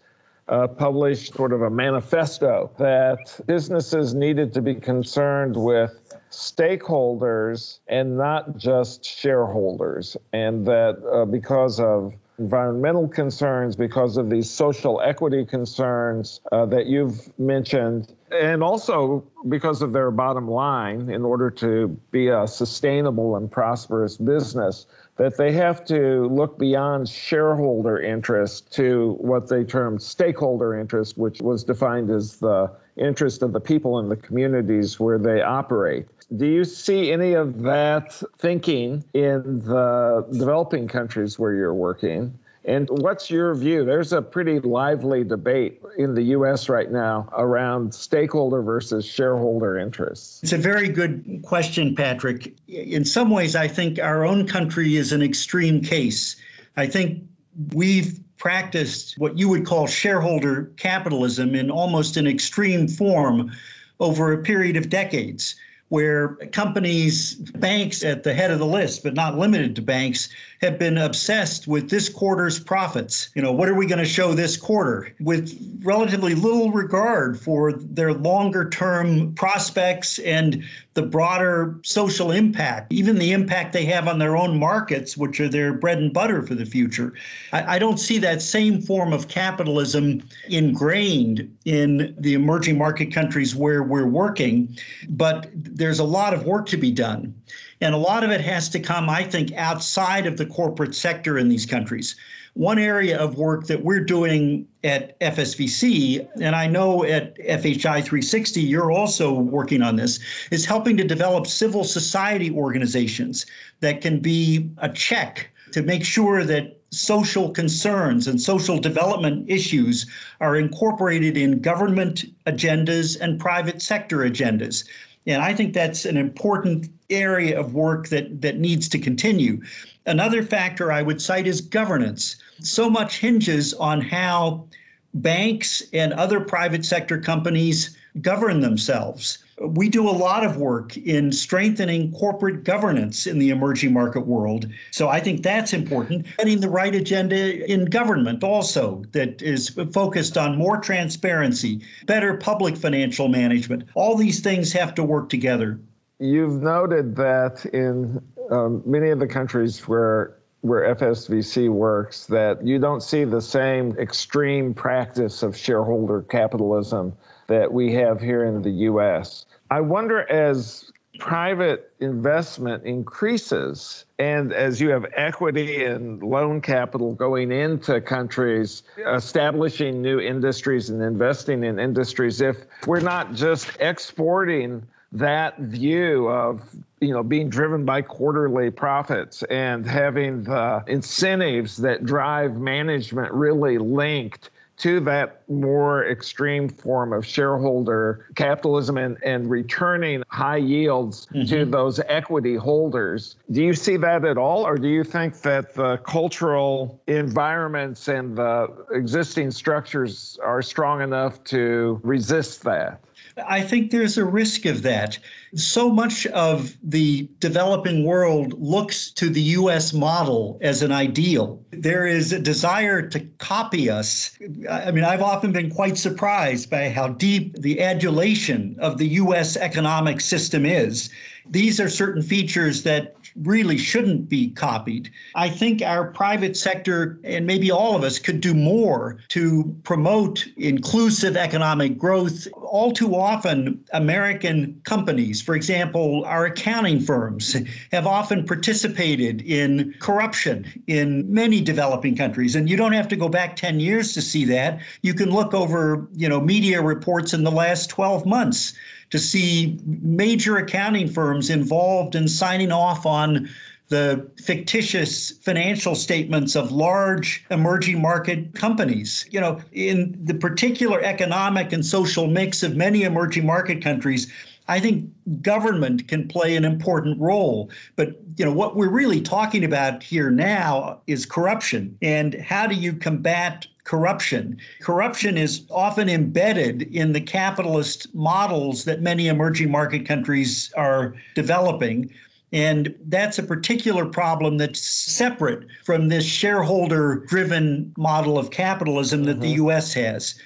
uh, 0.49 0.67
published 0.67 1.35
sort 1.35 1.53
of 1.53 1.63
a 1.63 1.71
manifesto 1.71 2.71
that 2.79 3.41
businesses 3.47 4.15
needed 4.15 4.53
to 4.55 4.63
be 4.63 4.75
concerned 4.75 5.57
with 5.57 6.01
stakeholders 6.31 7.79
and 7.89 8.17
not 8.17 8.57
just 8.57 9.05
shareholders, 9.05 10.17
and 10.33 10.67
that 10.67 11.03
uh, 11.13 11.25
because 11.25 11.81
of 11.81 12.15
environmental 12.39 13.09
concerns, 13.09 13.75
because 13.75 14.17
of 14.17 14.31
these 14.31 14.49
social 14.49 15.01
equity 15.01 15.45
concerns 15.45 16.41
uh, 16.53 16.65
that 16.67 16.87
you've 16.87 17.37
mentioned, 17.39 18.15
and 18.31 18.63
also 18.63 19.25
because 19.49 19.83
of 19.83 19.93
their 19.93 20.11
bottom 20.11 20.49
line, 20.49 21.11
in 21.11 21.25
order 21.25 21.51
to 21.51 21.89
be 22.11 22.29
a 22.29 22.47
sustainable 22.47 23.37
and 23.37 23.51
prosperous 23.51 24.17
business, 24.17 24.87
that 25.19 25.37
they 25.37 25.53
have 25.53 25.85
to 25.85 26.29
look 26.29 26.59
beyond 26.59 27.09
shareholder 27.09 28.01
interest 28.01 28.73
to 28.73 29.17
what 29.21 29.49
they 29.49 29.65
termed 29.65 30.01
stakeholder 30.01 30.79
interest, 30.79 31.19
which 31.19 31.41
was 31.41 31.65
defined 31.65 32.09
as 32.09 32.37
the 32.37 32.71
interest 32.97 33.43
of 33.43 33.53
the 33.53 33.61
people 33.61 33.99
in 33.99 34.09
the 34.09 34.17
communities 34.17 34.99
where 34.99 35.19
they 35.19 35.43
operate. 35.43 36.07
Do 36.37 36.47
you 36.47 36.65
see 36.65 37.11
any 37.11 37.33
of 37.33 37.63
that 37.63 38.21
thinking 38.39 39.05
in 39.13 39.61
the 39.61 40.27
developing 40.31 40.87
countries 40.87 41.39
where 41.39 41.53
you're 41.53 41.75
working? 41.75 42.39
And 42.69 42.87
what's 42.91 43.31
your 43.31 43.55
view? 43.55 43.87
There's 43.87 44.13
a 44.13 44.21
pretty 44.21 44.61
lively 44.61 45.25
debate 45.25 45.81
in 45.97 46.15
the 46.15 46.23
U.S. 46.37 46.69
right 46.69 46.91
now 46.91 47.27
around 47.33 47.95
stakeholder 47.95 48.61
versus 48.61 49.07
shareholder 49.07 49.79
interests. 49.79 50.43
It's 50.43 50.53
a 50.53 50.59
very 50.59 50.91
good 50.91 51.41
question, 51.43 51.97
Patrick. 51.97 52.55
In 52.69 53.07
some 53.07 53.31
ways, 53.31 53.57
I 53.57 53.69
think 53.69 53.99
our 53.99 54.27
own 54.27 54.47
country 54.47 54.97
is 54.97 55.13
an 55.13 55.23
extreme 55.23 55.81
case. 55.81 56.37
I 56.77 56.89
think 56.89 57.25
we've 57.73 58.21
practiced 58.37 59.15
what 59.17 59.39
you 59.39 59.49
would 59.49 59.65
call 59.65 59.87
shareholder 59.87 60.71
capitalism 60.77 61.55
in 61.55 61.71
almost 61.71 62.19
an 62.19 62.27
extreme 62.27 62.87
form 62.87 63.53
over 63.99 64.35
a 64.35 64.43
period 64.43 64.77
of 64.77 64.91
decades 64.91 65.57
where 65.89 66.37
companies, 66.53 67.35
banks 67.35 68.05
at 68.05 68.23
the 68.23 68.35
head 68.35 68.51
of 68.51 68.59
the 68.59 68.67
list, 68.67 69.03
but 69.03 69.15
not 69.15 69.39
limited 69.39 69.77
to 69.77 69.83
banks, 69.83 70.29
have 70.61 70.79
been 70.79 70.99
obsessed 70.99 71.67
with 71.67 71.89
this 71.89 72.09
quarter's 72.09 72.59
profits. 72.59 73.31
You 73.35 73.43
know, 73.43 73.53
what 73.53 73.69
are 73.69 73.75
we 73.75 73.87
going 73.87 74.01
to 74.01 74.05
show 74.05 74.35
this 74.35 74.57
quarter 74.57 75.15
with 75.21 75.81
relatively 75.83 76.35
little 76.35 76.73
regard 76.73 77.41
for 77.41 77.73
their 77.73 78.13
longer 78.13 78.69
term 78.69 79.35
prospects 79.35 80.19
and 80.19 80.65
the 80.95 81.03
broader 81.03 81.79
social 81.85 82.33
impact, 82.33 82.93
even 82.93 83.19
the 83.19 83.31
impact 83.31 83.73
they 83.73 83.85
have 83.85 84.09
on 84.09 84.19
their 84.19 84.37
own 84.37 84.59
markets, 84.59 85.17
which 85.17 85.39
are 85.39 85.49
their 85.49 85.73
bread 85.73 85.99
and 85.99 86.13
butter 86.13 86.43
for 86.43 86.57
the 86.57 86.67
future. 86.67 87.15
I, 87.53 87.77
I 87.77 87.79
don't 87.79 87.99
see 87.99 88.19
that 88.19 88.43
same 88.43 88.83
form 88.83 89.13
of 89.13 89.29
capitalism 89.29 90.23
ingrained 90.49 91.57
in 91.65 92.17
the 92.19 92.35
emerging 92.35 92.79
market 92.79 93.13
countries 93.13 93.55
where 93.55 93.83
we're 93.83 94.09
working, 94.09 94.77
but 95.09 95.49
there's 95.79 96.01
a 96.01 96.05
lot 96.05 96.35
of 96.35 96.45
work 96.45 96.67
to 96.67 96.77
be 96.77 96.91
done. 96.91 97.41
And 97.81 97.95
a 97.95 97.99
lot 97.99 98.25
of 98.25 98.31
it 98.31 98.41
has 98.41 98.71
to 98.71 98.81
come, 98.81 99.09
I 99.09 99.23
think, 99.23 99.53
outside 99.53 100.27
of 100.27 100.37
the 100.37 100.45
corporate 100.45 100.95
sector 100.95 101.39
in 101.39 101.49
these 101.49 101.67
countries. 101.67 102.17
One 102.55 102.81
area 102.81 103.17
of 103.19 103.39
work 103.39 103.69
that 103.69 103.85
we're 103.85 104.05
doing 104.05 104.67
at 104.83 105.21
FSVC, 105.21 106.29
and 106.41 106.57
I 106.57 106.67
know 106.67 107.05
at 107.05 107.39
FHI 107.39 108.03
360, 108.03 108.63
you're 108.63 108.91
also 108.91 109.33
working 109.33 109.83
on 109.83 109.95
this, 109.95 110.19
is 110.51 110.65
helping 110.67 110.97
to 110.97 111.05
develop 111.05 111.47
civil 111.47 111.85
society 111.85 112.51
organizations 112.51 113.47
that 113.79 114.01
can 114.01 114.19
be 114.19 114.73
a 114.79 114.89
check 114.89 115.51
to 115.73 115.83
make 115.83 116.05
sure 116.05 116.43
that 116.43 116.79
social 116.91 117.51
concerns 117.51 118.27
and 118.27 118.41
social 118.41 118.79
development 118.79 119.51
issues 119.51 120.07
are 120.41 120.57
incorporated 120.57 121.37
in 121.37 121.61
government 121.61 122.25
agendas 122.47 123.21
and 123.21 123.39
private 123.39 123.83
sector 123.83 124.19
agendas. 124.19 124.89
And 125.29 125.43
I 125.43 125.55
think 125.55 125.75
that's 125.75 126.07
an 126.07 126.17
important 126.17 126.89
area 127.11 127.61
of 127.61 127.75
work 127.75 128.09
that, 128.09 128.41
that 128.41 128.59
needs 128.59 128.89
to 128.91 128.99
continue. 128.99 129.63
Another 130.07 130.43
factor 130.43 130.91
I 130.91 131.03
would 131.03 131.21
cite 131.21 131.47
is 131.47 131.61
governance. 131.61 132.37
So 132.61 132.89
much 132.89 133.19
hinges 133.19 133.75
on 133.75 134.01
how 134.01 134.69
banks 135.13 135.83
and 135.93 136.15
other 136.15 136.41
private 136.41 136.85
sector 136.85 137.21
companies 137.21 137.98
govern 138.21 138.61
themselves. 138.61 139.39
We 139.61 139.89
do 139.89 140.09
a 140.09 140.11
lot 140.11 140.45
of 140.45 140.57
work 140.57 140.97
in 140.97 141.33
strengthening 141.33 142.13
corporate 142.13 142.65
governance 142.65 143.27
in 143.27 143.39
the 143.39 143.51
emerging 143.51 143.93
market 143.93 144.27
world. 144.27 144.67
So 144.93 145.09
I 145.09 145.21
think 145.21 145.43
that's 145.43 145.73
important. 145.73 146.27
Getting 146.39 146.61
the 146.61 146.71
right 146.71 146.95
agenda 146.95 147.71
in 147.71 147.87
government 147.87 148.45
also 148.45 149.03
that 149.13 149.43
is 149.43 149.71
focused 149.93 150.39
on 150.39 150.57
more 150.57 150.79
transparency, 150.79 151.83
better 152.07 152.37
public 152.37 152.77
financial 152.77 153.29
management. 153.29 153.85
All 153.95 154.17
these 154.17 154.41
things 154.41 154.73
have 154.75 154.95
to 154.95 155.03
work 155.03 155.29
together. 155.29 155.81
You've 156.21 156.63
noted 156.63 157.17
that 157.17 157.67
in 157.67 158.23
um, 158.51 158.83
many 158.87 159.11
of 159.11 159.19
the 159.19 159.27
countries 159.27 159.87
where 159.87 160.39
where 160.61 160.95
FSVC 160.95 161.71
works 161.71 162.27
that 162.27 162.67
you 162.67 162.81
don't 162.81 163.03
see 163.03 163.23
the 163.25 163.41
same 163.41 163.97
extreme 163.97 164.75
practice 164.75 165.45
of 165.45 165.57
shareholder 165.57 166.23
capitalism 166.23 167.17
that 167.49 167.73
we 167.73 167.93
have 167.95 168.21
here 168.21 168.45
in 168.45 168.63
the 168.63 168.71
US. 168.71 169.47
I 169.71 169.81
wonder 169.81 170.31
as 170.31 170.91
private 171.19 171.93
investment 171.99 172.85
increases 172.85 174.05
and 174.19 174.53
as 174.53 174.81
you 174.81 174.91
have 174.91 175.05
equity 175.15 175.85
and 175.85 176.23
loan 176.23 176.61
capital 176.61 177.13
going 177.15 177.51
into 177.51 178.01
countries 178.01 178.85
establishing 178.99 180.01
new 180.01 180.21
industries 180.21 180.91
and 180.91 181.03
investing 181.03 181.65
in 181.65 181.81
industries 181.81 182.41
if 182.41 182.57
we're 182.87 183.01
not 183.01 183.35
just 183.35 183.69
exporting 183.81 184.87
that 185.11 185.59
view 185.59 186.29
of 186.29 186.63
you 187.01 187.13
know 187.13 187.23
being 187.23 187.49
driven 187.49 187.85
by 187.85 188.01
quarterly 188.01 188.71
profits 188.71 189.43
and 189.45 189.87
having 189.87 190.45
the 190.45 190.85
incentives 190.87 191.79
that 191.79 192.05
drive 192.05 192.57
management 192.57 193.33
really 193.33 193.79
linked 193.79 194.51
to 194.79 195.01
that 195.01 195.43
more 195.49 196.07
extreme 196.07 196.69
form 196.69 197.13
of 197.13 197.27
shareholder 197.27 198.27
capitalism 198.37 198.97
and, 198.97 199.19
and 199.25 199.51
returning 199.51 200.23
high 200.29 200.57
yields 200.57 201.27
mm-hmm. 201.27 201.47
to 201.47 201.65
those 201.65 202.01
equity 202.07 202.55
holders. 202.55 203.37
Do 203.51 203.63
you 203.63 203.75
see 203.75 203.97
that 203.99 204.25
at 204.25 204.39
all, 204.39 204.67
or 204.67 204.77
do 204.77 204.89
you 204.89 205.05
think 205.05 205.41
that 205.43 205.75
the 205.75 205.99
cultural 205.99 207.01
environments 207.07 208.09
and 208.09 208.37
the 208.37 208.69
existing 208.93 209.51
structures 209.51 210.39
are 210.43 210.63
strong 210.63 211.03
enough 211.03 211.43
to 211.45 212.01
resist 212.03 212.63
that? 212.63 213.01
I 213.47 213.63
think 213.63 213.91
there's 213.91 214.19
a 214.19 214.25
risk 214.25 214.65
of 214.67 214.83
that. 214.83 215.19
So 215.55 215.91
much 215.91 216.27
of 216.27 216.77
the 216.83 217.29
developing 217.39 218.05
world 218.05 218.55
looks 218.61 219.13
to 219.13 219.31
the 219.31 219.41
US 219.41 219.93
model 219.93 220.59
as 220.61 220.83
an 220.83 220.93
ideal. 220.93 221.65
There 221.71 222.07
is 222.07 222.33
a 222.33 222.39
desire 222.39 223.09
to 223.09 223.21
copy 223.39 223.91
us. 223.91 224.37
I 224.69 224.91
mean, 224.91 225.05
I've 225.05 225.23
often 225.23 225.53
been 225.53 225.71
quite 225.71 225.97
surprised 225.97 226.71
by 226.71 226.91
how 226.91 227.09
deep 227.09 227.55
the 227.55 227.81
adulation 227.83 228.77
of 228.81 228.99
the 228.99 229.09
US 229.09 229.57
economic 229.57 230.21
system 230.21 230.67
is. 230.67 231.11
These 231.51 231.81
are 231.81 231.89
certain 231.89 232.23
features 232.23 232.83
that 232.83 233.15
really 233.35 233.79
shouldn't 233.79 234.29
be 234.29 234.51
copied. 234.51 235.11
I 235.35 235.49
think 235.49 235.83
our 235.83 236.11
private 236.13 236.57
sector 236.57 237.21
and 237.25 237.47
maybe 237.47 237.71
all 237.71 237.97
of 237.97 238.03
us 238.03 238.19
could 238.19 238.41
do 238.41 238.55
more 238.55 239.19
to 239.29 239.77
promote 239.83 240.47
inclusive 240.57 241.37
economic 241.37 241.99
growth. 241.99 242.49
All 242.53 242.93
too 242.93 243.15
often, 243.15 243.85
American 243.93 244.83
companies, 244.85 245.38
for 245.41 245.55
example, 245.55 246.25
our 246.27 246.47
accounting 246.47 247.01
firms, 247.01 247.57
have 247.93 248.07
often 248.07 248.47
participated 248.47 249.43
in 249.43 249.95
corruption 249.99 250.83
in 250.87 251.33
many 251.33 251.61
developing 251.61 252.17
countries. 252.17 252.55
And 252.55 252.69
you 252.69 252.77
don't 252.77 252.93
have 252.93 253.09
to 253.09 253.17
go 253.17 253.29
back 253.29 253.57
10 253.57 253.81
years 253.81 254.15
to 254.15 254.23
see 254.23 254.47
that. 254.47 254.81
You 255.03 255.15
can 255.15 255.31
look 255.31 255.55
over, 255.55 256.09
you 256.15 256.29
know, 256.29 256.41
media 256.41 256.83
reports 256.83 257.35
in 257.35 257.45
the 257.45 257.51
last 257.51 257.91
12 257.91 258.27
months 258.27 258.75
to 259.11 259.19
see 259.19 259.79
major 259.85 260.57
accounting 260.57 261.09
firms 261.09 261.51
involved 261.51 262.15
in 262.15 262.29
signing 262.29 262.73
off 262.73 263.07
on 263.07 263.49
the 263.89 264.31
fictitious 264.37 265.31
financial 265.31 265.95
statements 265.95 266.57
of 266.57 266.71
large 266.71 267.45
emerging 267.51 268.01
market 268.03 268.55
companies. 268.55 269.27
You 269.31 269.41
know, 269.41 269.61
in 269.73 270.27
the 270.27 270.35
particular 270.35 271.01
economic 271.01 271.73
and 271.73 271.85
social 271.85 272.27
mix 272.27 272.63
of 272.63 272.77
many 272.77 273.03
emerging 273.03 273.47
market 273.47 273.83
countries, 273.83 274.31
I 274.69 274.81
think 274.81 275.11
government 275.41 276.09
can 276.09 276.29
play 276.29 276.55
an 276.55 276.65
important 276.65 277.21
role. 277.21 277.71
But 277.97 278.21
you 278.37 278.45
know 278.45 278.53
what 278.53 278.77
we're 278.77 278.91
really 278.91 279.23
talking 279.23 279.65
about 279.65 280.03
here 280.03 280.31
now 280.31 281.01
is 281.07 281.27
corruption 281.27 281.97
and 282.03 282.35
how 282.35 282.67
do 282.67 282.75
you 282.75 282.93
combat 282.93 283.67
corruption. 283.85 284.59
Corruption 284.83 285.39
is 285.39 285.63
often 285.71 286.11
embedded 286.11 286.83
in 286.83 287.13
the 287.13 287.23
capitalist 287.23 288.15
models 288.15 288.85
that 288.85 289.01
many 289.01 289.29
emerging 289.29 289.71
market 289.71 290.07
countries 290.07 290.71
are 290.77 291.15
developing. 291.35 292.13
And 292.53 292.95
that's 293.07 293.39
a 293.39 293.43
particular 293.43 294.05
problem 294.07 294.59
that's 294.59 294.81
separate 294.81 295.67
from 295.85 296.09
this 296.09 296.25
shareholder 296.25 297.25
driven 297.27 297.95
model 297.97 298.39
of 298.39 298.51
capitalism 298.51 299.25
that 299.25 299.33
mm-hmm. 299.33 299.41
the 299.41 299.51
US 299.65 299.95
has. 299.95 300.39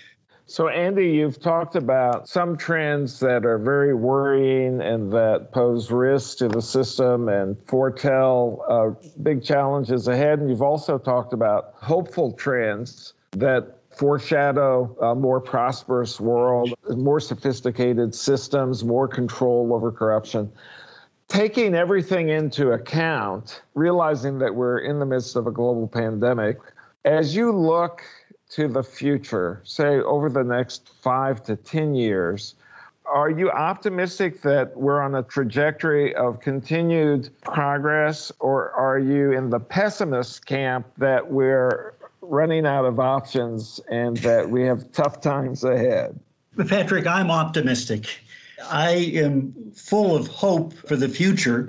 So, 0.52 0.68
Andy, 0.68 1.12
you've 1.12 1.40
talked 1.40 1.76
about 1.76 2.28
some 2.28 2.58
trends 2.58 3.20
that 3.20 3.46
are 3.46 3.56
very 3.56 3.94
worrying 3.94 4.82
and 4.82 5.10
that 5.14 5.50
pose 5.50 5.90
risks 5.90 6.34
to 6.34 6.48
the 6.48 6.60
system 6.60 7.30
and 7.30 7.56
foretell 7.66 8.62
uh, 8.68 9.08
big 9.22 9.42
challenges 9.42 10.08
ahead. 10.08 10.40
And 10.40 10.50
you've 10.50 10.60
also 10.60 10.98
talked 10.98 11.32
about 11.32 11.72
hopeful 11.76 12.32
trends 12.32 13.14
that 13.30 13.78
foreshadow 13.92 14.94
a 15.00 15.14
more 15.14 15.40
prosperous 15.40 16.20
world, 16.20 16.74
more 16.86 17.18
sophisticated 17.18 18.14
systems, 18.14 18.84
more 18.84 19.08
control 19.08 19.72
over 19.72 19.90
corruption. 19.90 20.52
Taking 21.28 21.74
everything 21.74 22.28
into 22.28 22.72
account, 22.72 23.62
realizing 23.72 24.40
that 24.40 24.54
we're 24.54 24.80
in 24.80 24.98
the 24.98 25.06
midst 25.06 25.34
of 25.34 25.46
a 25.46 25.50
global 25.50 25.88
pandemic, 25.88 26.58
as 27.06 27.34
you 27.34 27.52
look 27.52 28.02
to 28.52 28.68
the 28.68 28.82
future, 28.82 29.60
say 29.64 30.00
over 30.00 30.28
the 30.28 30.44
next 30.44 30.90
five 31.00 31.42
to 31.44 31.56
10 31.56 31.94
years, 31.94 32.54
are 33.06 33.30
you 33.30 33.50
optimistic 33.50 34.42
that 34.42 34.76
we're 34.76 35.00
on 35.00 35.14
a 35.14 35.22
trajectory 35.22 36.14
of 36.14 36.40
continued 36.40 37.30
progress, 37.42 38.30
or 38.38 38.70
are 38.72 38.98
you 38.98 39.32
in 39.32 39.50
the 39.50 39.58
pessimist 39.58 40.46
camp 40.46 40.86
that 40.98 41.30
we're 41.30 41.94
running 42.20 42.66
out 42.66 42.84
of 42.84 43.00
options 43.00 43.80
and 43.90 44.16
that 44.18 44.48
we 44.48 44.62
have 44.62 44.92
tough 44.92 45.20
times 45.20 45.64
ahead? 45.64 46.18
Patrick, 46.68 47.06
I'm 47.06 47.30
optimistic. 47.30 48.20
I 48.70 49.12
am 49.14 49.72
full 49.74 50.14
of 50.14 50.28
hope 50.28 50.74
for 50.74 50.96
the 50.96 51.08
future. 51.08 51.68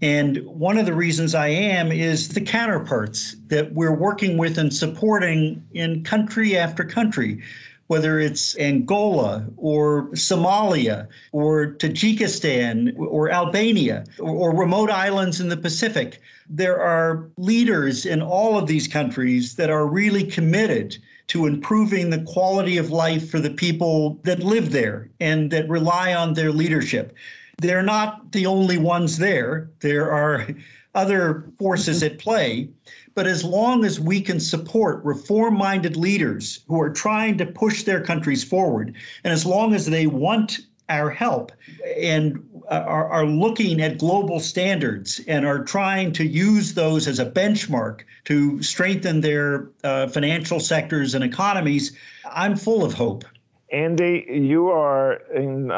And 0.00 0.44
one 0.46 0.78
of 0.78 0.86
the 0.86 0.94
reasons 0.94 1.34
I 1.34 1.48
am 1.48 1.90
is 1.90 2.28
the 2.28 2.40
counterparts 2.40 3.34
that 3.48 3.72
we're 3.72 3.94
working 3.94 4.38
with 4.38 4.58
and 4.58 4.72
supporting 4.72 5.66
in 5.72 6.04
country 6.04 6.56
after 6.56 6.84
country. 6.84 7.42
whether 7.88 8.20
it's 8.20 8.56
Angola 8.56 9.46
or 9.56 10.10
Somalia 10.10 11.08
or 11.32 11.72
Tajikistan 11.72 12.94
or 12.98 13.30
Albania 13.30 14.04
or, 14.20 14.54
remote 14.54 14.90
islands 14.90 15.40
in 15.40 15.48
the 15.48 15.56
Pacific. 15.56 16.20
There 16.50 16.80
are 16.80 17.30
leaders 17.38 18.04
in 18.06 18.22
all 18.22 18.58
of 18.58 18.66
these 18.66 18.88
countries 18.88 19.56
that 19.56 19.70
are 19.70 19.86
really 19.86 20.24
committed 20.24 20.98
to 21.28 21.46
improving 21.46 22.10
the 22.10 22.22
quality 22.22 22.76
of 22.76 22.90
life 22.90 23.30
for 23.30 23.40
the 23.40 23.50
people 23.50 24.20
that 24.24 24.40
live 24.40 24.70
there 24.70 25.08
and 25.18 25.50
that 25.50 25.68
rely 25.68 26.14
on 26.14 26.34
their 26.34 26.52
leadership. 26.52 27.16
They're 27.58 27.82
not 27.82 28.32
the 28.32 28.46
only 28.46 28.78
ones 28.78 29.18
there. 29.18 29.70
There 29.80 30.10
are 30.12 30.46
other 30.94 31.50
forces 31.58 32.02
at 32.02 32.18
play. 32.18 32.70
But 33.14 33.26
as 33.26 33.44
long 33.44 33.84
as 33.84 33.98
we 33.98 34.20
can 34.20 34.40
support 34.40 35.04
reform 35.04 35.58
minded 35.58 35.96
leaders 35.96 36.60
who 36.68 36.80
are 36.80 36.90
trying 36.90 37.38
to 37.38 37.46
push 37.46 37.82
their 37.82 38.02
countries 38.02 38.44
forward, 38.44 38.94
and 39.24 39.32
as 39.32 39.44
long 39.44 39.74
as 39.74 39.86
they 39.86 40.06
want 40.06 40.60
our 40.88 41.10
help 41.10 41.52
and 42.00 42.62
are, 42.68 43.08
are, 43.10 43.26
looking 43.26 43.82
at 43.82 43.98
global 43.98 44.40
standards 44.40 45.20
and 45.26 45.44
are 45.44 45.64
trying 45.64 46.12
to 46.12 46.24
use 46.24 46.74
those 46.74 47.08
as 47.08 47.18
a 47.18 47.30
benchmark 47.30 48.02
to 48.24 48.62
strengthen 48.62 49.20
their 49.20 49.68
uh, 49.84 50.06
financial 50.06 50.60
sectors 50.60 51.14
and 51.14 51.24
economies, 51.24 51.96
I'm 52.24 52.56
full 52.56 52.84
of 52.84 52.94
hope. 52.94 53.24
Andy, 53.70 54.24
you 54.28 54.68
are 54.68 55.14
in 55.34 55.68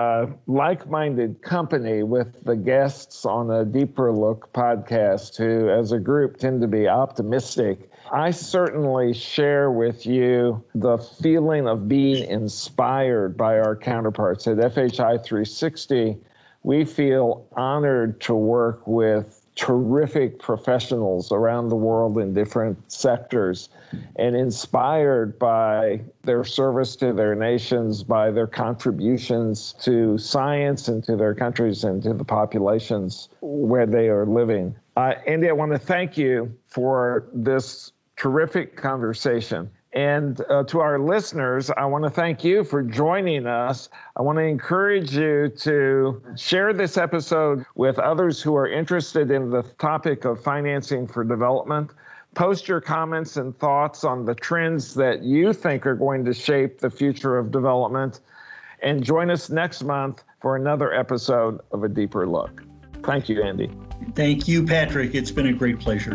like 0.46 0.88
minded 0.88 1.42
company 1.42 2.04
with 2.04 2.44
the 2.44 2.54
guests 2.54 3.24
on 3.24 3.50
a 3.50 3.64
Deeper 3.64 4.12
Look 4.12 4.52
podcast 4.52 5.36
who, 5.36 5.68
as 5.68 5.90
a 5.90 5.98
group, 5.98 6.36
tend 6.36 6.60
to 6.60 6.68
be 6.68 6.86
optimistic. 6.86 7.90
I 8.12 8.30
certainly 8.30 9.12
share 9.12 9.72
with 9.72 10.06
you 10.06 10.62
the 10.74 10.98
feeling 10.98 11.66
of 11.66 11.88
being 11.88 12.28
inspired 12.28 13.36
by 13.36 13.58
our 13.58 13.74
counterparts 13.74 14.46
at 14.46 14.58
FHI 14.58 15.24
360. 15.24 16.18
We 16.62 16.84
feel 16.84 17.48
honored 17.56 18.20
to 18.22 18.34
work 18.34 18.86
with 18.86 19.39
terrific 19.60 20.38
professionals 20.38 21.32
around 21.32 21.68
the 21.68 21.76
world 21.76 22.16
in 22.16 22.32
different 22.32 22.90
sectors 22.90 23.68
and 24.16 24.34
inspired 24.34 25.38
by 25.38 26.00
their 26.22 26.44
service 26.44 26.96
to 26.96 27.12
their 27.12 27.34
nations, 27.34 28.02
by 28.02 28.30
their 28.30 28.46
contributions 28.46 29.74
to 29.82 30.16
science 30.16 30.88
and 30.88 31.04
to 31.04 31.14
their 31.14 31.34
countries 31.34 31.84
and 31.84 32.02
to 32.02 32.14
the 32.14 32.24
populations 32.24 33.28
where 33.42 33.84
they 33.84 34.08
are 34.08 34.24
living. 34.24 34.74
Uh, 34.96 35.12
Andy, 35.26 35.50
I 35.50 35.52
want 35.52 35.72
to 35.72 35.78
thank 35.78 36.16
you 36.16 36.56
for 36.68 37.28
this 37.34 37.92
terrific 38.16 38.78
conversation. 38.78 39.70
And 39.92 40.40
uh, 40.48 40.62
to 40.64 40.80
our 40.80 41.00
listeners, 41.00 41.68
I 41.70 41.84
want 41.86 42.04
to 42.04 42.10
thank 42.10 42.44
you 42.44 42.62
for 42.62 42.82
joining 42.82 43.46
us. 43.46 43.88
I 44.16 44.22
want 44.22 44.38
to 44.38 44.44
encourage 44.44 45.16
you 45.16 45.48
to 45.48 46.22
share 46.36 46.72
this 46.72 46.96
episode 46.96 47.66
with 47.74 47.98
others 47.98 48.40
who 48.40 48.54
are 48.54 48.68
interested 48.68 49.32
in 49.32 49.50
the 49.50 49.62
topic 49.78 50.24
of 50.24 50.42
financing 50.42 51.08
for 51.08 51.24
development. 51.24 51.90
Post 52.34 52.68
your 52.68 52.80
comments 52.80 53.36
and 53.36 53.58
thoughts 53.58 54.04
on 54.04 54.24
the 54.24 54.34
trends 54.36 54.94
that 54.94 55.24
you 55.24 55.52
think 55.52 55.84
are 55.86 55.96
going 55.96 56.24
to 56.24 56.32
shape 56.32 56.78
the 56.78 56.90
future 56.90 57.36
of 57.36 57.50
development. 57.50 58.20
And 58.82 59.02
join 59.04 59.28
us 59.28 59.50
next 59.50 59.82
month 59.82 60.22
for 60.40 60.54
another 60.54 60.94
episode 60.94 61.60
of 61.72 61.82
A 61.82 61.88
Deeper 61.88 62.28
Look. 62.28 62.62
Thank 63.02 63.28
you, 63.28 63.42
Andy. 63.42 63.70
Thank 64.14 64.46
you, 64.46 64.64
Patrick. 64.64 65.14
It's 65.14 65.30
been 65.30 65.48
a 65.48 65.52
great 65.52 65.80
pleasure. 65.80 66.14